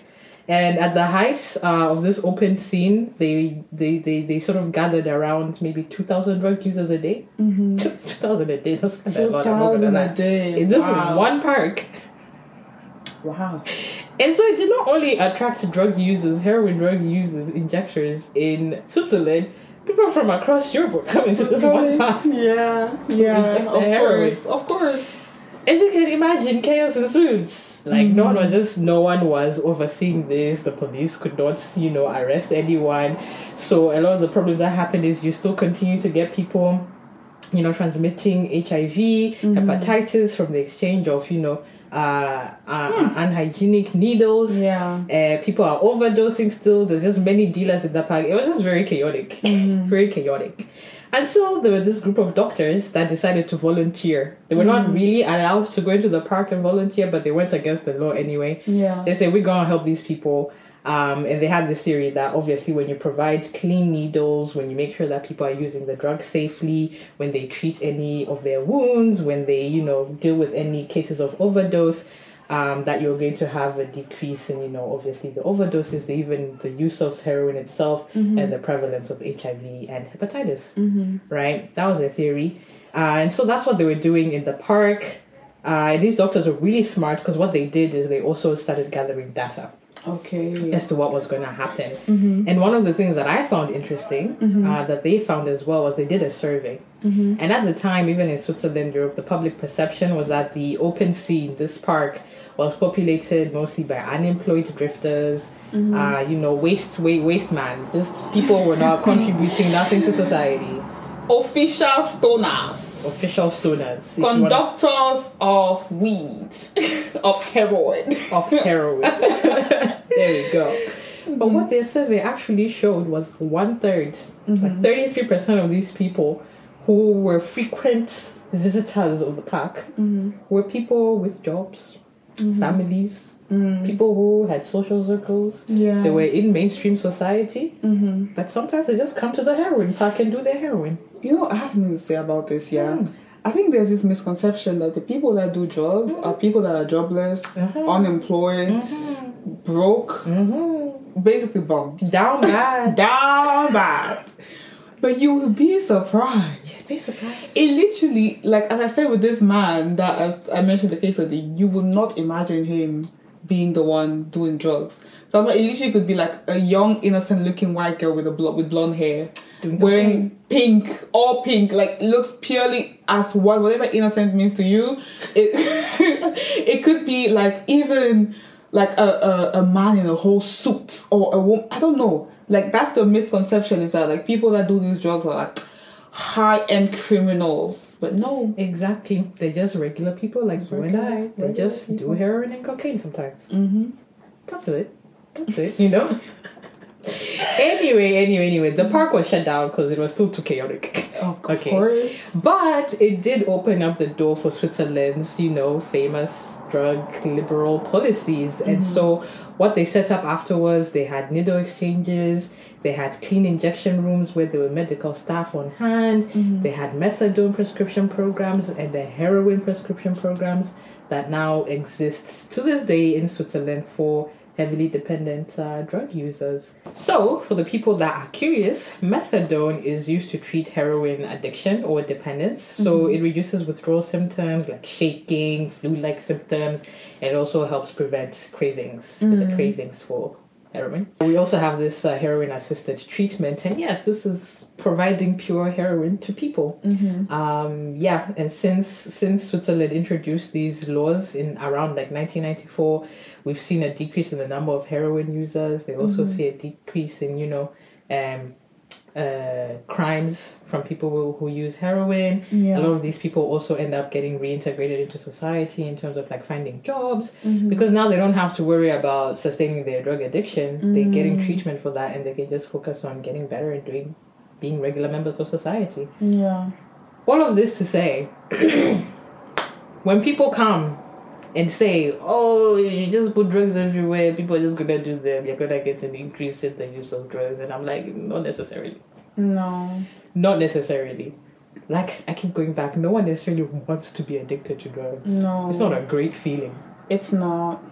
And 0.51 0.81
at 0.81 0.95
the 0.95 1.07
height 1.07 1.57
uh, 1.63 1.93
of 1.93 2.03
this 2.03 2.25
open 2.25 2.57
scene, 2.57 3.15
they, 3.19 3.63
they, 3.71 3.99
they, 3.99 4.23
they 4.23 4.41
sort 4.41 4.59
of 4.59 4.73
gathered 4.73 5.07
around 5.07 5.63
maybe 5.63 5.85
2,000 5.85 6.41
drug 6.41 6.67
users 6.67 6.91
a 6.91 6.99
day. 6.99 7.29
Mm-hmm. 7.39 7.77
2,000 7.77 8.51
a 8.51 8.57
day, 8.61 8.75
that's 8.75 8.97
kind 8.97 9.17
of 9.17 9.23
a 9.23 9.31
lot. 9.31 9.47
I'm 9.47 9.53
not 9.53 9.59
gonna 9.61 9.71
thousand 9.71 9.95
lie. 9.95 10.03
a 10.03 10.15
day. 10.15 10.61
In 10.61 10.69
this 10.69 10.83
wow. 10.83 11.17
one 11.17 11.41
park. 11.41 11.85
Wow. 13.23 13.63
And 14.19 14.35
so 14.35 14.43
it 14.43 14.57
did 14.57 14.71
not 14.71 14.89
only 14.89 15.19
attract 15.19 15.71
drug 15.71 15.97
users, 15.97 16.43
heroin 16.43 16.79
drug 16.79 17.01
users, 17.01 17.51
injectors 17.51 18.33
in 18.35 18.83
Switzerland, 18.89 19.53
people 19.87 20.11
from 20.11 20.31
across 20.31 20.75
Europe 20.75 20.93
were 20.95 21.03
coming 21.03 21.37
to 21.37 21.45
this 21.45 21.63
one 21.63 21.97
park. 21.97 22.25
Yeah, 22.25 23.05
yeah, 23.09 23.55
of 23.55 23.67
course, 23.67 24.47
of 24.47 24.67
course. 24.67 25.20
As 25.67 25.81
you 25.81 25.91
can 25.93 26.09
imagine, 26.09 26.63
chaos 26.63 26.97
ensues. 26.97 27.83
Like 27.87 28.09
no 28.09 28.25
one 28.25 28.35
Mm-hmm. 28.35 28.45
was 28.45 28.53
just 28.53 28.79
no 28.79 29.01
one 29.03 29.27
was 29.27 29.61
overseeing 29.61 30.29
this. 30.29 30.63
The 30.63 30.73
police 30.73 31.17
could 31.17 31.37
not, 31.39 31.63
you 31.77 31.91
know, 31.91 32.07
arrest 32.07 32.51
anyone. 32.53 33.19
So 33.57 33.93
a 33.93 34.01
lot 34.01 34.15
of 34.15 34.21
the 34.21 34.29
problems 34.29 34.59
that 34.61 34.71
happened 34.71 35.05
is 35.05 35.25
you 35.25 35.33
still 35.33 35.55
continue 35.55 36.01
to 36.01 36.09
get 36.09 36.33
people, 36.33 36.87
you 37.53 37.63
know, 37.63 37.73
transmitting 37.73 38.47
HIV, 38.51 38.95
Mm-hmm. 38.97 39.59
hepatitis 39.59 40.35
from 40.37 40.53
the 40.53 40.59
exchange 40.61 41.09
of, 41.09 41.31
you 41.31 41.41
know, 41.41 41.63
uh, 41.93 42.51
uh 42.67 43.13
unhygienic 43.17 43.95
needles. 43.95 44.61
Yeah. 44.61 45.03
Uh, 45.11 45.43
people 45.45 45.65
are 45.65 45.79
overdosing 45.81 46.51
still. 46.51 46.87
There's 46.87 47.03
just 47.03 47.21
many 47.21 47.47
dealers 47.47 47.85
in 47.85 47.93
the 47.93 48.03
park. 48.03 48.25
It 48.27 48.35
was 48.35 48.47
just 48.47 48.63
very 48.63 48.85
chaotic. 48.85 49.33
Very 49.43 50.09
chaotic. 50.11 50.69
Until 51.13 51.61
there 51.61 51.73
were 51.73 51.81
this 51.81 52.01
group 52.01 52.19
of 52.19 52.35
doctors 52.35 52.93
that 52.93 53.09
decided 53.09 53.49
to 53.49 53.57
volunteer. 53.57 54.39
They 54.49 54.55
were 54.55 54.65
not 54.65 54.93
really 54.93 55.23
allowed 55.23 55.69
to 55.73 55.81
go 55.81 55.91
into 55.91 56.09
the 56.09 56.21
park 56.21 56.53
and 56.53 56.63
volunteer, 56.63 57.09
but 57.09 57.25
they 57.25 57.33
went 57.33 57.53
against 57.53 57.85
the 57.85 57.95
law 57.95 58.11
anyway. 58.11 58.63
Yeah. 58.67 59.03
They 59.05 59.15
said, 59.15 59.33
We're 59.33 59.43
going 59.43 59.63
to 59.63 59.67
help 59.67 59.85
these 59.85 60.03
people. 60.03 60.53
Um, 60.85 61.27
and 61.27 61.43
they 61.43 61.47
had 61.47 61.69
this 61.69 61.83
theory 61.83 62.11
that 62.11 62.35
obviously, 62.35 62.73
when 62.73 62.89
you 62.89 62.95
provide 62.95 63.53
clean 63.53 63.93
needles, 63.93 64.55
when 64.55 64.71
you 64.71 64.77
make 64.77 64.95
sure 64.95 65.07
that 65.09 65.25
people 65.25 65.47
are 65.47 65.53
using 65.53 65.87
the 65.87 65.95
drug 65.95 66.23
safely, 66.23 66.99
when 67.19 67.33
they 67.33 67.47
treat 67.47 67.83
any 67.83 68.25
of 68.27 68.45
their 68.45 68.63
wounds, 68.63 69.21
when 69.21 69.45
they, 69.45 69.67
you 69.67 69.83
know, 69.83 70.07
deal 70.21 70.37
with 70.37 70.55
any 70.55 70.87
cases 70.87 71.21
of 71.21 71.39
overdose, 71.39 72.09
um, 72.51 72.85
that 72.85 73.01
you're 73.01 73.17
going 73.17 73.37
to 73.37 73.47
have 73.47 73.79
a 73.79 73.87
decrease 73.87 74.51
in, 74.51 74.59
you 74.61 74.69
know, 74.69 74.93
obviously 74.93 75.31
the 75.31 75.41
overdoses, 75.41 76.07
the, 76.07 76.15
even 76.15 76.59
the 76.59 76.69
use 76.71 77.01
of 77.01 77.23
heroin 77.23 77.57
itself, 77.57 77.99
and 78.39 78.53
the 78.53 78.59
prevalence 78.59 79.09
of 79.09 79.21
HIV 79.21 79.63
and 79.89 80.07
hepatitis. 80.13 80.75
Right? 81.29 81.75
That 81.77 81.87
was 81.87 82.01
their 82.01 82.11
theory. 82.11 82.61
Uh, 82.93 83.23
and 83.23 83.33
so 83.33 83.45
that's 83.47 83.65
what 83.67 83.79
they 83.79 83.85
were 83.85 83.95
doing 84.11 84.33
in 84.33 84.45
the 84.45 84.55
park. 84.55 85.21
Uh, 85.65 85.97
these 85.99 86.17
doctors 86.17 86.47
were 86.47 86.55
really 86.55 86.83
smart 86.83 87.19
because 87.19 87.39
what 87.39 87.53
they 87.53 87.67
did 87.67 87.95
is 87.95 88.09
they 88.09 88.21
also 88.21 88.55
started 88.55 88.91
gathering 88.91 89.31
data 89.33 89.71
Okay. 90.09 90.73
as 90.73 90.87
to 90.89 90.95
what 90.95 91.13
was 91.13 91.27
going 91.27 91.43
to 91.43 91.49
happen. 91.65 91.97
And 92.49 92.61
one 92.61 92.75
of 92.75 92.85
the 92.85 92.95
things 92.95 93.17
that 93.17 93.27
I 93.27 93.47
found 93.47 93.71
interesting 93.75 94.37
uh, 94.67 94.85
that 94.85 95.03
they 95.03 95.21
found 95.21 95.49
as 95.49 95.65
well 95.67 95.83
was 95.85 95.97
they 95.97 96.07
did 96.07 96.23
a 96.23 96.31
survey. 96.31 96.81
And 97.03 97.51
at 97.51 97.65
the 97.65 97.73
time, 97.73 98.09
even 98.11 98.29
in 98.29 98.37
Switzerland, 98.39 98.95
Europe, 98.95 99.17
the 99.17 99.23
public 99.23 99.59
perception 99.59 100.17
was 100.17 100.29
that 100.29 100.53
the 100.55 100.77
open 100.79 101.15
scene, 101.15 101.57
this 101.57 101.79
park, 101.79 102.21
was 102.59 102.77
populated 102.77 103.55
mostly 103.55 103.85
by 103.85 103.97
unemployed 103.97 104.71
drifters, 104.77 105.49
uh, 105.73 106.25
you 106.29 106.37
know, 106.37 106.53
waste, 106.53 106.99
waste, 106.99 107.25
waste 107.25 107.53
man. 107.53 107.87
Just 107.93 108.31
people 108.33 108.65
were 108.67 108.77
not 108.77 109.03
contributing 109.11 109.73
nothing 109.73 110.03
to 110.03 110.13
society. 110.13 110.83
Official 111.31 112.03
stoners. 112.03 113.07
Official 113.07 113.47
stoners. 113.47 114.13
if 114.13 114.19
you 114.19 114.25
wanna- 114.25 114.41
Conductors 114.41 115.35
of 115.41 115.93
weed, 115.93 116.51
of 117.25 117.45
heroin. 117.45 118.09
of 118.33 118.49
heroin. 118.51 119.01
there 119.01 120.03
we 120.11 120.53
go. 120.53 120.87
But 121.27 121.51
what 121.51 121.63
mm-hmm. 121.63 121.71
their 121.71 121.85
survey 121.85 122.19
actually 122.21 122.69
showed 122.69 123.07
was 123.07 123.31
one 123.39 123.79
third, 123.79 124.19
like 124.49 124.59
mm-hmm. 124.59 124.83
thirty 124.83 125.09
three 125.11 125.29
percent 125.29 125.61
of 125.61 125.71
these 125.71 125.93
people 125.93 126.43
who 126.87 127.13
were 127.13 127.41
frequent 127.41 128.37
visitors 128.53 129.23
of 129.23 129.37
the 129.37 129.43
park 129.43 129.85
mm-hmm. 129.93 130.33
were 130.49 130.63
people 130.63 131.19
with 131.19 131.43
jobs, 131.43 131.99
Mm-hmm. 132.43 132.61
families, 132.61 133.35
mm. 133.51 133.85
people 133.85 134.15
who 134.15 134.47
had 134.47 134.63
social 134.65 135.05
circles. 135.05 135.65
Yeah. 135.69 136.03
They 136.03 136.11
were 136.11 136.23
in 136.23 136.53
mainstream 136.53 136.97
society, 136.97 137.75
mm-hmm. 137.83 138.35
but 138.35 138.51
sometimes 138.51 138.87
they 138.87 138.97
just 138.97 139.17
come 139.17 139.33
to 139.35 139.43
the 139.45 139.55
heroin 139.57 139.95
park 139.95 140.21
and 140.21 140.33
do 140.33 140.43
their 140.43 140.59
heroin. 140.59 140.99
You 141.23 141.33
know, 141.35 141.49
I 141.49 141.55
have 141.57 141.73
something 141.73 141.91
to 141.93 141.99
say 141.99 142.17
about 142.17 142.47
this, 142.49 142.73
yeah. 142.73 142.97
Hmm. 142.97 143.05
I 143.43 143.53
think 143.53 143.73
there's 143.73 143.89
this 143.89 144.05
misconception 144.05 144.81
that 144.81 144.95
the 144.95 145.01
people 145.01 145.33
that 145.35 145.55
do 145.55 145.67
drugs 145.67 146.13
mm-hmm. 146.13 146.29
are 146.29 146.35
people 146.35 146.61
that 146.63 146.75
are 146.75 146.85
jobless, 146.85 147.57
Uh-huh. 147.57 147.91
unemployed, 147.91 148.83
broke, 149.65 150.25
basically 151.23 151.63
bums. 151.63 152.11
Down 152.11 152.43
bad. 152.43 152.95
Down 153.07 153.73
bad. 153.73 154.30
But 155.01 155.19
you 155.19 155.35
will 155.35 155.51
be 155.51 155.81
surprised. 155.81 156.89
Be 156.89 156.97
surprised. 156.97 157.57
It 157.57 157.75
literally, 157.75 158.41
like 158.45 158.65
as 158.65 158.81
I 158.81 158.87
said 158.87 159.11
with 159.11 159.23
this 159.23 159.41
man 159.41 159.97
that 159.97 160.49
I, 160.53 160.59
I 160.59 160.63
mentioned 160.63 160.91
the 160.91 160.97
case 160.97 161.19
of 161.19 161.31
the, 161.31 161.37
you 161.37 161.67
would 161.69 161.85
not 161.87 162.19
imagine 162.19 162.65
him 162.65 163.09
being 163.47 163.73
the 163.73 163.83
one 163.83 164.25
doing 164.25 164.59
drugs. 164.59 165.05
So 165.29 165.41
I'm 165.41 165.47
like, 165.47 165.57
it 165.57 165.63
literally 165.63 165.93
could 165.93 166.07
be 166.07 166.15
like 166.15 166.35
a 166.49 166.59
young, 166.59 167.01
innocent-looking 167.03 167.73
white 167.73 167.99
girl 167.99 168.15
with 168.15 168.27
a 168.27 168.31
blo- 168.31 168.53
with 168.53 168.69
blonde 168.69 168.97
hair, 168.97 169.31
wearing 169.65 170.31
pink, 170.49 171.05
all 171.13 171.43
pink, 171.43 171.73
like 171.73 172.01
looks 172.03 172.37
purely 172.43 173.01
as 173.09 173.35
what 173.35 173.63
whatever 173.63 173.85
innocent 173.85 174.35
means 174.35 174.55
to 174.55 174.63
you. 174.63 175.01
It 175.35 175.51
it 176.69 176.85
could 176.85 177.07
be 177.07 177.31
like 177.31 177.63
even 177.67 178.35
like 178.73 178.97
a, 178.99 179.05
a 179.55 179.61
a 179.61 179.67
man 179.67 179.99
in 179.99 180.07
a 180.07 180.15
whole 180.15 180.41
suit 180.41 181.07
or 181.11 181.35
a 181.35 181.41
woman. 181.41 181.67
I 181.71 181.79
don't 181.81 181.97
know. 181.97 182.31
Like 182.51 182.73
that's 182.73 182.93
the 182.93 183.07
misconception 183.07 183.81
is 183.81 183.93
that 183.93 184.09
like 184.09 184.27
people 184.27 184.51
that 184.51 184.69
do 184.69 184.79
these 184.81 185.01
drugs 185.01 185.25
are 185.25 185.35
like 185.35 185.59
high 186.11 186.65
end 186.69 186.93
criminals, 186.99 187.97
but 188.01 188.15
no. 188.15 188.53
Exactly. 188.59 189.31
They're 189.37 189.53
just 189.53 189.77
regular 189.77 190.13
people 190.13 190.45
like 190.45 190.69
you 190.71 190.83
and 190.83 190.97
I. 190.97 191.29
They 191.39 191.47
regular 191.47 191.53
just 191.55 191.97
do 191.97 192.13
heroin 192.13 192.53
and 192.53 192.65
cocaine 192.65 192.99
sometimes. 192.99 193.49
Mm-hmm. 193.49 193.91
That's 194.49 194.67
it. 194.69 194.93
That's 195.35 195.57
it, 195.59 195.79
you 195.79 195.89
know? 195.91 196.21
anyway, 197.59 198.17
anyway, 198.17 198.47
anyway, 198.49 198.71
the 198.71 198.87
park 198.87 199.13
was 199.13 199.29
shut 199.29 199.45
down 199.47 199.69
because 199.69 199.91
it 199.91 199.99
was 199.99 200.13
still 200.13 200.29
too 200.29 200.43
chaotic. 200.43 201.09
Oh, 201.23 201.39
of 201.45 201.51
Okay. 201.51 201.71
course. 201.71 202.35
But 202.35 203.01
it 203.01 203.23
did 203.23 203.45
open 203.49 203.83
up 203.83 203.99
the 203.99 204.09
door 204.09 204.37
for 204.37 204.51
Switzerland's, 204.51 205.39
you 205.39 205.51
know, 205.51 205.81
famous 205.81 206.59
drug 206.71 207.13
liberal 207.25 207.79
policies. 207.79 208.61
And 208.61 208.83
so 208.85 209.25
what 209.61 209.75
they 209.75 209.85
set 209.85 210.11
up 210.11 210.25
afterwards, 210.25 210.93
they 210.93 211.05
had 211.05 211.31
needle 211.31 211.59
exchanges, 211.59 212.49
they 212.81 212.93
had 212.93 213.21
clean 213.21 213.45
injection 213.45 214.03
rooms 214.03 214.35
where 214.35 214.47
there 214.47 214.61
were 214.61 214.71
medical 214.71 215.13
staff 215.13 215.55
on 215.55 215.71
hand, 215.73 216.23
mm-hmm. 216.23 216.63
they 216.63 216.71
had 216.71 216.93
methadone 216.93 217.55
prescription 217.55 218.09
programs 218.09 218.71
and 218.71 218.95
the 218.95 219.03
heroin 219.03 219.61
prescription 219.61 220.17
programs 220.17 220.73
that 221.11 221.29
now 221.29 221.65
exists 221.65 222.47
to 222.47 222.63
this 222.63 222.85
day 222.85 223.15
in 223.15 223.29
Switzerland 223.29 223.85
for 223.85 224.31
heavily 224.61 224.89
dependent 224.89 225.59
uh, 225.59 225.81
drug 225.83 226.13
users. 226.13 226.75
So, 226.95 227.41
for 227.41 227.55
the 227.55 227.65
people 227.65 227.97
that 227.97 228.15
are 228.15 228.29
curious, 228.29 228.95
methadone 228.97 229.83
is 229.83 230.07
used 230.17 230.29
to 230.33 230.39
treat 230.39 230.69
heroin 230.71 231.25
addiction 231.25 231.83
or 231.83 232.03
dependence. 232.03 232.63
So, 232.63 233.07
it 233.07 233.21
reduces 233.23 233.65
withdrawal 233.65 234.03
symptoms 234.03 234.69
like 234.69 234.85
shaking, 234.85 235.71
flu 235.71 235.97
like 235.97 236.19
symptoms, 236.19 236.83
and 237.23 237.35
also 237.37 237.67
helps 237.67 237.91
prevent 237.91 238.51
cravings, 238.53 239.05
with 239.23 239.41
the 239.41 239.55
cravings 239.57 240.03
for 240.03 240.37
heroin. 240.73 241.09
We 241.21 241.37
also 241.37 241.59
have 241.59 241.79
this 241.79 242.05
uh, 242.05 242.17
heroin 242.17 242.51
assisted 242.51 242.99
treatment, 242.99 243.65
and 243.65 243.79
yes, 243.79 244.05
this 244.05 244.25
is 244.25 244.69
providing 244.77 245.37
pure 245.37 245.71
heroin 245.71 246.19
to 246.19 246.33
people. 246.33 246.81
Um, 247.33 247.97
yeah, 247.97 248.33
and 248.37 248.51
since 248.51 248.87
since 248.87 249.51
Switzerland 249.51 249.93
introduced 249.93 250.53
these 250.53 250.89
laws 250.89 251.35
in 251.35 251.59
around 251.59 251.97
like 251.97 252.11
1994, 252.11 253.07
we've 253.45 253.61
seen 253.61 253.83
a 253.83 253.95
decrease 253.95 254.33
in 254.33 254.39
the 254.39 254.49
number 254.49 254.73
of 254.73 254.87
heroin 254.87 255.33
users. 255.35 255.85
They 255.85 255.97
also 255.97 256.25
see 256.27 256.49
a 256.49 256.53
decrease 256.53 257.23
in 257.23 257.39
you 257.39 257.47
know 257.47 257.73
um, 258.11 258.55
uh, 259.17 259.75
crimes 259.89 260.57
from 260.67 260.83
people 260.83 261.11
who, 261.11 261.33
who 261.33 261.49
use 261.49 261.77
heroin. 261.77 262.45
Yeah. 262.51 262.79
A 262.79 262.81
lot 262.81 262.93
of 262.93 263.03
these 263.03 263.19
people 263.19 263.43
also 263.43 263.75
end 263.75 263.95
up 263.95 264.11
getting 264.11 264.39
reintegrated 264.39 265.03
into 265.03 265.19
society 265.19 265.87
in 265.87 265.97
terms 265.97 266.17
of 266.17 266.31
like 266.31 266.45
finding 266.45 266.83
jobs 266.83 267.35
because 267.69 267.91
now 267.91 268.09
they 268.09 268.17
don't 268.17 268.35
have 268.35 268.55
to 268.57 268.65
worry 268.65 268.91
about 268.91 269.39
sustaining 269.39 269.85
their 269.85 270.03
drug 270.03 270.21
addiction. 270.21 270.95
They're 270.95 271.13
getting 271.13 271.43
treatment 271.43 271.81
for 271.81 271.91
that 271.91 272.17
and 272.17 272.25
they 272.25 272.35
can 272.35 272.49
just 272.49 272.69
focus 272.69 273.05
on 273.05 273.23
getting 273.23 273.47
better 273.47 273.73
and 273.73 273.85
doing 273.85 274.15
being 274.61 274.81
regular 274.81 275.09
members 275.09 275.41
of 275.41 275.49
society. 275.49 276.07
Yeah. 276.21 276.71
All 277.27 277.43
of 277.43 277.57
this 277.57 277.79
to 277.79 277.87
say, 277.87 278.25
when 280.03 280.23
people 280.23 280.51
come 280.51 280.99
and 281.55 281.71
say, 281.71 282.17
"Oh, 282.21 282.77
you 282.77 283.07
just 283.11 283.35
put 283.35 283.51
drugs 283.51 283.77
everywhere," 283.77 284.35
people 284.35 284.57
are 284.57 284.61
just 284.61 284.77
gonna 284.77 285.03
do 285.03 285.17
them. 285.17 285.47
You're 285.47 285.57
gonna 285.57 285.81
get 285.81 286.03
an 286.03 286.15
increase 286.15 286.63
in 286.65 286.77
the 286.77 286.87
use 286.87 287.13
of 287.13 287.29
drugs, 287.29 287.61
and 287.61 287.73
I'm 287.73 287.85
like, 287.85 288.15
not 288.15 288.43
necessarily. 288.43 289.01
No. 289.37 290.03
Not 290.35 290.59
necessarily. 290.59 291.35
Like 291.89 292.23
I 292.29 292.35
keep 292.35 292.55
going 292.55 292.73
back. 292.73 292.97
No 292.97 293.11
one 293.11 293.27
necessarily 293.27 293.63
wants 293.63 294.13
to 294.13 294.23
be 294.23 294.37
addicted 294.37 294.81
to 294.81 294.89
drugs. 294.89 295.31
No. 295.31 295.69
It's 295.69 295.79
not 295.79 295.97
a 295.97 296.03
great 296.03 296.35
feeling. 296.35 296.77
It's 297.09 297.33
not. 297.33 297.83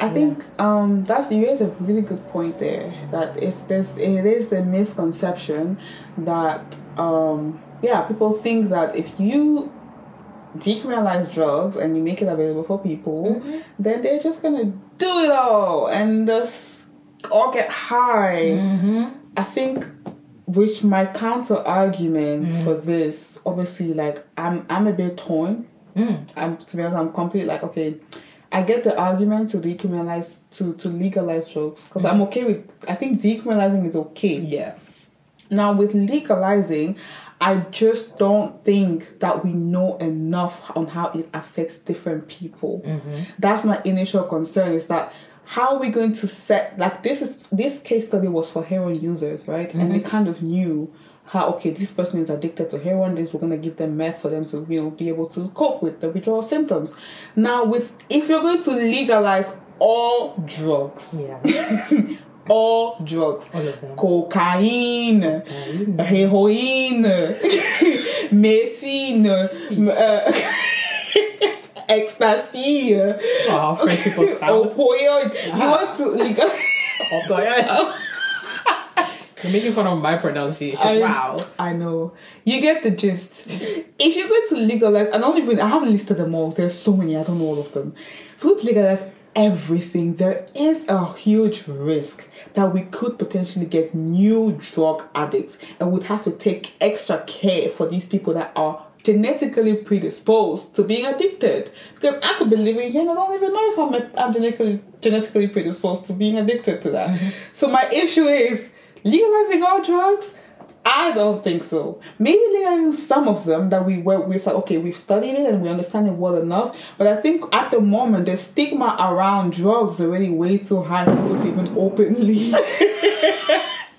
I 0.00 0.08
think 0.10 0.44
um, 0.60 1.04
that's 1.04 1.30
you 1.30 1.46
raise 1.46 1.60
a 1.60 1.68
really 1.80 2.02
good 2.02 2.26
point 2.28 2.58
there. 2.58 2.92
That 3.10 3.42
it's 3.42 3.62
this 3.62 3.96
it 3.96 4.26
is 4.26 4.52
a 4.52 4.62
misconception 4.62 5.78
that 6.18 6.78
um, 6.98 7.62
yeah 7.82 8.02
people 8.02 8.32
think 8.32 8.68
that 8.70 8.96
if 8.96 9.18
you 9.20 9.72
decriminalize 10.56 11.32
drugs 11.32 11.76
and 11.76 11.96
you 11.96 12.02
make 12.02 12.22
it 12.22 12.28
available 12.28 12.64
for 12.64 12.78
people, 12.78 13.40
mm-hmm. 13.40 13.58
then 13.78 14.02
they're 14.02 14.20
just 14.20 14.42
gonna 14.42 14.66
do 14.98 15.24
it 15.24 15.30
all 15.30 15.88
and 15.88 16.26
just 16.26 16.90
all 17.30 17.52
get 17.52 17.70
high. 17.70 18.52
Mm-hmm. 18.52 19.08
I 19.36 19.42
think 19.42 19.84
which 20.46 20.84
my 20.84 21.06
counter 21.06 21.56
argument 21.56 22.52
mm. 22.52 22.64
for 22.64 22.74
this, 22.74 23.42
obviously, 23.46 23.94
like 23.94 24.18
I'm 24.36 24.66
I'm 24.68 24.86
a 24.86 24.92
bit 24.92 25.16
torn. 25.16 25.66
Mm. 25.96 26.28
I'm 26.36 26.56
to 26.56 26.76
be 26.76 26.82
honest, 26.82 26.96
I'm 26.96 27.12
completely 27.12 27.48
like 27.48 27.62
okay. 27.64 27.98
I 28.52 28.62
get 28.62 28.84
the 28.84 28.96
argument 28.96 29.50
to 29.50 29.58
decriminalize 29.58 30.48
to 30.56 30.74
to 30.74 30.88
legalize 30.88 31.48
drugs 31.48 31.84
because 31.84 32.04
I'm 32.04 32.18
mm. 32.18 32.26
okay 32.26 32.44
with. 32.44 32.72
I 32.88 32.94
think 32.94 33.20
decriminalizing 33.20 33.86
is 33.86 33.96
okay. 33.96 34.36
Yeah. 34.36 34.76
Now 35.50 35.72
with 35.72 35.94
legalizing, 35.94 36.96
I 37.44 37.58
just 37.70 38.18
don't 38.18 38.64
think 38.64 39.18
that 39.20 39.44
we 39.44 39.52
know 39.52 39.98
enough 39.98 40.74
on 40.74 40.86
how 40.86 41.08
it 41.10 41.28
affects 41.34 41.76
different 41.76 42.26
people. 42.26 42.80
Mm-hmm. 42.82 43.24
That's 43.38 43.66
my 43.66 43.82
initial 43.84 44.24
concern. 44.24 44.72
Is 44.72 44.86
that 44.86 45.12
how 45.44 45.74
are 45.74 45.78
we 45.78 45.90
going 45.90 46.14
to 46.14 46.26
set 46.26 46.78
like 46.78 47.02
this 47.02 47.20
is 47.20 47.50
this 47.50 47.82
case 47.82 48.06
study 48.06 48.28
was 48.28 48.50
for 48.50 48.64
heroin 48.64 48.98
users, 48.98 49.46
right? 49.46 49.72
And 49.74 49.94
they 49.94 50.00
mm-hmm. 50.00 50.08
kind 50.08 50.26
of 50.26 50.40
knew 50.40 50.90
how 51.26 51.50
okay 51.50 51.68
this 51.68 51.92
person 51.92 52.18
is 52.18 52.30
addicted 52.30 52.70
to 52.70 52.78
heroin. 52.78 53.14
This 53.14 53.34
we're 53.34 53.40
gonna 53.40 53.58
give 53.58 53.76
them 53.76 53.98
meth 53.98 54.22
for 54.22 54.30
them 54.30 54.46
to 54.46 54.66
you 54.66 54.80
know 54.80 54.90
be 54.90 55.10
able 55.10 55.26
to 55.26 55.48
cope 55.48 55.82
with 55.82 56.00
the 56.00 56.08
withdrawal 56.08 56.42
symptoms. 56.42 56.98
Now 57.36 57.66
with 57.66 57.94
if 58.08 58.30
you're 58.30 58.40
going 58.40 58.62
to 58.62 58.70
legalize 58.70 59.54
all 59.78 60.34
drugs, 60.46 61.26
Yeah. 61.28 62.16
all 62.48 62.98
drugs, 63.04 63.48
All 63.54 64.28
cocaine, 64.28 65.22
heroin, 65.98 67.02
morphine, 68.32 69.26
uh, 69.26 70.32
ecstasy, 71.88 72.94
Oh, 73.48 73.76
French 73.76 74.04
people 74.04 74.24
opioid. 74.26 75.34
You 75.58 75.68
want 75.68 75.96
to 75.96 76.06
legalize? 76.08 78.00
You're 79.42 79.52
making 79.52 79.72
fun 79.74 79.86
of 79.86 80.00
my 80.00 80.16
pronunciation. 80.16 80.80
I- 80.86 80.98
wow. 81.00 81.36
I 81.58 81.72
know. 81.74 82.14
You 82.44 82.60
get 82.62 82.82
the 82.82 82.90
gist. 82.90 83.46
If 83.98 84.16
you're 84.16 84.28
going 84.28 84.48
to 84.50 84.56
legalize, 84.56 85.08
and 85.08 85.16
I 85.16 85.28
don't 85.28 85.36
even, 85.38 85.60
I 85.60 85.68
haven't 85.68 85.90
listed 85.90 86.16
them 86.16 86.34
all. 86.34 86.50
There's 86.50 86.74
so 86.78 86.96
many, 86.96 87.14
I 87.16 87.22
don't 87.24 87.38
know 87.38 87.44
all 87.44 87.58
of 87.60 87.72
them. 87.72 87.94
If 88.36 88.44
we 88.44 88.54
legalize 88.54 89.06
everything, 89.36 90.16
there 90.16 90.46
is 90.54 90.88
a 90.88 91.12
huge 91.14 91.66
risk 91.68 92.30
that 92.54 92.72
we 92.72 92.82
could 92.82 93.18
potentially 93.18 93.66
get 93.66 93.94
new 93.94 94.58
drug 94.60 95.02
addicts 95.14 95.58
and 95.78 95.92
would 95.92 96.04
have 96.04 96.24
to 96.24 96.32
take 96.32 96.74
extra 96.80 97.22
care 97.26 97.68
for 97.68 97.86
these 97.86 98.08
people 98.08 98.34
that 98.34 98.52
are 98.56 98.84
genetically 99.02 99.76
predisposed 99.76 100.74
to 100.74 100.82
being 100.82 101.04
addicted. 101.04 101.70
Because 101.94 102.18
I 102.22 102.34
could 102.38 102.50
be 102.50 102.56
living 102.56 102.90
here 102.90 103.02
and 103.02 103.10
I 103.10 103.14
don't 103.14 103.34
even 103.34 103.52
know 103.52 103.70
if 103.70 103.78
I'm, 103.78 104.18
I'm 104.18 104.32
genetically, 104.32 104.80
genetically 105.00 105.48
predisposed 105.48 106.06
to 106.06 106.12
being 106.14 106.38
addicted 106.38 106.82
to 106.82 106.90
that. 106.90 107.10
Mm-hmm. 107.10 107.28
So 107.52 107.68
my 107.68 107.88
issue 107.92 108.24
is 108.24 108.72
legalizing 109.04 109.62
all 109.62 109.82
drugs 109.82 110.34
I 110.86 111.12
don't 111.12 111.42
think 111.42 111.62
so. 111.64 111.98
Maybe 112.18 112.42
legalizing 112.52 112.92
some 112.92 113.26
of 113.28 113.44
them 113.46 113.68
that 113.68 113.84
we 113.84 113.98
were 114.02 114.20
we 114.20 114.38
said 114.38 114.54
okay 114.54 114.78
we've 114.78 114.96
studied 114.96 115.32
it 115.34 115.46
and 115.50 115.62
we 115.62 115.68
understand 115.68 116.06
it 116.08 116.12
well 116.12 116.36
enough. 116.36 116.94
But 116.98 117.06
I 117.06 117.16
think 117.16 117.44
at 117.52 117.70
the 117.70 117.80
moment 117.80 118.26
the 118.26 118.36
stigma 118.36 118.96
around 119.00 119.52
drugs 119.54 119.94
is 119.94 120.00
already 120.06 120.28
way 120.30 120.58
too 120.58 120.82
high 120.82 121.06
for 121.06 121.16
people 121.16 121.40
to 121.40 121.48
even 121.48 121.68
openly. 121.78 122.52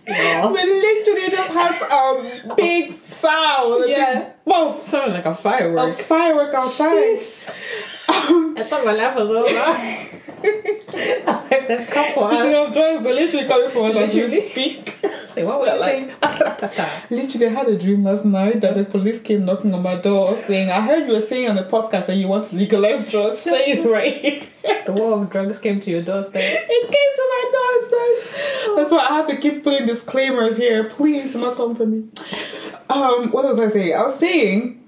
Yeah. 0.07 0.45
we 0.51 0.61
literally 0.61 1.31
just 1.31 1.49
had 1.49 1.81
a 1.81 2.53
big 2.55 2.93
sound. 2.93 3.85
Yeah. 3.89 4.33
boom, 4.45 4.75
Sounded 4.81 5.15
like 5.15 5.25
a 5.25 5.33
firework. 5.33 5.99
a 5.99 6.03
firework. 6.03 6.51
firework 6.51 6.53
outside. 6.53 7.17
I 8.07 8.27
um, 8.29 8.55
thought 8.55 8.85
my 8.85 8.93
life 8.93 9.15
was 9.15 9.29
over. 9.31 9.49
like 11.51 11.87
couple 11.89 12.27
Speaking 12.27 12.55
of 12.55 12.73
drugs, 12.73 13.03
they're 13.03 13.13
literally 13.13 13.47
coming 13.47 13.69
from 13.69 13.83
us 13.85 13.95
as 13.95 14.15
we 14.15 14.21
Literally. 14.21 14.41
speak. 14.41 14.89
Say, 15.25 15.43
what 15.43 15.59
were 15.59 15.67
you 15.67 15.79
Like- 15.79 16.11
saying? 16.21 17.01
Literally, 17.09 17.47
I 17.47 17.49
had 17.49 17.67
a 17.67 17.77
dream 17.77 18.03
last 18.03 18.25
night 18.25 18.61
that 18.61 18.75
the 18.75 18.85
police 18.85 19.21
came 19.21 19.45
knocking 19.45 19.73
on 19.73 19.81
my 19.83 19.95
door 19.95 20.33
saying, 20.35 20.69
I 20.69 20.81
heard 20.81 21.07
you 21.07 21.13
were 21.13 21.21
saying 21.21 21.49
on 21.49 21.55
the 21.57 21.63
podcast 21.63 22.07
that 22.07 22.15
you 22.15 22.27
want 22.27 22.45
to 22.47 22.55
legalize 22.55 23.09
drugs. 23.11 23.39
Say 23.39 23.71
it 23.71 23.85
right. 23.85 24.49
the 24.85 24.93
war 24.93 25.21
of 25.21 25.29
drugs 25.29 25.59
came 25.59 25.79
to 25.81 25.91
your 25.91 26.01
doorstep. 26.03 26.41
it 26.43 26.81
came 26.81 26.91
to 27.15 27.25
my 27.29 27.51
doorstep. 27.51 28.75
That's 28.77 28.91
why 28.91 29.07
I 29.09 29.13
have 29.17 29.27
to 29.27 29.37
keep 29.37 29.63
putting 29.63 29.85
disclaimers 29.85 30.57
here. 30.57 30.85
Please 30.85 31.33
do 31.33 31.41
not 31.41 31.57
come 31.57 31.75
for 31.75 31.85
me. 31.85 32.05
Um, 32.89 33.31
what 33.31 33.45
was 33.45 33.59
I 33.59 33.67
saying? 33.67 33.93
I 33.95 34.03
was 34.03 34.17
saying 34.17 34.81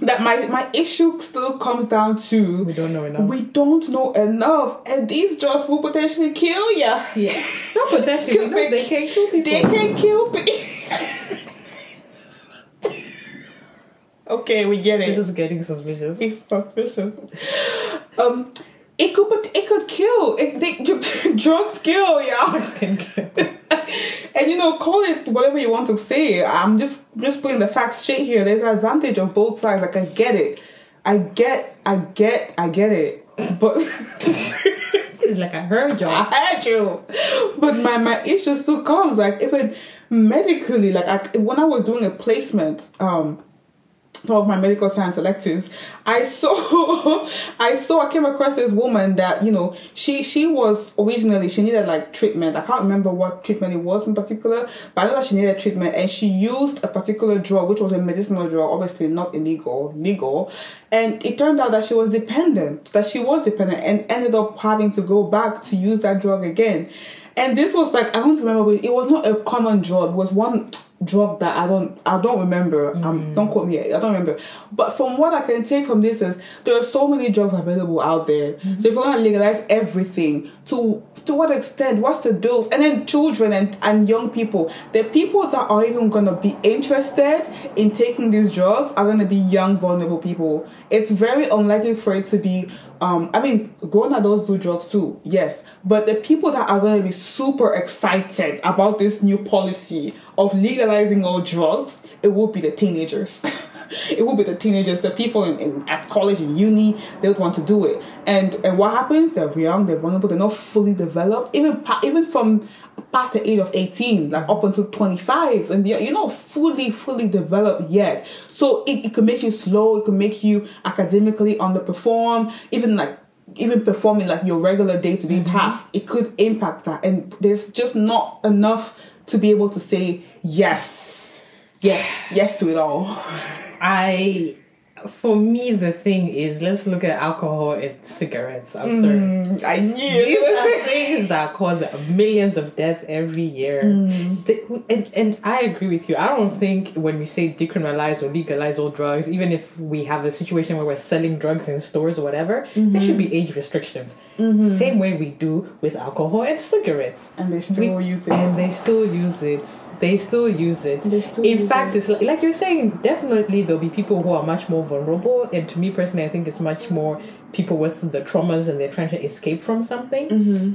that 0.00 0.22
my, 0.22 0.46
my 0.46 0.70
issue 0.72 1.18
still 1.20 1.58
comes 1.58 1.88
down 1.88 2.16
to 2.18 2.64
We 2.64 2.72
don't 2.72 2.92
know 2.92 3.04
enough. 3.04 3.22
we 3.28 3.40
don't 3.42 3.88
know 3.88 4.12
enough, 4.12 4.78
and 4.86 5.08
these 5.08 5.38
drugs 5.38 5.68
will 5.68 5.82
potentially 5.82 6.32
kill 6.32 6.70
you. 6.72 6.96
yeah. 7.16 7.42
Not 7.74 7.88
potentially. 7.98 8.46
Know 8.46 8.70
they 8.70 8.84
can 8.84 9.08
kill 9.08 9.30
people. 9.30 9.52
They 9.52 9.62
can 9.62 9.96
kill 9.96 10.30
people. 10.30 10.54
okay, 14.28 14.66
we 14.66 14.80
get 14.80 15.00
it. 15.00 15.06
This 15.06 15.18
is 15.28 15.32
getting 15.32 15.62
suspicious. 15.62 16.20
It's 16.20 16.38
suspicious. 16.38 17.20
Um, 18.18 18.52
it 18.98 19.14
could, 19.14 19.28
but 19.28 19.50
it 19.54 19.68
could 19.68 19.88
kill. 19.88 20.36
It, 20.36 20.60
they, 20.60 21.34
drugs 21.36 21.78
kill, 21.78 22.20
yeah. 22.20 22.50
Drugs 22.50 22.78
can 22.78 22.96
kill. 22.96 23.30
And 24.34 24.50
you 24.50 24.56
know, 24.56 24.78
call 24.78 25.02
it 25.02 25.28
whatever 25.28 25.58
you 25.58 25.70
want 25.70 25.86
to 25.88 25.98
say. 25.98 26.44
I'm 26.44 26.78
just 26.78 27.06
just 27.16 27.42
putting 27.42 27.58
the 27.58 27.68
facts 27.68 27.98
straight 27.98 28.26
here. 28.26 28.44
There's 28.44 28.62
an 28.62 28.68
advantage 28.68 29.18
of 29.18 29.34
both 29.34 29.58
sides. 29.58 29.82
Like 29.82 29.96
I 29.96 30.04
get 30.06 30.34
it. 30.34 30.60
I 31.04 31.18
get. 31.18 31.76
I 31.86 31.96
get. 31.96 32.54
I 32.58 32.68
get 32.68 32.92
it. 32.92 33.26
But 33.58 33.76
It's 35.28 35.38
like 35.38 35.54
I 35.54 35.62
heard 35.62 36.00
y'all. 36.00 36.10
I 36.10 36.54
heard 36.54 36.66
you. 36.66 37.04
But 37.58 37.76
my, 37.78 37.98
my 37.98 38.20
issue 38.22 38.54
still 38.56 38.82
comes. 38.82 39.18
Like, 39.18 39.40
even 39.40 39.74
medically, 40.10 40.92
like, 40.92 41.06
I, 41.06 41.38
when 41.38 41.60
I 41.60 41.64
was 41.64 41.84
doing 41.84 42.04
a 42.04 42.10
placement, 42.10 42.90
um, 42.98 43.42
of 44.28 44.46
my 44.46 44.58
medical 44.58 44.88
science 44.88 45.16
electives, 45.18 45.70
I 46.06 46.24
saw, 46.24 46.54
I 47.60 47.74
saw, 47.74 48.06
I 48.06 48.10
came 48.10 48.24
across 48.24 48.54
this 48.54 48.72
woman 48.72 49.16
that 49.16 49.42
you 49.42 49.50
know 49.50 49.76
she 49.94 50.22
she 50.22 50.46
was 50.46 50.92
originally 50.98 51.48
she 51.48 51.62
needed 51.62 51.86
like 51.86 52.12
treatment. 52.12 52.56
I 52.56 52.64
can't 52.64 52.82
remember 52.82 53.10
what 53.10 53.44
treatment 53.44 53.74
it 53.74 53.78
was 53.78 54.06
in 54.06 54.14
particular, 54.14 54.68
but 54.94 55.04
I 55.04 55.06
know 55.08 55.16
that 55.16 55.24
she 55.24 55.36
needed 55.36 55.58
treatment, 55.58 55.94
and 55.94 56.10
she 56.10 56.26
used 56.26 56.82
a 56.84 56.88
particular 56.88 57.38
drug, 57.38 57.68
which 57.68 57.80
was 57.80 57.92
a 57.92 58.00
medicinal 58.00 58.48
drug, 58.48 58.70
obviously 58.70 59.08
not 59.08 59.34
illegal, 59.34 59.92
legal, 59.96 60.52
and 60.90 61.24
it 61.24 61.38
turned 61.38 61.60
out 61.60 61.70
that 61.72 61.84
she 61.84 61.94
was 61.94 62.10
dependent, 62.10 62.92
that 62.92 63.06
she 63.06 63.18
was 63.18 63.44
dependent, 63.44 63.82
and 63.82 64.04
ended 64.10 64.34
up 64.34 64.58
having 64.58 64.90
to 64.92 65.02
go 65.02 65.24
back 65.24 65.62
to 65.64 65.76
use 65.76 66.00
that 66.00 66.20
drug 66.20 66.44
again. 66.44 66.90
And 67.36 67.56
this 67.56 67.72
was 67.72 67.94
like 67.94 68.08
I 68.08 68.20
don't 68.20 68.38
remember, 68.38 68.72
it 68.72 68.92
was 68.92 69.10
not 69.10 69.26
a 69.26 69.36
common 69.36 69.80
drug. 69.80 70.10
It 70.10 70.16
was 70.16 70.32
one 70.32 70.70
drug 71.04 71.40
that 71.40 71.56
I 71.56 71.66
don't 71.66 71.98
I 72.04 72.20
don't 72.20 72.40
remember. 72.40 72.96
Um, 72.96 73.34
don't 73.34 73.50
quote 73.50 73.68
me. 73.68 73.78
I 73.78 74.00
don't 74.00 74.12
remember. 74.12 74.38
But 74.72 74.96
from 74.96 75.16
what 75.16 75.32
I 75.32 75.42
can 75.42 75.62
take 75.62 75.86
from 75.86 76.00
this 76.00 76.22
is 76.22 76.40
there 76.64 76.78
are 76.78 76.82
so 76.82 77.06
many 77.06 77.30
drugs 77.30 77.54
available 77.54 78.00
out 78.00 78.26
there. 78.26 78.58
So 78.60 78.88
if 78.88 78.96
we're 78.96 79.04
gonna 79.04 79.22
legalize 79.22 79.64
everything, 79.68 80.50
to 80.66 81.02
to 81.26 81.34
what 81.34 81.50
extent? 81.50 82.00
What's 82.00 82.20
the 82.20 82.32
dose? 82.32 82.68
And 82.70 82.82
then 82.82 83.06
children 83.06 83.52
and, 83.52 83.76
and 83.82 84.08
young 84.08 84.30
people. 84.30 84.72
The 84.92 85.04
people 85.04 85.46
that 85.46 85.70
are 85.70 85.84
even 85.84 86.08
gonna 86.10 86.34
be 86.34 86.56
interested 86.62 87.46
in 87.76 87.90
taking 87.90 88.30
these 88.30 88.52
drugs 88.52 88.92
are 88.92 89.06
gonna 89.06 89.26
be 89.26 89.36
young, 89.36 89.78
vulnerable 89.78 90.18
people. 90.18 90.66
It's 90.90 91.10
very 91.10 91.48
unlikely 91.48 91.94
for 91.94 92.14
it 92.14 92.26
to 92.26 92.38
be 92.38 92.70
um, 93.00 93.30
I 93.34 93.40
mean, 93.40 93.74
grown 93.90 94.14
adults 94.14 94.46
do 94.46 94.58
drugs 94.58 94.88
too, 94.88 95.20
yes. 95.24 95.64
But 95.84 96.06
the 96.06 96.14
people 96.16 96.50
that 96.52 96.68
are 96.68 96.80
going 96.80 96.98
to 96.98 97.04
be 97.04 97.12
super 97.12 97.74
excited 97.74 98.60
about 98.64 98.98
this 98.98 99.22
new 99.22 99.38
policy 99.38 100.14
of 100.36 100.54
legalizing 100.54 101.24
all 101.24 101.40
drugs, 101.40 102.06
it 102.22 102.28
will 102.28 102.52
be 102.52 102.60
the 102.60 102.70
teenagers. 102.70 103.44
it 104.10 104.24
will 104.24 104.36
be 104.36 104.42
the 104.42 104.54
teenagers, 104.54 105.00
the 105.00 105.10
people 105.10 105.44
in, 105.44 105.58
in 105.58 105.88
at 105.88 106.08
college 106.08 106.40
and 106.40 106.58
uni, 106.58 106.96
they 107.20 107.28
would 107.28 107.38
want 107.38 107.54
to 107.54 107.62
do 107.62 107.84
it. 107.86 108.02
And 108.26 108.54
and 108.64 108.78
what 108.78 108.92
happens? 108.92 109.34
They're 109.34 109.56
young, 109.58 109.86
they're 109.86 109.98
vulnerable, 109.98 110.28
they're 110.28 110.38
not 110.38 110.52
fully 110.52 110.94
developed. 110.94 111.54
Even 111.54 111.84
even 112.04 112.24
from 112.24 112.68
past 113.12 113.32
the 113.32 113.48
age 113.48 113.58
of 113.58 113.70
18 113.72 114.30
like 114.30 114.48
up 114.48 114.64
until 114.64 114.84
25 114.86 115.70
and 115.70 115.88
you're 115.88 116.12
not 116.12 116.32
fully 116.32 116.90
fully 116.90 117.28
developed 117.28 117.90
yet. 117.90 118.26
So 118.48 118.84
it, 118.84 119.06
it 119.06 119.14
could 119.14 119.24
make 119.24 119.42
you 119.42 119.50
slow 119.50 119.96
it 119.96 120.04
could 120.04 120.14
make 120.14 120.44
you 120.44 120.68
academically 120.84 121.56
underperform 121.56 122.52
even 122.70 122.96
like 122.96 123.18
even 123.54 123.82
performing 123.84 124.28
like 124.28 124.44
your 124.44 124.60
regular 124.60 125.00
day-to-day 125.00 125.40
mm-hmm. 125.40 125.56
tasks 125.56 125.90
it 125.94 126.06
could 126.06 126.32
impact 126.38 126.84
that. 126.84 127.04
And 127.04 127.34
there's 127.40 127.68
just 127.68 127.96
not 127.96 128.40
enough 128.44 129.12
to 129.26 129.38
be 129.38 129.50
able 129.50 129.68
to 129.70 129.80
say 129.80 130.22
yes 130.42 131.46
yes 131.80 132.30
yes 132.34 132.58
to 132.58 132.68
it 132.68 132.76
all. 132.76 133.06
I, 133.80 134.56
for 135.06 135.36
me, 135.36 135.72
the 135.72 135.92
thing 135.92 136.28
is, 136.28 136.60
let's 136.60 136.86
look 136.86 137.04
at 137.04 137.20
alcohol 137.20 137.72
and 137.72 137.94
cigarettes. 138.04 138.74
I'm 138.74 139.02
sorry. 139.02 139.18
Mm, 139.18 139.64
i 139.64 139.76
knew 139.80 139.94
These 139.94 140.58
are 140.58 140.78
things 140.84 141.28
that 141.28 141.54
cause 141.54 141.82
millions 142.08 142.56
of 142.56 142.74
deaths 142.76 143.04
every 143.08 143.42
year. 143.42 143.82
Mm. 143.84 144.44
The- 144.44 144.82
and, 144.88 145.10
and 145.14 145.40
I 145.44 145.60
agree 145.60 145.88
with 145.88 146.08
you. 146.08 146.16
I 146.16 146.28
don't 146.28 146.56
think 146.58 146.94
when 146.94 147.18
we 147.18 147.26
say 147.26 147.52
decriminalize 147.52 148.22
or 148.22 148.30
legalize 148.30 148.78
all 148.78 148.90
drugs, 148.90 149.28
even 149.30 149.52
if 149.52 149.78
we 149.78 150.04
have 150.04 150.24
a 150.24 150.30
situation 150.30 150.76
where 150.76 150.86
we're 150.86 150.96
selling 150.96 151.38
drugs 151.38 151.68
in 151.68 151.80
stores 151.80 152.18
or 152.18 152.22
whatever, 152.22 152.66
there 152.74 153.00
should 153.00 153.10
mm-hmm. 153.10 153.18
be 153.18 153.34
age 153.34 153.54
restrictions. 153.54 154.16
Mm-hmm. 154.38 154.68
Same 154.76 154.98
way 154.98 155.16
we 155.16 155.30
do 155.30 155.68
with 155.80 155.96
alcohol 155.96 156.42
and 156.42 156.60
cigarettes. 156.60 157.32
and 157.36 157.52
they 157.52 157.60
still 157.60 157.96
We- 157.96 158.04
use 158.04 158.26
it 158.26 158.32
And 158.32 158.58
they 158.58 158.70
still 158.70 159.06
use 159.06 159.42
it. 159.42 159.68
They 160.00 160.16
still 160.16 160.48
use 160.48 160.84
it. 160.84 161.02
They 161.02 161.20
still 161.20 161.44
In 161.44 161.58
use 161.58 161.68
fact, 161.68 161.96
it's 161.96 162.08
like, 162.08 162.22
like 162.22 162.42
you're 162.42 162.52
saying, 162.52 163.00
definitely 163.02 163.62
there'll 163.62 163.80
be 163.80 163.90
people 163.90 164.22
who 164.22 164.30
are 164.32 164.44
much 164.44 164.68
more 164.68 164.84
vulnerable. 164.84 165.48
And 165.52 165.68
to 165.70 165.78
me 165.78 165.90
personally, 165.90 166.24
I 166.24 166.28
think 166.28 166.46
it's 166.46 166.60
much 166.60 166.90
more 166.90 167.20
people 167.52 167.76
with 167.76 168.12
the 168.12 168.20
traumas 168.20 168.68
and 168.68 168.78
they're 168.78 168.92
trying 168.92 169.10
to 169.10 169.20
escape 169.22 169.62
from 169.62 169.82
something. 169.82 170.28
Mm-hmm. 170.28 170.74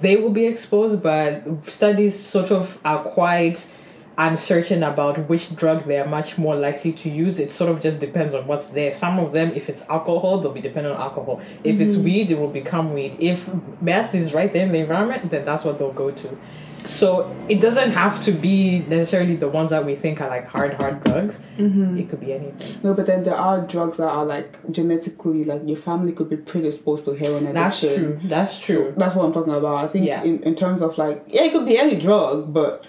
They 0.00 0.16
will 0.16 0.30
be 0.30 0.46
exposed, 0.46 1.02
but 1.02 1.44
studies 1.66 2.18
sort 2.18 2.50
of 2.50 2.80
are 2.84 3.02
quite 3.02 3.70
uncertain 4.18 4.82
about 4.82 5.28
which 5.28 5.56
drug 5.56 5.84
they 5.84 5.98
are 5.98 6.06
much 6.06 6.38
more 6.38 6.54
likely 6.54 6.92
to 6.92 7.10
use. 7.10 7.38
It 7.38 7.50
sort 7.50 7.70
of 7.70 7.80
just 7.80 7.98
depends 7.98 8.34
on 8.34 8.46
what's 8.46 8.66
there. 8.68 8.92
Some 8.92 9.18
of 9.18 9.32
them, 9.32 9.52
if 9.54 9.68
it's 9.68 9.82
alcohol, 9.88 10.38
they'll 10.38 10.52
be 10.52 10.60
dependent 10.60 10.94
on 10.96 11.00
alcohol. 11.00 11.40
If 11.64 11.80
it's 11.80 11.94
Mm-hmm. 11.94 12.04
weed, 12.04 12.30
it 12.30 12.38
will 12.38 12.50
become 12.50 12.92
weed. 12.94 13.16
If 13.18 13.50
meth 13.80 14.14
is 14.14 14.32
right 14.32 14.52
there 14.52 14.64
in 14.66 14.72
the 14.72 14.78
environment, 14.78 15.30
then 15.30 15.44
that's 15.44 15.64
what 15.64 15.78
they'll 15.78 15.92
go 15.92 16.10
to. 16.10 16.38
So 16.88 17.34
it 17.48 17.60
doesn't 17.60 17.92
have 17.92 18.20
to 18.22 18.32
be 18.32 18.84
necessarily 18.88 19.36
the 19.36 19.48
ones 19.48 19.70
that 19.70 19.84
we 19.86 19.94
think 19.94 20.20
are 20.20 20.28
like 20.28 20.46
hard, 20.48 20.74
hard 20.74 21.02
drugs. 21.04 21.40
Mm-hmm. 21.58 21.98
It 21.98 22.08
could 22.10 22.20
be 22.20 22.32
anything. 22.32 22.78
No, 22.82 22.94
but 22.94 23.06
then 23.06 23.24
there 23.24 23.36
are 23.36 23.60
drugs 23.60 23.96
that 23.98 24.08
are 24.08 24.24
like 24.24 24.58
genetically, 24.70 25.44
like 25.44 25.62
your 25.66 25.76
family 25.76 26.12
could 26.12 26.28
be 26.30 26.36
predisposed 26.36 27.04
to 27.06 27.14
heroin 27.14 27.46
addiction. 27.46 27.54
That's 27.54 27.80
true. 27.80 28.20
That's 28.24 28.56
So 28.56 28.74
true. 28.74 28.94
that's 28.96 29.14
what 29.14 29.24
I'm 29.26 29.32
talking 29.32 29.54
about. 29.54 29.76
I 29.84 29.88
think 29.88 30.06
Yeah. 30.06 30.22
in, 30.22 30.42
in 30.42 30.54
terms 30.54 30.82
of 30.82 30.98
like, 30.98 31.24
yeah, 31.28 31.44
it 31.44 31.52
could 31.52 31.66
be 31.66 31.78
any 31.78 31.96
drug, 31.98 32.52
but 32.52 32.84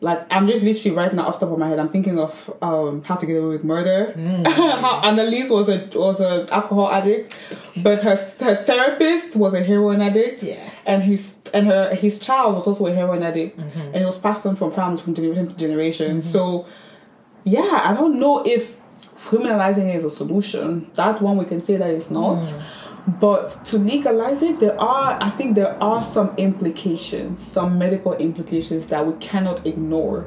like 0.00 0.24
I'm 0.32 0.46
just 0.46 0.62
literally 0.62 0.96
right 0.96 1.12
now 1.12 1.26
off 1.26 1.40
the 1.40 1.46
top 1.46 1.52
of 1.52 1.58
my 1.58 1.68
head, 1.68 1.78
I'm 1.78 1.88
thinking 1.88 2.18
of 2.18 2.32
um 2.62 3.02
How 3.04 3.16
to 3.16 3.26
Get 3.26 3.36
Away 3.36 3.48
with 3.48 3.64
Murder. 3.64 4.12
Mm. 4.16 4.46
How 4.82 5.00
Annalise 5.00 5.50
was 5.50 5.68
a 5.68 5.88
was 5.98 6.20
an 6.20 6.48
alcohol 6.50 6.90
addict, 6.90 7.42
but 7.82 8.00
her 8.02 8.16
her 8.16 8.54
therapist 8.64 9.34
was 9.36 9.54
a 9.54 9.62
heroin 9.62 10.00
addict. 10.00 10.42
Yeah. 10.42 10.70
and 10.86 11.02
his 11.02 11.36
and 11.52 11.66
her 11.66 11.94
his 11.94 12.20
child 12.20 12.54
was 12.54 12.66
also 12.66 12.86
a 12.86 12.92
heroin 12.94 13.22
addict, 13.22 13.58
Mm-hmm. 13.58 13.80
and 13.80 13.96
it 13.96 14.06
was 14.06 14.18
passed 14.18 14.46
on 14.46 14.54
from 14.56 14.70
family 14.70 15.00
from 15.02 15.14
generation 15.14 15.48
to 15.48 15.54
generation. 15.54 16.22
So 16.22 16.66
yeah, 17.44 17.82
I 17.84 17.94
don't 17.94 18.20
know 18.20 18.42
if 18.46 18.76
criminalizing 19.16 19.94
is 19.94 20.04
a 20.04 20.10
solution. 20.10 20.90
That 20.94 21.20
one 21.20 21.36
we 21.38 21.44
can 21.44 21.60
say 21.60 21.76
that 21.76 21.90
it's 21.90 22.10
not. 22.10 22.44
But 23.08 23.48
to 23.66 23.78
legalize 23.78 24.42
it, 24.42 24.60
there 24.60 24.78
are 24.78 25.16
I 25.20 25.30
think 25.30 25.54
there 25.54 25.82
are 25.82 26.02
some 26.02 26.34
implications, 26.36 27.40
some 27.40 27.78
medical 27.78 28.12
implications 28.14 28.88
that 28.88 29.06
we 29.06 29.14
cannot 29.18 29.66
ignore. 29.66 30.26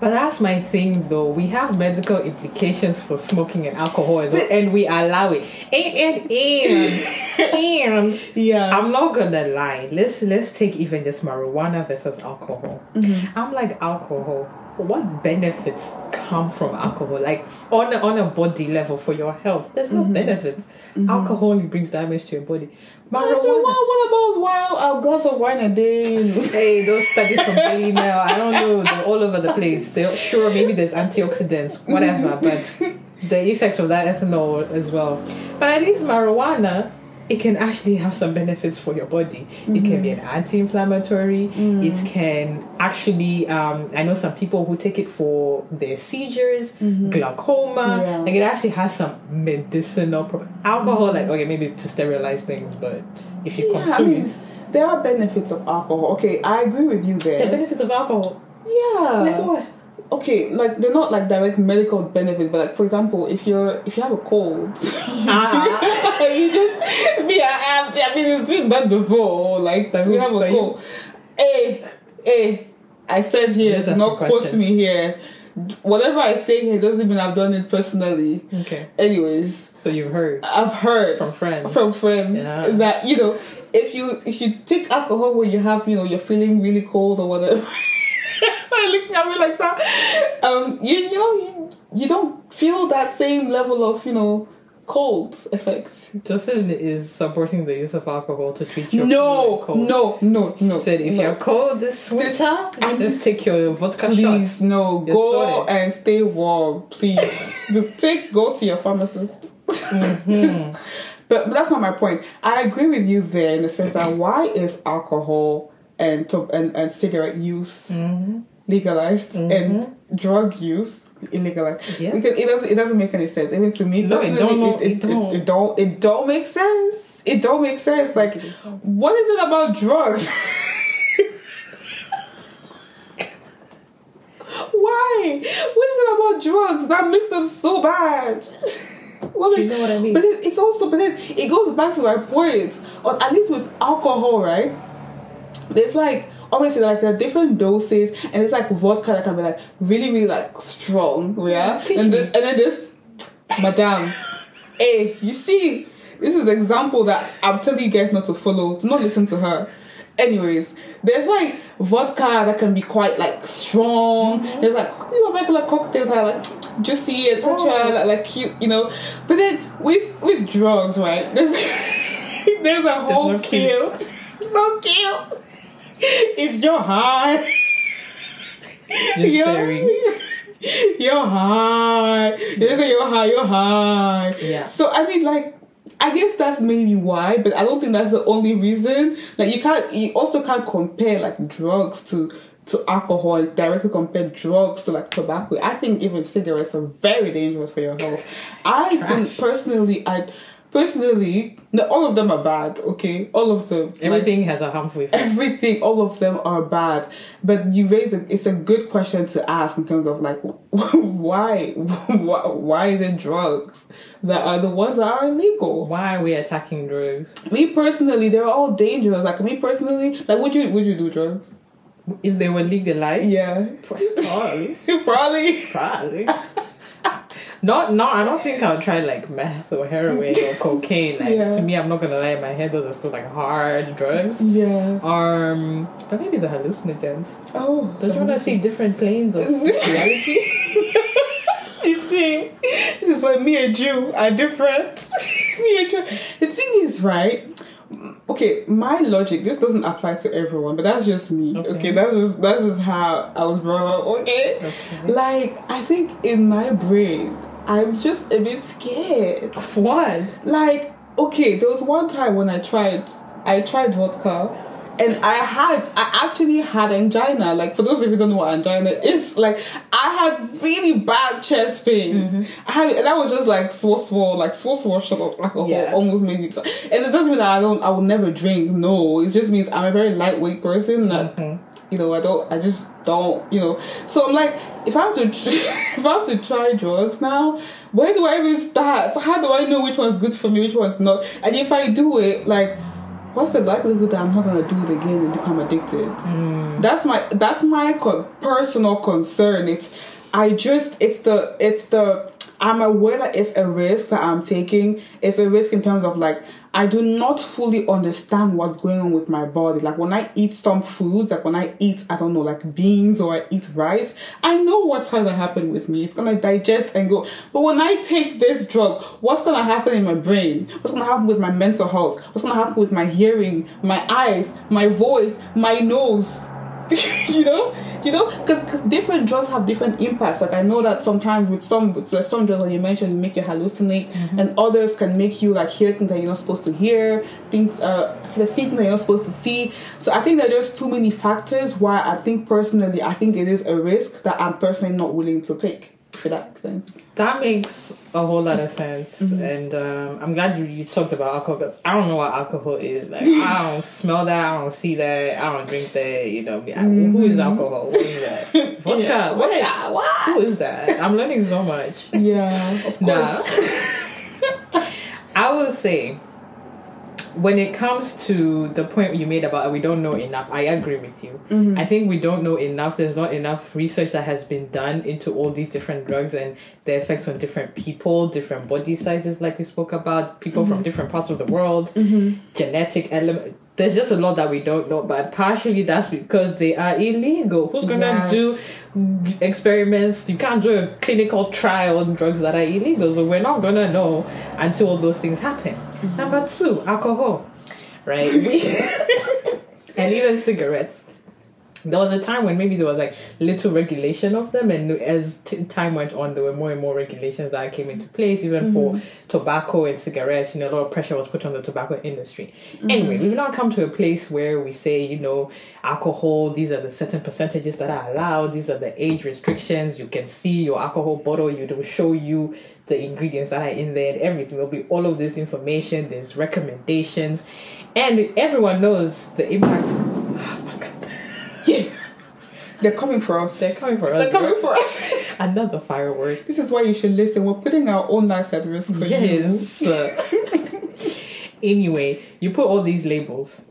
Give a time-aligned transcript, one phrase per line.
[0.00, 1.28] But that's my thing, though.
[1.28, 5.44] We have medical implications for smoking and alcohol as well, and we allow it.
[5.72, 8.76] And and and and Yeah.
[8.76, 9.88] I'm not gonna lie.
[9.90, 12.82] Let's let's take even just marijuana versus alcohol.
[12.94, 13.38] Mm-hmm.
[13.38, 14.48] I'm like alcohol.
[14.76, 17.20] What benefits come from alcohol?
[17.20, 20.12] Like on a, on a body level for your health, there's no mm-hmm.
[20.12, 20.62] benefits.
[20.96, 21.08] Mm-hmm.
[21.08, 22.70] Alcohol only brings damage to your body.
[23.10, 23.62] Marijuana.
[23.62, 26.32] What about wow, a glass of wine a day?
[26.54, 29.92] Hey, those studies from Daily Mail, I don't know, they're all over the place.
[29.92, 32.96] They're sure maybe there's antioxidants, whatever, but
[33.28, 35.22] the effect of that ethanol as well.
[35.58, 36.90] But at least marijuana,
[37.28, 39.46] it can actually have some benefits for your body.
[39.66, 40.28] It can be an mm-hmm.
[40.28, 41.48] anti-inflammatory.
[41.48, 41.84] Mm.
[41.84, 47.10] It can actually, um, I know some people who take it for their seizures, mm-hmm.
[47.10, 48.02] glaucoma.
[48.04, 48.18] Yeah.
[48.18, 50.24] Like it actually has some medicinal.
[50.24, 53.02] Pro- Alcohol, like okay, maybe to sterilize things, but
[53.44, 54.40] if you Yeah, I consume mean, it,
[54.72, 56.12] there are benefits of alcohol.
[56.12, 57.44] Okay, I agree with you there.
[57.46, 58.40] the benefits of alcohol.
[58.66, 59.10] Yeah.
[59.20, 59.70] Like what?
[60.12, 63.96] Okay, like they're not like direct medical benefits, but like for example, if you're if
[63.96, 64.70] you have a cold,
[65.26, 66.20] Ah.
[66.32, 67.40] you just me.
[67.42, 69.58] I, I, mean, it's been done before.
[69.60, 70.80] Like if you have a cold,
[71.38, 71.84] hey,
[72.24, 72.68] hey,
[73.08, 74.54] I said here, do not quote questions.
[74.60, 75.18] me here.
[75.82, 78.44] Whatever I say here doesn't mean I've done it personally.
[78.52, 78.88] Okay.
[78.98, 80.44] Anyways, So you've heard.
[80.44, 81.72] I've heard From friends.
[81.72, 82.68] from friends Yeah.
[82.82, 83.38] that you know
[83.72, 87.20] if you if you take alcohol when you have you know you're feeling really cold
[87.20, 87.64] or whatever.
[88.82, 90.44] I looked at me like that.
[90.44, 91.70] Um, you you know you,
[92.02, 94.48] you don't feel that same level of you know
[94.86, 96.10] cold effects.
[96.24, 99.78] Justin is supporting the use of alcohol to treat your No, cold.
[99.88, 100.56] no, no, no.
[100.60, 100.78] No.
[100.78, 101.22] Said if no.
[101.22, 104.60] you're cold this This- winter, I- just take your vodka Please, shots.
[104.60, 105.04] no.
[105.06, 107.66] You're go and stay warm, please.
[107.98, 109.54] Take go to your pharmacist.
[109.66, 110.72] Mm-hmm.
[111.28, 112.22] but, but that's not my point.
[112.42, 116.76] I agree with you there in the sense that why is alcohol and to, and,
[116.76, 118.40] and cigarette use Mm-hmm.
[118.66, 119.50] Legalized mm-hmm.
[119.50, 122.00] and drug use illegalized?
[122.00, 122.14] Yes.
[122.14, 123.52] Because it doesn't it doesn't make any sense.
[123.52, 125.34] Even to me No, it don't it, it, don't.
[125.34, 127.22] it, don't it don't make sense.
[127.26, 128.16] It don't make sense.
[128.16, 128.40] Like,
[128.82, 130.30] what is it about drugs?
[134.72, 135.40] Why?
[135.74, 138.42] What is it about drugs that makes them so bad?
[139.34, 140.12] Well, You know what I mean?
[140.12, 142.80] But then it's also, but then it goes back to my point.
[143.02, 144.72] Or at least with alcohol, right?
[145.70, 149.42] There's like obviously like there are different doses, and it's like vodka that can be
[149.42, 151.82] like really, really like strong, yeah.
[151.84, 152.90] Teach and this, and then this,
[153.60, 154.12] madam,
[154.78, 155.86] hey, you see,
[156.20, 159.36] this is example that I'm telling you guys not to follow, to not listen to
[159.36, 159.70] her.
[160.16, 164.42] Anyways, there's like vodka that can be quite like strong.
[164.60, 167.56] There's like you know regular cocktails that are like juicy, etc.
[167.58, 167.92] Oh.
[167.92, 168.92] Like, like cute, you know.
[169.26, 171.24] But then with with drugs, right?
[171.34, 171.52] There's
[172.62, 173.94] there's a whole no field.
[174.40, 175.43] It's not cute.
[176.36, 177.38] It's your high.
[178.88, 179.88] Just staring.
[180.98, 182.34] You're high.
[182.36, 183.26] You say you're high.
[183.26, 184.32] You're high.
[184.40, 184.66] Yeah.
[184.66, 185.56] So I mean, like,
[186.00, 189.16] I guess that's maybe why, but I don't think that's the only reason.
[189.38, 189.92] Like, you can't.
[189.92, 192.30] You also can't compare like drugs to
[192.66, 193.44] to alcohol.
[193.44, 195.58] Directly compare drugs to like tobacco.
[195.62, 198.24] I think even cigarettes are very dangerous for your health.
[198.64, 200.28] I think personally, I
[200.74, 202.78] personally, no, all of them are bad.
[202.80, 203.86] Okay, all of them.
[203.86, 205.22] Like, Everything has a harmful effect.
[205.30, 207.06] everything all of them are bad
[207.42, 210.38] but you raise a, it's a good question to ask in terms of like
[210.72, 211.70] why
[212.28, 213.88] why, why is it drugs
[214.22, 217.50] that are the ones that are illegal Why are we attacking drugs?
[217.50, 221.60] me personally they're all dangerous like me personally like would you would you do drugs
[222.22, 223.54] If they were legalized, yeah
[223.86, 224.76] probably.
[225.08, 226.24] probably Probably.
[227.64, 228.14] Not, not.
[228.14, 231.18] I don't think I'll try like meth or heroin or cocaine.
[231.18, 231.56] Like Yeah.
[231.56, 232.34] to me, I'm not gonna lie.
[232.40, 234.42] My head, those are still like hard drugs.
[234.42, 237.28] yeah Um, but maybe the hallucinogens.
[237.54, 240.38] oh Don't you want to see different planes of reality?
[241.84, 242.50] You see,
[243.00, 245.10] this is why me and you are different.
[245.60, 246.00] me and you.
[246.40, 247.38] The thing is, right?
[248.28, 249.44] Okay, my logic.
[249.44, 251.54] This doesn't apply to everyone, but that's just me.
[251.58, 251.90] Okay, Okay.
[251.92, 254.06] that's just that's just how I was brought up.
[254.22, 254.56] Okay?
[254.56, 255.12] Okay.
[255.12, 257.36] like I think in my brain,
[257.66, 259.54] I'm just a bit scared.
[259.74, 260.40] What?
[260.44, 263.10] Like, okay, there was one time when I tried,
[263.44, 264.70] I tried vodka,
[265.00, 267.54] and I had, I actually had angina.
[267.54, 269.58] Like, for those of you who don't know what angina is, like,
[269.92, 272.32] I had really bad chest pains.
[272.32, 272.68] Mm-hmm.
[272.68, 275.68] I had, and that was just like small, small, like small, small shot of alcohol
[275.68, 275.92] Yeah.
[275.92, 276.48] almost made me.
[276.48, 278.70] T- and it doesn't mean that I don't, I will never drink.
[278.70, 281.08] No, it just means I'm a very lightweight person.
[281.08, 281.73] That mm-hmm.
[281.94, 283.78] You know, I don't, I just don't, you know.
[284.06, 285.48] So I'm like, if I have to, tr-
[285.98, 287.58] if I have to try drugs now,
[287.92, 289.16] where do I even start?
[289.16, 291.24] How do I know which one's good for me, which one's not?
[291.44, 292.76] And if I do it, like,
[293.34, 296.08] what's the likelihood that I'm not gonna do it again and become addicted?
[296.08, 296.82] Mm.
[296.82, 299.68] That's my, that's my co- personal concern.
[299.68, 299.94] It's,
[300.34, 302.32] I just, it's the, it's the.
[302.60, 305.02] I'm aware that it's a risk that I'm taking.
[305.22, 306.42] It's a risk in terms of like
[306.74, 309.78] I do not fully understand what's going on with my body.
[309.78, 313.20] Like when I eat some foods, like when I eat, I don't know, like beans
[313.20, 316.02] or I eat rice, I know what's gonna happen with me.
[316.02, 317.28] It's gonna digest and go.
[317.52, 320.66] But when I take this drug, what's gonna happen in my brain?
[320.80, 322.20] What's gonna happen with my mental health?
[322.32, 326.48] What's gonna happen with my hearing, my eyes, my voice, my nose?
[327.28, 327.74] you know,
[328.04, 330.40] you know, because different drugs have different impacts.
[330.40, 333.42] Like I know that sometimes with some with some drugs that you mentioned make you
[333.42, 337.24] hallucinate, and others can make you like hear things that you're not supposed to hear,
[337.50, 339.72] things uh, see things that you're not supposed to see.
[339.98, 341.78] So I think that there's too many factors.
[341.78, 345.42] Why I think personally, I think it is a risk that I'm personally not willing
[345.42, 345.93] to take.
[346.22, 346.90] That makes sense.
[347.16, 349.42] That makes a whole lot of sense, Mm-hmm.
[349.42, 352.76] and um, I'm glad you, you talked about alcohol because I don't know what alcohol
[352.76, 353.08] is.
[353.08, 356.30] Like I don't smell that, I don't see that, I don't drink that.
[356.30, 357.86] You know, I- who is alcohol?
[357.88, 358.52] What is that?
[358.80, 358.90] Vodka?
[358.90, 359.00] Mm-hmm.
[359.02, 359.32] Yeah.
[359.32, 359.56] What?
[359.56, 360.22] Yeah, what?
[360.34, 361.00] Who is that?
[361.00, 362.08] I'm learning so much.
[362.12, 362.52] Yeah,
[362.88, 363.24] of Nah.
[363.26, 364.30] course.
[365.36, 366.18] I would say
[367.36, 370.96] when it comes to the point you made about we don't know enough, I agree
[370.96, 371.40] with you.
[371.50, 371.78] Mm-hmm.
[371.78, 372.96] I think we don't know enough.
[372.96, 377.00] There's not enough research that has been done into all these different drugs and their
[377.00, 380.72] effects on different people, different body sizes, like we spoke about, people Mm-hmm.
[380.72, 381.92] from different parts of the world,
[382.54, 383.56] genetic element.
[383.76, 387.68] There's just a lot that we don't know, but partially that's because they are illegal.
[387.68, 388.30] Who's gonna Yes.
[388.30, 388.56] do
[389.40, 390.28] experiments?
[390.28, 393.90] You can't do a clinical trial on drugs that are illegal, so we're not gonna
[393.92, 394.24] know
[394.58, 395.74] until all those things happen.
[395.74, 396.16] Mm-hmm.
[396.16, 397.46] Number two, alcohol,
[398.04, 398.30] right?
[399.96, 401.04] And even cigarettes.
[401.84, 405.34] There was a time when maybe there was like little regulation of them, and as
[405.44, 408.72] t- time went on, there were more and more regulations that came into place, even
[408.72, 409.28] for mm-hmm.
[409.28, 410.54] tobacco and cigarettes.
[410.54, 412.54] You know, a lot of pressure was put on the tobacco industry.
[412.72, 412.90] Mm-hmm.
[412.90, 415.50] Anyway, we've now come to a place where we say, you know,
[415.82, 419.98] alcohol, these are the certain percentages that are allowed, these are the age restrictions.
[419.98, 422.56] You can see your alcohol bottle, you will show you
[422.86, 424.56] the ingredients that are in there and everything.
[424.56, 427.44] There'll be all of this information, there's recommendations,
[427.96, 430.23] and everyone knows the impact.
[432.84, 433.60] They're coming for us.
[433.60, 435.36] They're coming for us, They're coming for us.
[435.40, 436.46] Another firework.
[436.46, 437.44] this is why you should listen.
[437.44, 439.16] We're putting our own lives at risk for you.
[439.16, 439.82] Yes.
[441.62, 443.64] anyway, you put all these labels.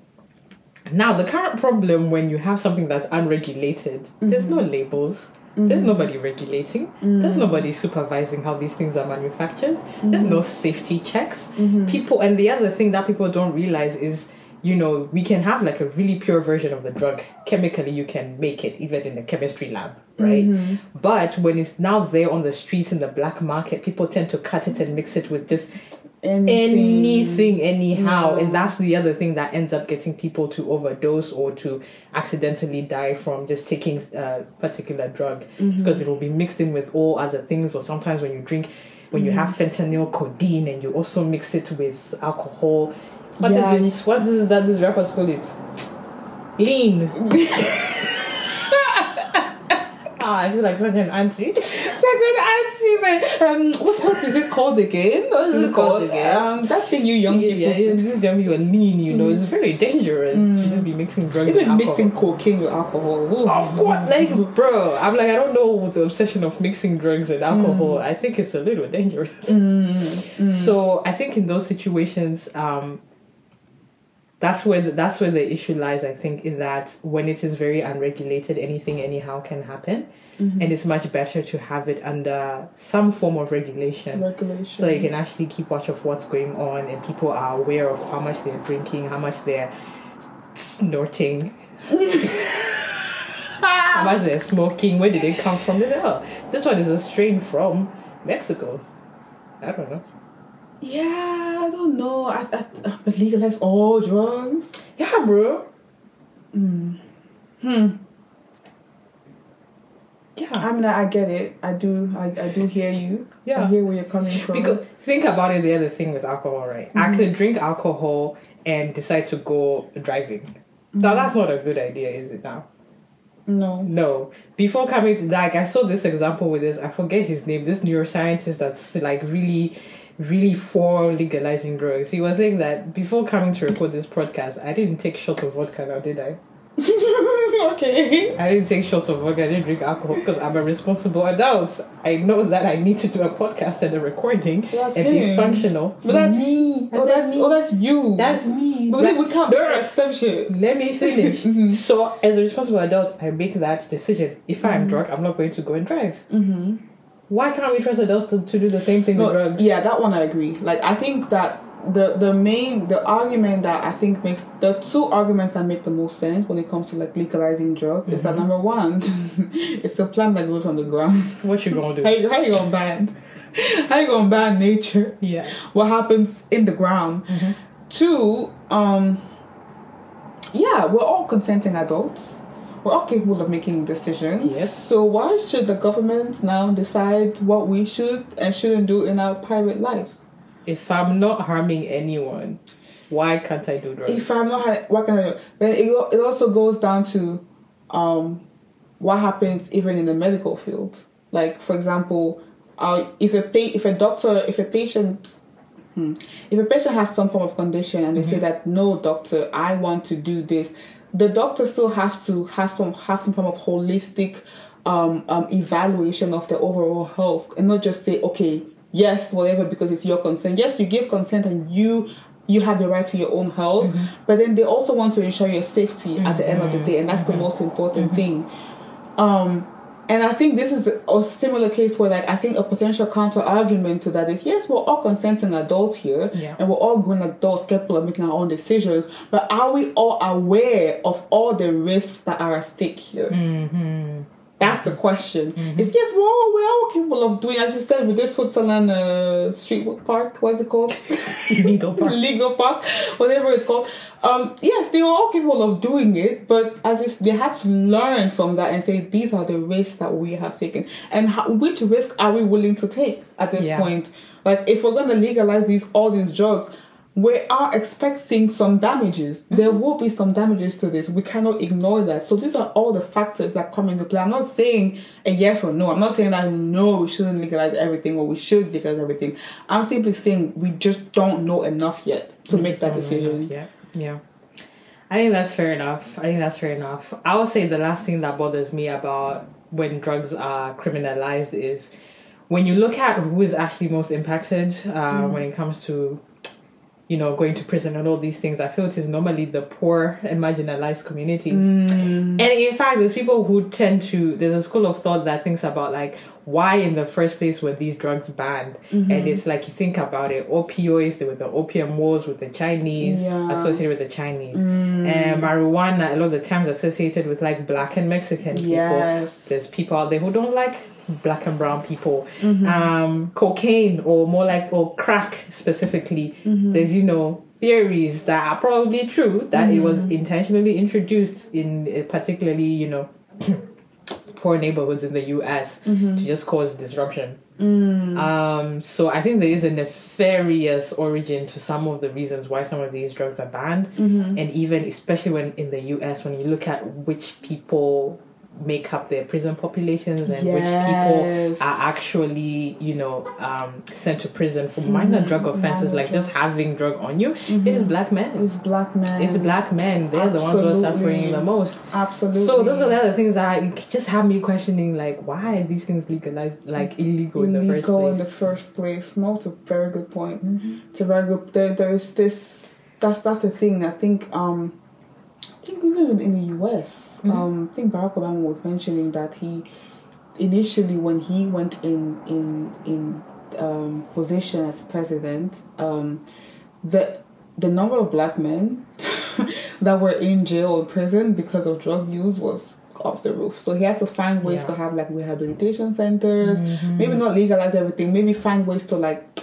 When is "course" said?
63.75-64.09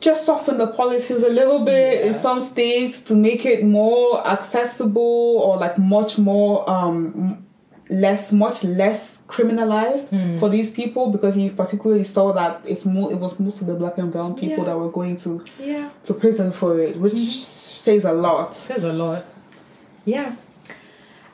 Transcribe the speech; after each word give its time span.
just 0.00 0.24
soften 0.24 0.56
the 0.58 0.66
policies 0.66 1.22
a 1.22 1.28
little 1.28 1.64
bit 1.64 2.06
in 2.06 2.14
some 2.14 2.40
states 2.40 3.02
to 3.02 3.14
make 3.14 3.44
it 3.44 3.64
more 3.64 4.26
accessible 4.26 5.38
or 5.44 5.58
like 5.58 5.76
much 5.78 6.18
more 6.18 6.68
um 6.68 7.44
less 7.90 8.32
much 8.32 8.62
less 8.64 9.22
criminalized 9.26 10.10
Hmm. 10.10 10.38
for 10.38 10.48
these 10.48 10.70
people 10.70 11.10
because 11.10 11.34
he 11.34 11.50
particularly 11.50 12.04
saw 12.04 12.32
that 12.32 12.60
it's 12.64 12.84
more 12.84 13.10
it 13.12 13.18
was 13.18 13.38
mostly 13.40 13.66
the 13.66 13.74
black 13.74 13.98
and 13.98 14.10
brown 14.12 14.34
people 14.34 14.58
Yeah. 14.58 14.64
that 14.64 14.78
were 14.78 14.90
going 14.90 15.16
to 15.16 15.42
yeah, 15.58 15.90
to 16.04 16.14
prison 16.14 16.52
for 16.52 16.80
it 16.80 16.96
which 16.96 17.18
says 17.18 18.04
a 18.04 18.12
lot 18.12 18.54
says 18.54 18.84
a 18.84 18.92
lot. 18.92 19.24
Yeah, 20.04 20.36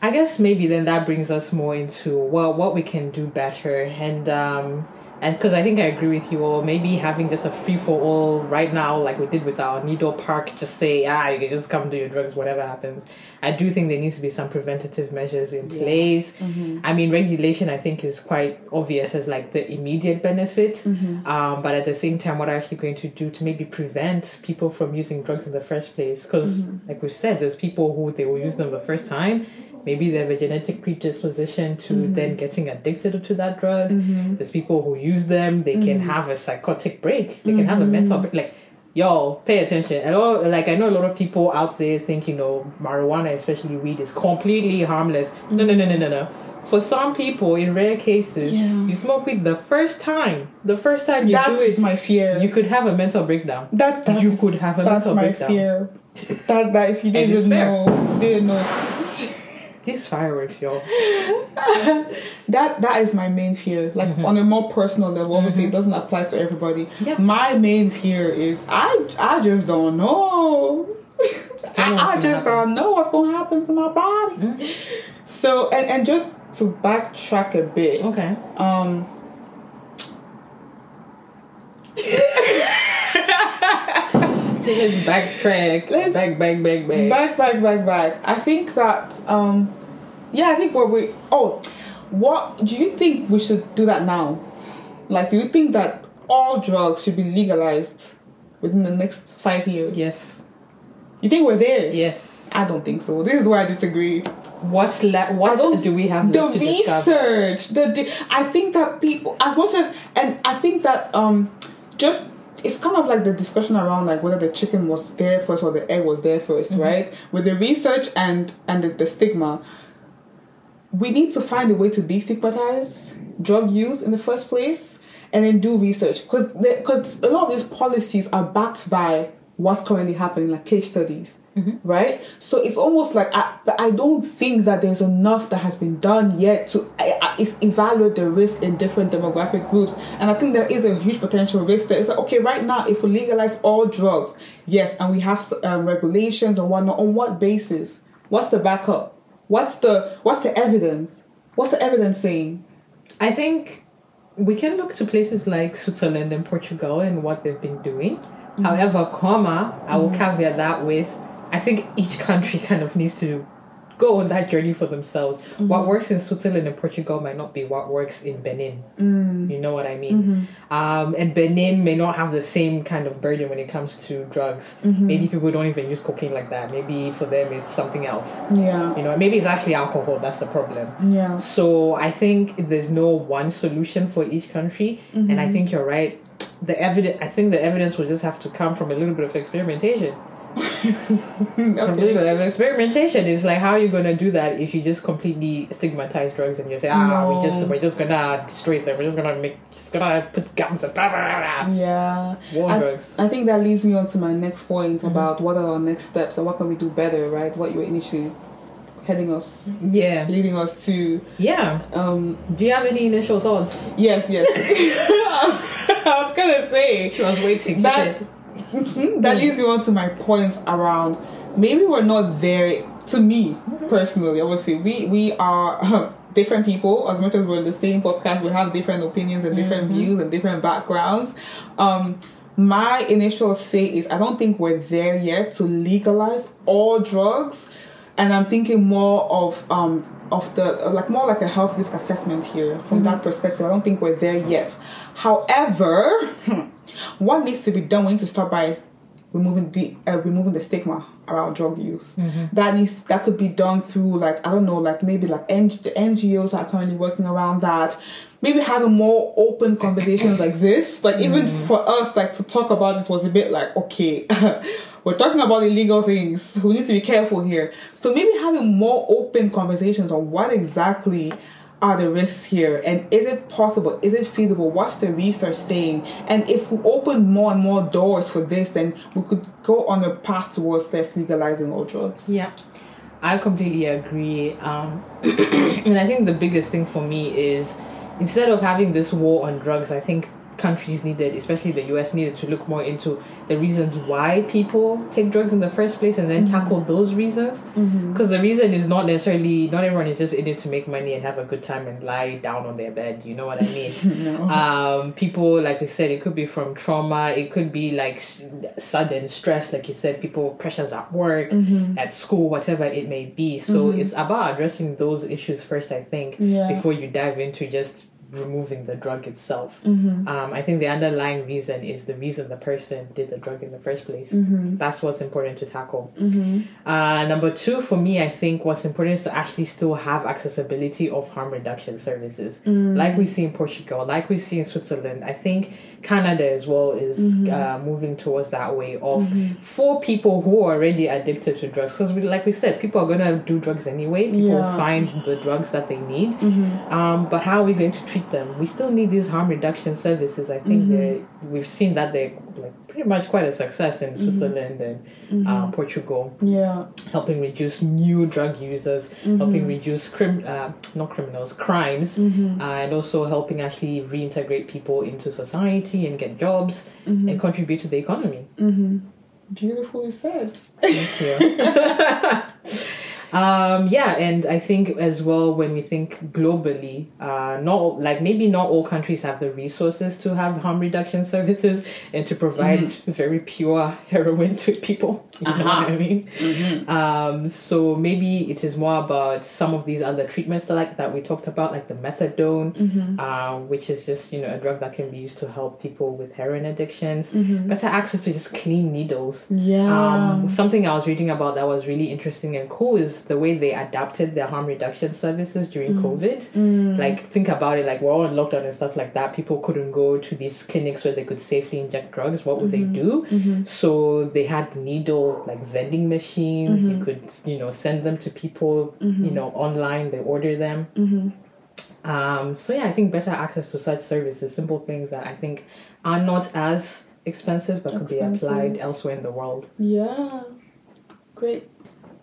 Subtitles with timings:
[0.02, 3.82] I guess maybe then that brings us more into well, what we can do better,
[3.82, 4.88] and um,
[5.22, 8.00] and because I think I agree with you all, maybe having just a free for
[8.00, 11.48] all right now, like we did with our Needle Park, just say ah, you can
[11.48, 13.04] just come do your drugs, whatever happens.
[13.42, 15.78] I do think there needs to be some preventative measures in Yeah.
[15.82, 16.32] place.
[16.36, 16.80] Mm-hmm.
[16.84, 21.26] I mean, regulation I think is quite obvious as like the immediate benefit, Mm-hmm.
[21.26, 24.40] um, but at the same time, what are actually going to do to maybe prevent
[24.42, 26.24] people from using drugs in the first place?
[26.24, 26.88] Because, Mm-hmm.
[26.88, 29.46] like we've said, there's people who they will use them the first time.
[29.86, 32.12] Maybe they have a genetic predisposition to Mm-hmm.
[32.14, 33.88] then getting addicted to that drug.
[34.36, 36.10] There's people who use them; they can Mm-hmm.
[36.10, 37.42] have a psychotic break.
[37.44, 38.34] They can have a mental break.
[38.34, 38.54] Like
[38.94, 42.26] y'all pay attention and all like i know a lot of people out there think
[42.26, 46.22] you know marijuana especially weed is completely harmless no no no no no no
[46.64, 48.86] for some people in rare cases Yeah.
[48.86, 52.38] you smoke weed the first time the first time you that do it my fear
[52.38, 55.22] you could have a mental breakdown that, that you could have a that's mental my
[55.24, 55.48] breakdown.
[55.50, 55.90] fear
[56.46, 58.64] that that if you didn't know didn't know
[59.86, 60.82] these fireworks y'all.
[62.48, 63.90] That that is my main fear.
[63.94, 64.24] Like mm-hmm.
[64.24, 65.76] on a more personal level obviously it mm-hmm.
[65.76, 66.88] doesn't apply to everybody.
[67.00, 67.18] Yeah.
[67.18, 70.94] my main fear is i i just don't know.
[71.78, 72.44] I, I just happen.
[72.44, 74.36] don't know what's gonna happen to my body.
[74.36, 75.22] Mm-hmm.
[75.24, 78.36] So and and just to backtrack a bit okay.
[78.56, 79.06] um
[84.66, 85.90] so let's backtrack.
[85.90, 88.20] Let's back, back, back, back, back, back, back, back.
[88.24, 89.72] I think that, um,
[90.32, 91.14] yeah, I think where we.
[91.30, 91.62] Oh,
[92.10, 94.40] what do you think we should do that now?
[95.08, 98.14] Like, do you think that all drugs should be legalized
[98.60, 99.96] within the next five years?
[99.96, 100.42] Yes.
[101.20, 101.92] You think we're there?
[101.92, 102.48] Yes.
[102.52, 103.22] I don't think so.
[103.22, 104.20] This is where I disagree.
[104.60, 107.68] What le- what do we have the research?
[107.68, 111.50] The I think that people as much as and I think that um
[111.98, 112.30] just
[112.64, 115.72] it's kind of like the discussion around like whether the chicken was there first or
[115.72, 116.80] the egg was there 1st Mm-hmm.
[116.80, 117.14] right?
[117.32, 119.62] With the research and and the, the stigma
[120.92, 125.00] we need to find a way to destigmatize drug use in the first place
[125.32, 126.22] and then do research.
[126.22, 130.90] Because because a lot of these policies are backed by what's currently happening like case
[130.90, 131.88] studies Mm-hmm.
[131.88, 132.22] right?
[132.38, 135.98] So it's almost like I, but I don't think that there's enough that has been
[136.00, 139.94] done yet to I, I, evaluate the risk in different demographic groups.
[140.20, 141.98] And I think there is a huge potential risk there.
[141.98, 145.86] It's like okay right now if we legalize all drugs yes and we have um,
[145.86, 148.04] regulations and whatnot on what basis?
[148.28, 149.16] What's the backup?
[149.48, 151.24] What's the what's the evidence?
[151.54, 152.66] What's the evidence saying?
[153.18, 153.86] I think
[154.36, 158.18] we can look to places like Switzerland and Portugal and what they've been doing.
[158.18, 158.64] Mm-hmm.
[158.64, 160.18] However, comma, I will mm-hmm.
[160.18, 161.08] caveat that with
[161.52, 163.46] I think each country kind of needs to
[163.98, 165.40] go on that journey for themselves.
[165.40, 165.68] Mm-hmm.
[165.68, 168.84] What works in Switzerland and Portugal might not be what works in Benin.
[168.98, 169.50] Mm.
[169.50, 170.22] You know what I mean?
[170.22, 170.72] Mm-hmm.
[170.72, 174.24] Um, and Benin may not have the same kind of burden when it comes to
[174.26, 174.78] drugs.
[174.82, 175.06] Mm-hmm.
[175.06, 176.70] Maybe people don't even use cocaine like that.
[176.70, 178.42] Maybe for them it's something else.
[178.54, 180.18] yeah You know, maybe it's actually alcohol.
[180.18, 181.12] That's the problem.
[181.12, 185.84] yeah So I think there's no one solution for each country, and I think you're
[185.84, 186.22] right.
[186.62, 189.24] The evidence, I think the evidence will just have to come from a little bit
[189.24, 190.14] of experimentation.
[191.58, 192.46] Okay.
[192.46, 196.58] experimentation is like how are you gonna do that if you just completely stigmatize drugs
[196.58, 197.36] and you say ah No.
[197.38, 200.82] we just we're just gonna destroy them we're just gonna make just gonna put guns
[200.84, 201.74] and blah blah blah.
[201.74, 202.36] Yeah.
[202.54, 203.18] War I, drugs.
[203.18, 206.06] I think that leads me on to my next point about what are our next
[206.06, 207.54] steps and what can we do better, right?
[207.56, 208.32] What you were initially
[209.04, 211.20] heading us, yeah leading us to.
[211.38, 211.80] yeah.
[211.92, 213.90] Um, Do you have any initial thoughts?
[213.96, 214.46] yes, yes.
[216.08, 217.76] I was gonna say She was waiting.
[217.76, 218.18] She that.
[218.18, 218.26] said,
[219.22, 221.16] that leads me on to my point around
[221.56, 222.84] maybe we're not there.
[223.08, 223.56] To me
[223.88, 226.12] personally, obviously, we we are.
[226.36, 229.56] Different people, as much as we're in the same podcast, we have different opinions and
[229.56, 231.34] different views and different backgrounds.
[231.78, 232.20] Um,
[232.58, 237.72] my initial say is I don't think we're there yet to legalize all drugs,
[238.18, 242.44] and I'm thinking more of um of the like more like a health risk assessment
[242.44, 243.22] here from that mm-hmm.
[243.24, 243.66] perspective.
[243.66, 244.76] I don't think we're there yet.
[245.14, 246.26] However,
[247.18, 248.04] what needs to be done?
[248.04, 248.78] We need to start by
[249.32, 252.16] removing the uh, removing the stigma around drug use.
[252.16, 252.46] Mm-hmm.
[252.54, 255.68] That needs that could be done through like I don't know, like maybe like N-
[255.68, 258.00] the NGOs are currently working around that.
[258.42, 261.64] Maybe having more open conversations like this, like even mm-hmm.
[261.64, 264.26] for us, like to talk about this was a bit like okay,
[265.06, 266.60] we're talking about illegal things.
[266.64, 267.72] We need to be careful here.
[267.94, 271.32] So maybe having more open conversations on what exactly
[271.80, 276.02] are the risks here and is it possible is it feasible what's the research saying
[276.26, 280.02] and if we open more and more doors for this then we could go on
[280.02, 282.50] a path towards less legalizing all drugs Yeah,
[283.20, 284.54] I completely agree.
[284.54, 287.78] Um, and I think the biggest thing for me is
[288.20, 292.36] instead of having this war on drugs, I think countries needed, especially the US, needed
[292.36, 296.30] to look more into the reasons why people take drugs in the first place and
[296.30, 296.54] then mm-hmm.
[296.54, 297.62] tackle those reasons.
[297.62, 298.12] Mm-hmm.
[298.12, 301.14] Because the reason is not necessarily, not everyone is just in it to make money
[301.14, 303.24] and have a good time and lie down on their bed.
[303.24, 304.40] You know what I mean?
[304.50, 308.44] um, people, like we said, it could be from trauma, it could be like s-
[308.78, 311.98] sudden stress, like you said, people, pressures at work, mm-hmm.
[311.98, 313.58] at school, whatever it may be.
[313.58, 316.68] So it's about addressing those issues first, I think, Yeah.
[316.68, 319.80] before you dive into just removing the drug itself.
[320.28, 323.70] Um, I think the underlying reason is the reason the person did the drug in
[323.72, 324.30] the first place.
[324.78, 326.12] That's what's important to tackle.
[326.84, 331.08] Uh, number two, for me, I think what's important is to actually still have accessibility
[331.10, 335.24] of harm reduction services, like we see in Portugal, like we see in Switzerland.
[335.24, 337.18] I think Canada as well is
[337.48, 339.32] uh, moving towards that way of
[339.62, 343.36] for people who are already addicted to drugs, because like we said, people are gonna
[343.38, 344.24] do drugs anyway.
[344.30, 344.76] People Yeah.
[344.76, 346.34] find the drugs that they need,
[346.90, 348.58] um, but how are we going to treat them?
[348.58, 350.50] We still need these harm reduction services.
[350.50, 351.18] I think they're
[351.50, 356.34] we've seen that they're like pretty much quite a success in Switzerland and uh, Portugal.
[356.40, 356.86] Yeah.
[357.12, 363.26] Helping reduce new drug users, helping reduce crim uh, not criminals crimes, uh, and also
[363.26, 368.46] helping actually reintegrate people into society and get jobs and contribute to the economy.
[369.52, 370.56] beautifully said.
[370.56, 372.92] Thank you.
[373.32, 378.48] um, yeah, and I think as well when we think globally, uh, not like maybe
[378.48, 383.40] not all countries have the resources to have harm reduction services and to provide very
[383.40, 385.24] pure heroin to people.
[385.36, 386.88] You know what I mean?
[386.88, 391.12] Um, so maybe it is more about some of these other treatments that like that
[391.12, 394.94] we talked about, like the methadone, uh, which is just you know a drug that
[394.94, 397.32] can be used to help people with heroin addictions.
[397.32, 399.46] Better access to just clean needles.
[399.50, 403.36] yeah Um, something I was reading about that was really interesting and cool is the
[403.38, 406.02] way they adapted their harm reduction services during Mm.
[406.02, 406.98] COVID.
[406.98, 407.86] Like, think about it.
[407.86, 409.34] Like, we're all in lockdown and stuff like that.
[409.34, 412.44] People couldn't go to these clinics where they could safely inject drugs.
[412.46, 412.92] What would Mm-hmm.
[412.94, 413.00] they
[413.54, 413.64] do?
[413.64, 416.80] So they had needle like vending machines.
[416.82, 416.98] Mm-hmm.
[416.98, 418.94] You could, you know, send them to people.
[419.00, 420.10] You know, online.
[420.10, 420.86] They order them.
[422.04, 425.66] Um, so yeah, I think better access to such services, simple things that I think
[426.04, 429.68] are not as expensive but could be applied elsewhere in the world.
[429.78, 430.42] Yeah.
[431.34, 431.68] Great.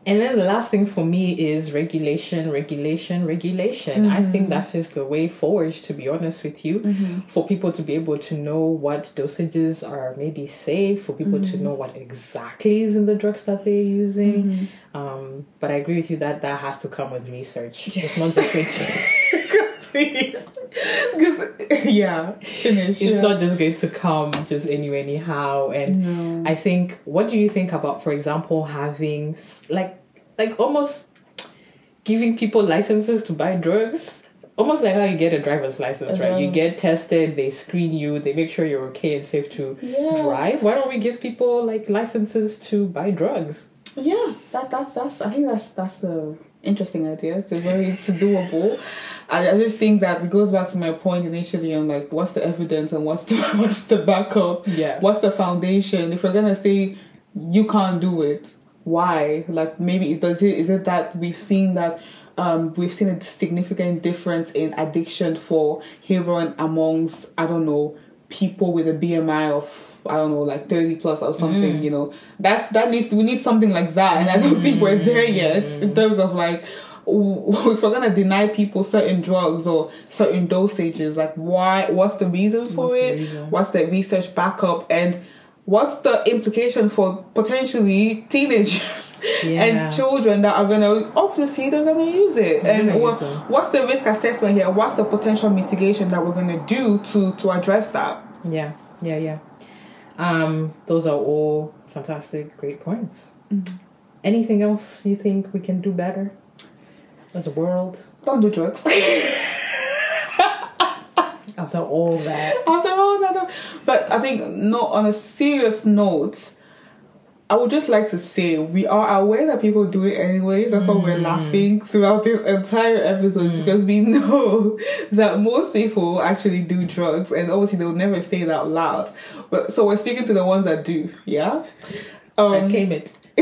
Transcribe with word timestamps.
And 0.05 0.19
then 0.19 0.37
the 0.37 0.43
last 0.43 0.69
thing 0.69 0.85
for 0.85 1.05
me 1.05 1.51
is 1.53 1.71
regulation, 1.71 2.51
regulation, 2.51 3.25
regulation. 3.25 4.09
I 4.09 4.21
mm-hmm. 4.21 4.31
think 4.31 4.49
that 4.49 4.75
is 4.75 4.89
the 4.91 5.05
way 5.05 5.29
forward, 5.29 5.73
to 5.73 5.93
be 5.93 6.09
honest 6.09 6.43
with 6.43 6.65
you, 6.65 6.79
mm-hmm. 6.79 7.19
for 7.21 7.47
people 7.47 7.71
to 7.71 7.81
be 7.81 7.93
able 7.93 8.17
to 8.17 8.35
know 8.35 8.59
what 8.59 9.13
dosages 9.15 9.87
are 9.87 10.13
maybe 10.17 10.45
safe, 10.45 11.05
for 11.05 11.13
people 11.13 11.39
to 11.39 11.53
mm-hmm. 11.53 11.63
know 11.63 11.73
what 11.73 11.95
exactly 11.95 12.81
is 12.81 12.95
in 12.95 13.05
the 13.05 13.15
drugs 13.15 13.45
that 13.45 13.63
they're 13.63 13.73
using. 13.73 14.67
Um, 14.93 15.45
but 15.59 15.71
I 15.71 15.75
agree 15.75 15.97
with 15.97 16.11
you 16.11 16.17
that 16.17 16.41
that 16.41 16.59
has 16.59 16.79
to 16.79 16.87
come 16.87 17.11
with 17.11 17.27
research. 17.29 17.95
It's 17.95 18.17
not 18.17 18.33
just 18.33 18.53
going 18.53 18.65
to, 18.65 19.42
Please. 19.93 20.49
Because, 21.15 21.85
yeah, 21.85 22.31
finish. 22.41 22.99
it's 23.01 23.15
yeah. 23.15 23.21
not 23.21 23.39
just 23.39 23.59
going 23.59 23.75
to 23.75 23.87
come 23.89 24.31
just 24.47 24.67
anyway, 24.67 25.01
anyhow. 25.03 25.69
And 25.69 26.43
No. 26.43 26.49
I 26.49 26.55
think, 26.55 26.99
what 27.05 27.27
do 27.29 27.37
you 27.37 27.47
think 27.49 27.71
about, 27.73 28.03
for 28.03 28.11
example, 28.11 28.65
having 28.65 29.37
like, 29.69 30.01
like 30.37 30.59
almost 30.59 31.07
giving 32.03 32.37
people 32.37 32.63
licenses 32.63 33.23
to 33.25 33.33
buy 33.33 33.55
drugs? 33.55 34.21
Almost 34.57 34.83
like 34.83 34.93
how 34.95 35.05
you 35.05 35.17
get 35.17 35.33
a 35.33 35.39
driver's 35.41 35.79
license, 35.79 36.19
right? 36.19 36.39
You 36.39 36.47
Uh-huh. 36.47 36.53
get 36.53 36.77
tested, 36.77 37.35
they 37.35 37.49
screen 37.49 37.93
you, 37.93 38.19
they 38.19 38.33
make 38.33 38.51
sure 38.51 38.65
you're 38.65 38.87
okay 38.89 39.15
and 39.17 39.25
safe 39.25 39.51
to 39.53 39.77
Yeah. 39.81 40.21
drive. 40.21 40.61
Why 40.63 40.73
don't 40.75 40.89
we 40.89 40.97
give 40.99 41.19
people 41.21 41.63
like 41.65 41.89
licenses 41.89 42.57
to 42.69 42.85
buy 42.87 43.09
drugs? 43.11 43.69
Yeah, 43.95 44.33
that 44.51 44.69
that's 44.71 44.93
that's. 44.93 45.21
I 45.21 45.31
think 45.31 45.47
that's 45.47 45.71
that's 45.71 45.97
the 45.97 46.37
interesting 46.63 47.07
idea. 47.07 47.37
It's 47.37 47.51
a 47.51 47.59
very 47.59 47.85
it's 47.85 48.09
doable. 48.09 48.79
I, 49.29 49.51
I 49.51 49.57
just 49.57 49.77
think 49.77 50.01
that 50.01 50.23
it 50.23 50.29
goes 50.29 50.51
back 50.51 50.69
to 50.69 50.77
my 50.77 50.93
point 50.93 51.25
initially 51.25 51.73
on 51.75 51.87
like 51.87 52.11
what's 52.11 52.31
the 52.33 52.43
evidence 52.45 52.93
and 52.93 53.05
what's 53.05 53.25
the 53.25 53.35
what's 53.57 53.85
the 53.85 53.99
backup. 53.99 54.67
Yeah. 54.67 54.99
What's 54.99 55.19
the 55.19 55.31
foundation? 55.31 56.13
If 56.13 56.23
we're 56.23 56.33
gonna 56.33 56.55
say 56.55 56.97
you 57.35 57.67
can't 57.67 58.01
do 58.01 58.21
it, 58.21 58.55
why? 58.83 59.45
Like 59.47 59.79
maybe 59.79 60.11
it 60.11 60.21
does 60.21 60.41
it 60.41 60.57
is 60.57 60.69
it 60.69 60.85
that 60.85 61.15
we've 61.15 61.37
seen 61.37 61.75
that 61.75 62.01
um, 62.37 62.73
we've 62.73 62.93
seen 62.93 63.09
a 63.09 63.21
significant 63.21 64.01
difference 64.01 64.51
in 64.51 64.73
addiction 64.73 65.35
for 65.35 65.83
heroin 66.07 66.55
amongst 66.57 67.31
I 67.37 67.45
don't 67.45 67.65
know 67.65 67.97
people 68.33 68.73
with 68.73 68.87
a 68.87 68.93
BMI 68.93 69.51
of 69.51 69.97
I 70.05 70.17
don't 70.17 70.31
know 70.31 70.41
like 70.41 70.67
thirty 70.67 70.95
plus 70.95 71.21
or 71.21 71.33
something. 71.33 71.77
Mm. 71.79 71.83
You 71.83 71.89
know 71.91 72.13
that's 72.39 72.67
that 72.73 72.89
needs 72.89 73.13
we 73.13 73.23
need 73.23 73.39
something 73.39 73.69
like 73.69 73.93
that, 73.93 74.17
and 74.17 74.29
I 74.29 74.37
don't 74.37 74.59
think 74.61 74.81
we're 74.81 74.97
mm. 74.97 75.05
there 75.05 75.23
yet 75.23 75.65
in 75.81 75.93
terms 75.93 76.19
of 76.19 76.33
like. 76.33 76.63
If 77.05 77.83
we're 77.83 77.91
gonna 77.91 78.15
deny 78.15 78.47
people 78.47 78.81
certain 78.81 79.19
drugs 79.19 79.67
or 79.67 79.91
certain 80.07 80.47
dosages, 80.47 81.17
like 81.17 81.33
why? 81.35 81.91
What's 81.91 82.15
the 82.15 82.27
reason 82.27 82.65
for 82.65 82.87
What's 82.87 82.93
it? 82.95 83.19
reason? 83.19 83.49
What's 83.49 83.69
the 83.71 83.87
research 83.87 84.33
backup? 84.33 84.89
And 84.89 85.19
what's 85.65 85.97
the 85.97 86.23
implication 86.29 86.89
for 86.89 87.23
potentially 87.33 88.25
teenagers 88.29 89.21
Yeah. 89.43 89.63
and 89.63 89.93
children 89.93 90.41
that 90.41 90.55
are 90.57 90.65
gonna 90.67 91.11
obviously 91.15 91.69
they're 91.69 91.85
gonna 91.85 92.05
use 92.11 92.37
it? 92.37 92.63
They're 92.63 92.81
and 92.81 93.01
what, 93.01 93.21
use 93.21 93.29
what's 93.47 93.69
the 93.69 93.85
risk 93.85 94.05
assessment 94.05 94.55
here? 94.55 94.69
What's 94.69 94.95
the 94.95 95.05
potential 95.05 95.49
mitigation 95.49 96.09
that 96.09 96.25
we're 96.25 96.33
gonna 96.33 96.65
do 96.65 96.99
to 96.99 97.33
to 97.35 97.51
address 97.51 97.91
that? 97.91 98.21
Yeah, 98.43 98.73
yeah, 99.01 99.17
yeah. 99.17 99.39
Um, 100.17 100.73
those 100.85 101.07
are 101.07 101.15
all 101.17 101.73
fantastic, 101.93 102.55
great 102.57 102.81
points. 102.81 103.31
Anything 104.23 104.61
else 104.61 105.05
you 105.05 105.15
think 105.15 105.53
we 105.53 105.59
can 105.59 105.81
do 105.81 105.91
better 105.91 106.31
as 107.33 107.47
a 107.47 107.51
world? 107.51 107.97
Don't 108.25 108.41
do 108.41 108.49
drugs 108.49 108.83
after 111.63 111.79
all 111.79 112.17
that? 112.17 112.55
after 112.67 112.89
all 112.91 113.19
that 113.21 113.51
but 113.85 114.11
i 114.11 114.19
think 114.19 114.55
no 114.55 114.81
on 114.87 115.05
a 115.05 115.13
serious 115.13 115.85
note 115.85 116.51
I 117.49 117.55
would 117.57 117.69
just 117.69 117.89
like 117.89 118.09
to 118.11 118.17
say 118.17 118.57
we 118.57 118.87
are 118.87 119.19
aware 119.21 119.45
that 119.47 119.61
people 119.61 119.85
do 119.85 120.05
it 120.05 120.15
anyways. 120.15 120.71
That's 120.71 120.87
why 120.87 120.95
we're 120.95 121.19
laughing 121.19 121.81
throughout 121.81 122.23
this 122.23 122.41
entire 122.45 122.95
episode 122.97 123.51
because 123.51 123.83
we 123.83 123.99
know 124.15 124.79
that 125.11 125.39
most 125.39 125.73
people 125.73 126.19
actually 126.21 126.63
do 126.63 126.87
drugs 126.87 127.31
and 127.31 127.51
obviously 127.51 127.77
they'll 127.77 127.93
never 127.93 128.21
say 128.23 128.41
it 128.41 128.49
out 128.49 128.69
loud. 128.69 129.11
But 129.51 129.71
so 129.71 129.85
we're 129.85 129.97
speaking 129.97 130.25
to 130.25 130.33
the 130.33 130.43
ones 130.43 130.65
that 130.65 130.83
do, 130.83 131.13
yeah? 131.25 131.63
I 132.37 132.41
Um, 132.41 132.69
claim 132.69 132.91
it. 132.91 133.11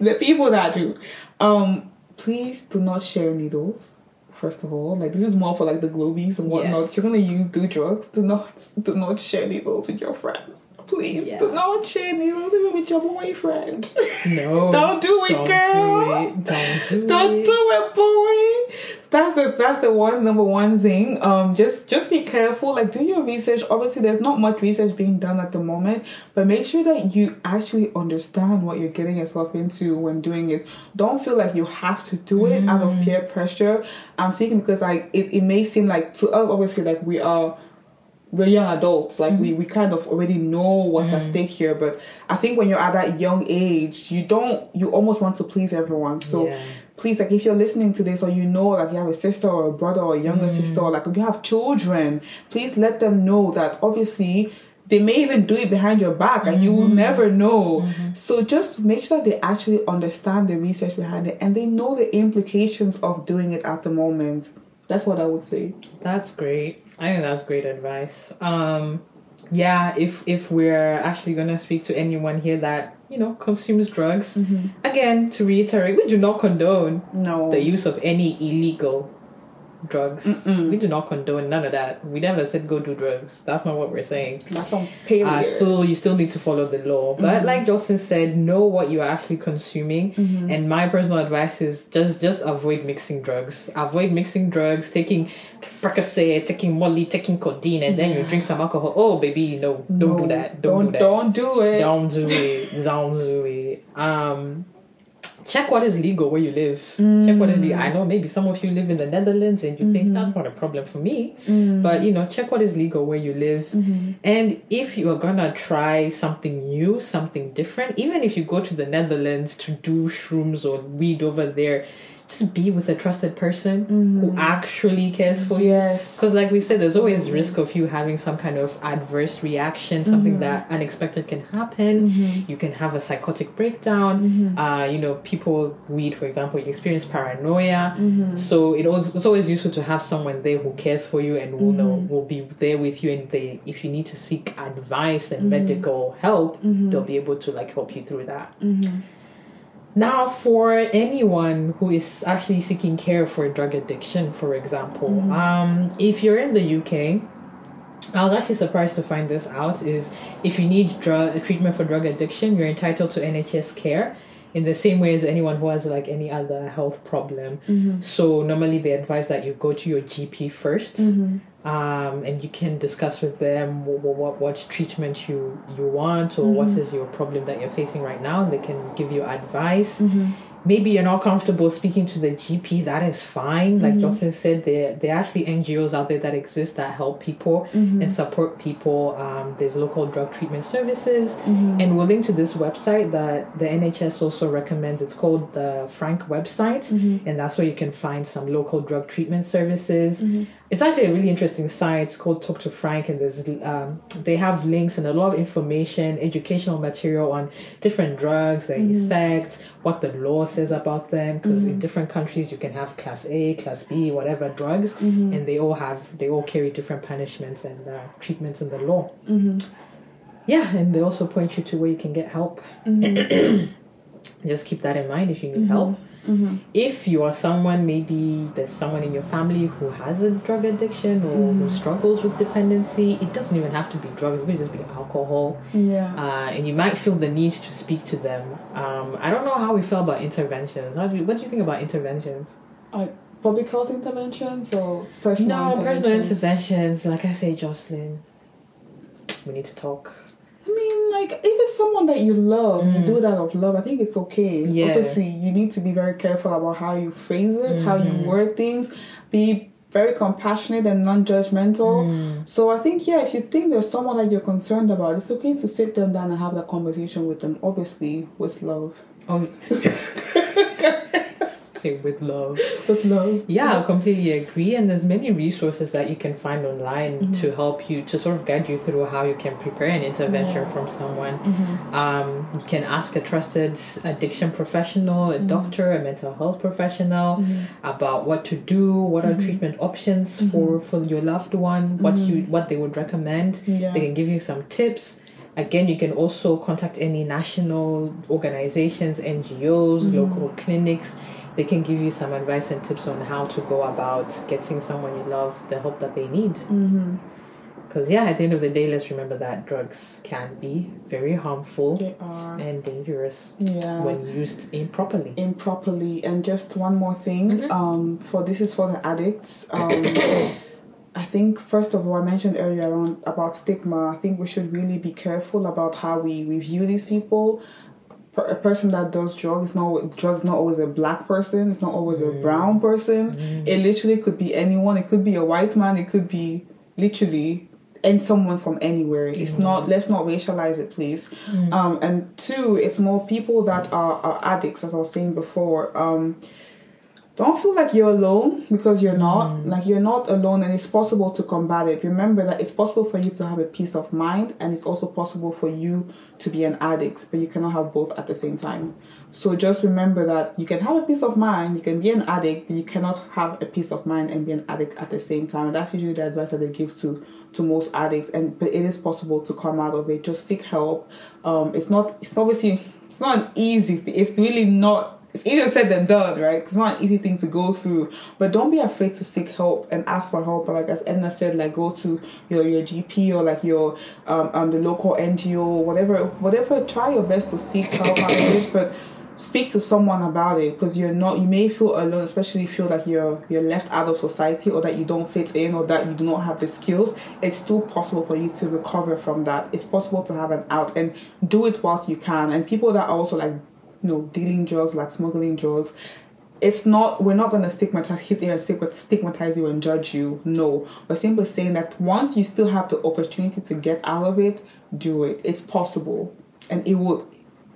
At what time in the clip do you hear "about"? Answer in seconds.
210.72-211.10, 240.00-240.20, 241.62-241.80, 256.52-256.76, 264.90-265.14, 287.82-288.26, 303.82-304.28, 323.26-323.56, 325.66-325.94, 390.22-390.58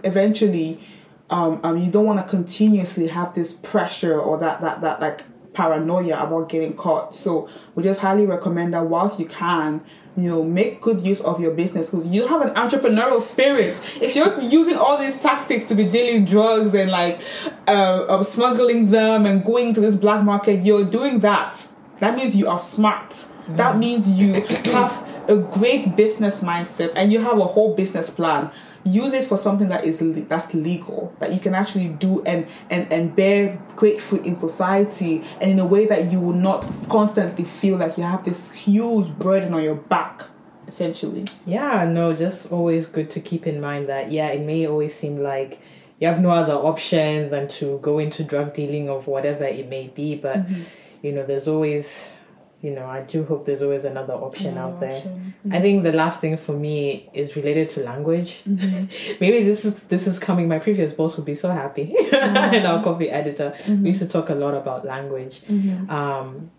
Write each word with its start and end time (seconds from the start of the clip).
eventually 0.02 0.80
um, 1.28 1.60
um 1.62 1.76
you 1.76 1.90
don't 1.90 2.06
want 2.06 2.18
to 2.18 2.26
continuously 2.26 3.08
have 3.08 3.34
this 3.34 3.52
pressure 3.52 4.18
or 4.18 4.38
that 4.38 4.62
that 4.62 4.80
that 4.80 4.98
like 5.00 5.20
paranoia 5.52 6.18
about 6.22 6.48
getting 6.48 6.74
caught. 6.74 7.14
So 7.14 7.48
we 7.74 7.82
just 7.82 8.00
highly 8.00 8.24
recommend 8.24 8.72
that 8.74 8.86
whilst 8.86 9.20
you 9.20 9.26
can, 9.26 9.82
you 10.16 10.28
know, 10.28 10.42
make 10.42 10.80
good 10.80 11.02
use 11.02 11.20
of 11.20 11.40
your 11.40 11.52
business 11.52 11.90
because 11.90 12.06
you 12.08 12.26
have 12.26 12.42
an 12.42 12.54
entrepreneurial 12.54 13.20
spirit. 13.20 13.80
If 14.00 14.16
you're 14.16 14.40
using 14.40 14.76
all 14.76 14.98
these 14.98 15.18
tactics 15.18 15.66
to 15.66 15.74
be 15.74 15.84
dealing 15.88 16.24
drugs 16.24 16.74
and 16.74 16.90
like 16.90 17.20
uh, 17.68 18.06
uh, 18.08 18.22
smuggling 18.22 18.90
them 18.90 19.24
and 19.24 19.44
going 19.44 19.74
to 19.74 19.80
this 19.80 19.96
black 19.96 20.24
market, 20.24 20.64
you're 20.64 20.84
doing 20.84 21.20
that. 21.20 21.68
That 22.00 22.16
means 22.16 22.36
you 22.36 22.48
are 22.48 22.58
smart. 22.58 23.10
Mm. 23.10 23.56
That 23.56 23.78
means 23.78 24.08
you 24.08 24.40
have 24.72 25.06
a 25.28 25.36
great 25.36 25.96
business 25.96 26.42
mindset 26.42 26.92
and 26.96 27.12
you 27.12 27.20
have 27.20 27.38
a 27.38 27.44
whole 27.44 27.74
business 27.74 28.10
plan 28.10 28.50
use 28.84 29.12
it 29.12 29.24
for 29.24 29.36
something 29.36 29.68
that 29.68 29.84
is 29.84 30.00
that's 30.28 30.54
legal 30.54 31.14
that 31.18 31.32
you 31.32 31.38
can 31.38 31.54
actually 31.54 31.88
do 31.88 32.22
and 32.24 32.46
and 32.70 32.90
and 32.92 33.14
bear 33.14 33.60
great 33.76 34.00
fruit 34.00 34.24
in 34.24 34.36
society 34.36 35.22
and 35.40 35.50
in 35.50 35.58
a 35.58 35.66
way 35.66 35.86
that 35.86 36.10
you 36.10 36.18
will 36.18 36.34
not 36.34 36.66
constantly 36.88 37.44
feel 37.44 37.76
like 37.76 37.98
you 37.98 38.02
have 38.02 38.24
this 38.24 38.52
huge 38.52 39.06
burden 39.18 39.52
on 39.52 39.62
your 39.62 39.74
back 39.74 40.22
essentially 40.66 41.24
yeah 41.46 41.84
no 41.84 42.14
just 42.14 42.50
always 42.50 42.86
good 42.86 43.10
to 43.10 43.20
keep 43.20 43.46
in 43.46 43.60
mind 43.60 43.88
that 43.88 44.10
yeah 44.10 44.28
it 44.28 44.40
may 44.40 44.66
always 44.66 44.94
seem 44.94 45.18
like 45.18 45.60
you 45.98 46.08
have 46.08 46.20
no 46.20 46.30
other 46.30 46.54
option 46.54 47.28
than 47.30 47.46
to 47.48 47.78
go 47.80 47.98
into 47.98 48.24
drug 48.24 48.54
dealing 48.54 48.88
of 48.88 49.06
whatever 49.06 49.44
it 49.44 49.68
may 49.68 49.88
be 49.88 50.14
but 50.16 50.38
mm-hmm. 50.46 50.62
you 51.02 51.12
know 51.12 51.26
there's 51.26 51.48
always 51.48 52.16
you 52.62 52.72
know, 52.72 52.86
I 52.86 53.00
do 53.00 53.24
hope 53.24 53.46
there's 53.46 53.62
always 53.62 53.86
another 53.86 54.12
option 54.12 54.48
another 54.58 54.74
out 54.74 54.80
there. 54.80 54.96
Option. 54.98 55.34
Mm-hmm. 55.46 55.54
I 55.54 55.60
think 55.60 55.82
the 55.82 55.92
last 55.92 56.20
thing 56.20 56.36
for 56.36 56.52
me 56.52 57.08
is 57.14 57.34
related 57.34 57.70
to 57.70 57.82
language. 57.82 58.42
Mm-hmm. 58.46 59.14
Maybe 59.20 59.44
this 59.44 59.64
is 59.64 59.84
this 59.84 60.06
is 60.06 60.18
coming. 60.18 60.46
My 60.46 60.58
previous 60.58 60.92
boss 60.92 61.16
would 61.16 61.24
be 61.24 61.34
so 61.34 61.50
happy, 61.50 61.94
mm-hmm. 61.98 62.36
and 62.54 62.66
our 62.66 62.82
copy 62.82 63.08
editor. 63.08 63.54
We 63.66 63.90
used 63.90 64.00
to 64.00 64.08
talk 64.08 64.28
a 64.28 64.34
lot 64.34 64.54
about 64.54 64.84
language. 64.84 65.40
Mm-hmm. 65.42 65.90
Um, 65.90 66.50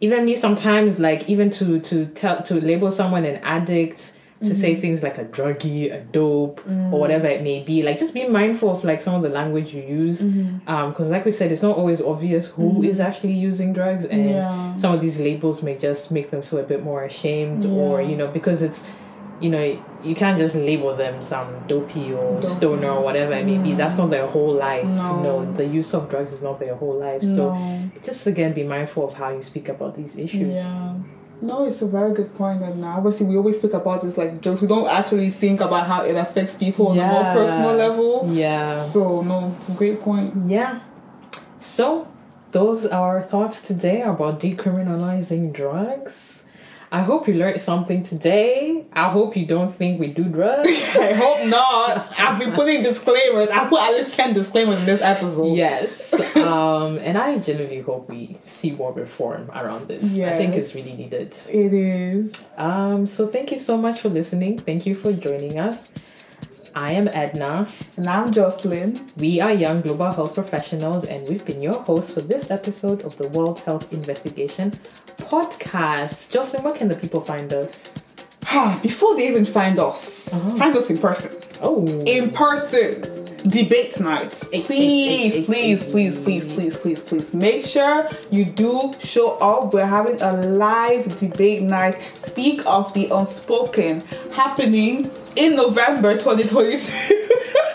even 0.00 0.26
me 0.26 0.34
sometimes, 0.34 0.98
like 0.98 1.26
even 1.28 1.48
to 1.50 1.80
to 1.80 2.06
tell 2.06 2.42
to 2.42 2.60
label 2.60 2.92
someone 2.92 3.24
an 3.24 3.36
addict 3.36 4.18
to 4.44 4.50
mm-hmm. 4.50 4.60
say 4.60 4.80
things 4.80 5.02
like 5.02 5.18
a 5.18 5.24
druggie, 5.24 5.92
a 5.92 6.00
dope, 6.00 6.60
mm. 6.60 6.92
or 6.92 7.00
whatever 7.00 7.26
it 7.26 7.42
may 7.42 7.62
be. 7.62 7.82
Like, 7.82 7.98
just 7.98 8.14
be 8.14 8.28
mindful 8.28 8.70
of 8.70 8.84
like 8.84 9.00
some 9.00 9.14
of 9.14 9.22
the 9.22 9.28
language 9.28 9.74
you 9.74 9.82
use, 9.82 10.22
because 10.22 10.34
mm-hmm. 10.34 10.68
um, 10.68 11.10
like 11.10 11.24
we 11.24 11.32
said, 11.32 11.52
it's 11.52 11.62
not 11.62 11.76
always 11.76 12.00
obvious 12.00 12.48
who 12.48 12.70
mm-hmm. 12.70 12.84
is 12.84 13.00
actually 13.00 13.32
using 13.34 13.72
drugs, 13.72 14.04
and 14.04 14.30
yeah. 14.30 14.76
some 14.76 14.94
of 14.94 15.00
these 15.00 15.18
labels 15.18 15.62
may 15.62 15.76
just 15.76 16.10
make 16.10 16.30
them 16.30 16.42
feel 16.42 16.60
a 16.60 16.62
bit 16.64 16.82
more 16.82 17.04
ashamed, 17.04 17.64
yeah. 17.64 17.70
or 17.70 18.02
you 18.02 18.16
know, 18.16 18.28
because 18.28 18.62
it's 18.62 18.84
you 19.40 19.50
know, 19.50 19.84
you 20.02 20.14
can't 20.14 20.38
just 20.38 20.54
label 20.54 20.96
them 20.96 21.22
some 21.22 21.66
dopey 21.66 22.12
or 22.12 22.40
dopey. 22.40 22.54
stoner 22.54 22.90
or 22.90 23.02
whatever 23.02 23.32
it 23.32 23.44
may 23.44 23.58
be. 23.58 23.74
That's 23.74 23.96
not 23.96 24.10
their 24.10 24.26
whole 24.26 24.54
life. 24.54 24.86
No. 24.86 25.22
no. 25.22 25.52
the 25.52 25.66
use 25.66 25.92
of 25.94 26.08
drugs 26.08 26.32
is 26.32 26.42
not 26.42 26.60
their 26.60 26.74
whole 26.74 26.98
life. 26.98 27.22
No. 27.22 27.36
So 27.36 28.00
just 28.02 28.26
again, 28.26 28.52
be 28.52 28.62
mindful 28.62 29.08
of 29.08 29.14
how 29.14 29.30
you 29.30 29.42
speak 29.42 29.68
about 29.68 29.96
these 29.96 30.16
issues. 30.16 30.54
Yeah. 30.54 30.94
No, 31.40 31.66
it's 31.66 31.82
a 31.82 31.86
very 31.86 32.14
good 32.14 32.34
point. 32.34 32.62
And 32.62 32.84
obviously, 32.84 33.26
we 33.26 33.36
always 33.36 33.58
speak 33.58 33.74
about 33.74 34.02
this 34.02 34.16
like 34.16 34.40
jokes. 34.40 34.62
We 34.62 34.68
don't 34.68 34.88
actually 34.88 35.30
think 35.30 35.60
about 35.60 35.86
how 35.86 36.04
it 36.04 36.16
affects 36.16 36.56
people 36.56 36.88
on 36.88 36.96
yeah. 36.96 37.10
a 37.10 37.12
more 37.12 37.44
personal 37.44 37.74
level. 37.74 38.28
Yeah. 38.32 38.76
So 38.76 39.22
no, 39.22 39.54
it's 39.58 39.68
a 39.68 39.72
great 39.72 40.00
point. 40.00 40.48
Yeah. 40.48 40.80
So 41.58 42.08
those 42.52 42.86
are 42.86 43.16
our 43.16 43.22
thoughts 43.22 43.62
today 43.62 44.02
about 44.02 44.40
decriminalizing 44.40 45.52
drugs. 45.52 46.43
I 46.94 47.02
hope 47.02 47.26
you 47.26 47.34
learned 47.34 47.60
something 47.60 48.04
today. 48.04 48.84
I 48.92 49.10
hope 49.10 49.36
you 49.36 49.46
don't 49.46 49.74
think 49.74 49.98
we 49.98 50.06
do 50.06 50.22
drugs. 50.22 50.96
I 51.00 51.12
hope 51.12 51.44
not. 51.48 52.08
I've 52.20 52.38
been 52.38 52.52
putting 52.52 52.84
disclaimers. 52.84 53.48
I 53.48 53.68
put 53.68 53.80
at 53.80 53.94
least 53.94 54.14
10 54.14 54.32
disclaimers 54.32 54.78
in 54.78 54.86
this 54.86 55.02
episode. 55.02 55.56
Yes. 55.56 56.14
um, 56.36 56.98
and 56.98 57.18
I 57.18 57.38
genuinely 57.38 57.80
hope 57.80 58.08
we 58.08 58.38
see 58.44 58.70
more 58.70 58.92
reform 58.92 59.50
around 59.52 59.88
this. 59.88 60.04
Yes. 60.14 60.34
I 60.34 60.36
think 60.36 60.54
it's 60.54 60.72
really 60.76 60.94
needed. 60.94 61.36
It 61.50 61.72
is. 61.72 62.54
Um, 62.56 63.08
so 63.08 63.26
thank 63.26 63.50
you 63.50 63.58
so 63.58 63.76
much 63.76 63.98
for 63.98 64.08
listening. 64.08 64.58
Thank 64.58 64.86
you 64.86 64.94
for 64.94 65.12
joining 65.12 65.58
us. 65.58 65.90
I 66.74 66.92
am 66.92 67.08
Edna. 67.08 67.68
And 67.96 68.08
I'm 68.08 68.32
Jocelyn. 68.32 68.98
We 69.16 69.40
are 69.40 69.52
young 69.52 69.80
global 69.80 70.10
health 70.10 70.34
professionals, 70.34 71.04
and 71.04 71.26
we've 71.28 71.44
been 71.44 71.62
your 71.62 71.80
hosts 71.82 72.12
for 72.14 72.20
this 72.20 72.50
episode 72.50 73.02
of 73.02 73.16
the 73.16 73.28
World 73.28 73.60
Health 73.60 73.92
Investigation 73.92 74.72
podcast. 75.30 76.32
Jocelyn, 76.32 76.64
where 76.64 76.74
can 76.74 76.88
the 76.88 76.96
people 76.96 77.20
find 77.20 77.52
us? 77.52 77.88
Before 78.82 79.14
they 79.16 79.28
even 79.28 79.44
find 79.44 79.78
us, 79.78 80.32
uh-huh. 80.34 80.58
find 80.58 80.76
us 80.76 80.90
in 80.90 80.98
person. 80.98 81.40
Oh. 81.62 81.86
In 82.06 82.30
person. 82.30 83.23
Debate 83.46 84.00
night. 84.00 84.30
Please, 84.30 85.44
please, 85.44 85.86
please, 85.86 86.18
please, 86.18 86.54
please, 86.54 86.76
please, 86.76 87.02
please. 87.02 87.34
Make 87.34 87.64
sure 87.64 88.08
you 88.30 88.46
do 88.46 88.94
show 89.00 89.36
up. 89.36 89.74
We're 89.74 89.84
having 89.84 90.20
a 90.22 90.32
live 90.32 91.14
debate 91.18 91.62
night. 91.62 92.00
Speak 92.14 92.64
of 92.64 92.94
the 92.94 93.08
unspoken 93.12 94.00
happening 94.32 95.10
in 95.36 95.56
November 95.56 96.14
2022. 96.14 97.24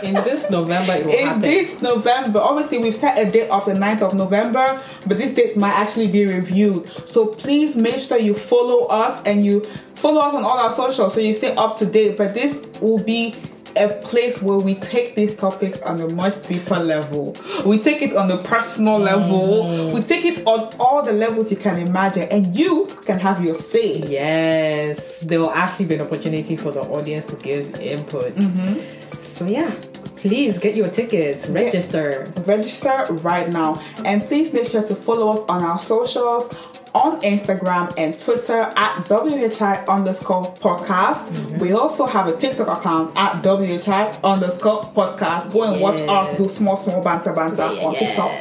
in 0.04 0.16
this 0.16 0.50
November, 0.50 0.94
it 0.94 1.06
will 1.06 1.14
in 1.14 1.26
happen. 1.28 1.42
this 1.42 1.82
November, 1.82 2.40
obviously 2.40 2.80
we've 2.80 2.96
set 2.96 3.20
a 3.20 3.30
date 3.30 3.50
of 3.50 3.66
the 3.66 3.74
9th 3.74 4.02
of 4.02 4.14
November, 4.16 4.82
but 5.08 5.18
this 5.18 5.34
date 5.34 5.56
might 5.56 5.74
actually 5.74 6.12
be 6.12 6.26
reviewed. 6.26 6.88
So 7.08 7.28
please 7.28 7.76
make 7.76 8.00
sure 8.00 8.18
you 8.20 8.34
follow 8.34 8.88
us 8.88 9.22
and 9.24 9.46
you 9.46 9.62
follow 9.96 10.22
us 10.22 10.34
on 10.34 10.44
all 10.44 10.58
our 10.58 10.72
socials 10.72 11.14
so 11.14 11.20
you 11.20 11.34
stay 11.34 11.54
up 11.56 11.78
to 11.78 11.86
date. 11.86 12.18
But 12.18 12.34
this 12.34 12.68
will 12.82 13.04
be 13.04 13.36
a 13.76 13.90
place 13.90 14.42
where 14.42 14.58
we 14.58 14.76
take 14.76 15.16
these 15.16 15.36
topics 15.36 15.82
on 15.82 16.02
a 16.02 16.14
much 16.14 16.48
deeper 16.48 16.80
level. 16.80 17.36
We 17.66 17.80
take 17.80 18.02
it 18.02 18.16
on 18.16 18.28
the 18.28 18.38
personal 18.38 18.98
level. 18.98 19.66
Mm. 19.66 19.94
We 19.94 20.02
take 20.02 20.26
it 20.26 20.46
on 20.46 20.74
all 20.80 21.04
the 21.04 21.14
levels 21.14 21.52
you 21.52 21.58
can 21.58 21.80
imagine, 21.80 22.24
and 22.24 22.56
you 22.56 22.88
can 23.06 23.20
have 23.20 23.44
your 23.44 23.56
say. 23.56 23.98
Yes, 24.00 25.22
there 25.22 25.40
will 25.40 25.52
actually 25.52 25.86
be 25.86 25.96
an 25.96 26.02
opportunity 26.02 26.58
for 26.58 26.72
the 26.72 26.82
audience 26.82 27.26
to 27.28 27.36
give 27.38 27.80
input. 27.80 28.34
Mm-hmm. 28.34 29.18
So, 29.18 29.46
yeah, 29.46 29.72
please 30.20 30.60
get 30.60 30.76
your 30.76 30.88
tickets 30.88 31.48
register 31.48 32.28
register 32.46 33.06
right 33.22 33.50
now 33.50 33.82
and 34.06 34.22
please 34.22 34.54
make 34.54 34.68
sure 34.68 34.84
to 34.84 34.94
follow 34.94 35.32
us 35.32 35.40
on 35.48 35.64
our 35.64 35.80
socials 35.80 36.54
on 36.94 37.22
Instagram 37.22 37.94
and 37.98 38.20
Twitter 38.20 38.72
at 38.76 39.08
WHI 39.08 39.86
underscore 39.88 40.44
podcast. 40.56 41.30
Mm-hmm. 41.30 41.60
We 41.60 41.74
also 41.74 42.06
have 42.06 42.28
a 42.28 42.36
TikTok 42.36 42.80
account 42.80 43.16
at 43.16 43.44
WHI 43.44 44.20
underscore 44.24 44.82
podcast. 44.82 45.52
Go 45.54 45.64
and 45.64 45.76
yeah. 45.76 45.82
watch 45.82 46.02
us 46.02 46.38
do 46.38 46.48
small, 46.48 46.76
small 46.76 47.04
banter 47.04 47.34
banter 47.34 47.72
yeah. 47.74 47.86
on 47.86 47.96
TikTok. 47.96 48.32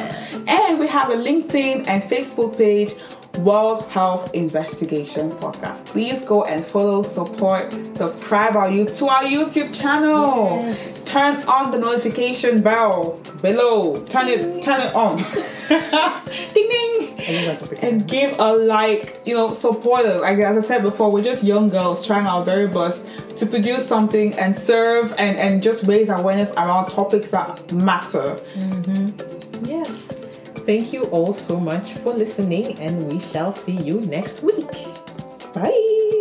And 0.48 0.78
we 0.78 0.86
have 0.86 1.10
a 1.10 1.16
LinkedIn 1.16 1.86
and 1.86 2.02
Facebook 2.02 2.56
page 2.56 2.94
World 3.38 3.86
Health 3.86 4.34
Investigation 4.34 5.30
Podcast. 5.30 5.86
Please 5.86 6.24
go 6.24 6.44
and 6.44 6.64
follow, 6.64 7.02
support, 7.02 7.72
subscribe 7.94 8.56
our 8.56 8.70
you 8.70 8.84
to 8.84 9.06
our 9.06 9.22
YouTube 9.22 9.74
channel. 9.78 10.60
Yes. 10.60 11.04
Turn 11.04 11.42
on 11.44 11.70
the 11.70 11.78
notification 11.78 12.60
bell 12.60 13.20
below. 13.40 14.00
Turn 14.00 14.28
it 14.28 14.62
turn 14.62 14.80
it 14.80 14.94
on. 14.94 15.16
ding 16.54 16.68
ding. 16.68 17.78
And 17.82 18.06
give 18.06 18.38
a 18.38 18.52
like, 18.52 19.20
you 19.24 19.34
know, 19.34 19.54
support 19.54 20.06
us. 20.06 20.20
Like 20.20 20.38
as 20.38 20.56
I 20.56 20.60
said 20.60 20.82
before, 20.82 21.10
we're 21.10 21.22
just 21.22 21.44
young 21.44 21.68
girls 21.68 22.06
trying 22.06 22.26
our 22.26 22.44
very 22.44 22.66
best 22.66 23.38
to 23.38 23.46
produce 23.46 23.86
something 23.86 24.32
and 24.34 24.54
serve 24.54 25.12
and, 25.18 25.36
and 25.38 25.62
just 25.62 25.84
raise 25.84 26.08
awareness 26.08 26.52
around 26.52 26.86
topics 26.86 27.30
that 27.30 27.72
matter. 27.72 28.36
Mm-hmm. 28.56 29.64
Yes 29.64 30.27
thank 30.68 30.92
you 30.92 31.04
all 31.04 31.32
so 31.32 31.58
much 31.58 31.94
for 32.04 32.12
listening, 32.12 32.78
and 32.78 33.08
we 33.08 33.18
shall 33.32 33.52
see 33.52 33.78
you 33.80 34.00
next 34.02 34.42
week. 34.42 34.68
Bye. 35.54 36.17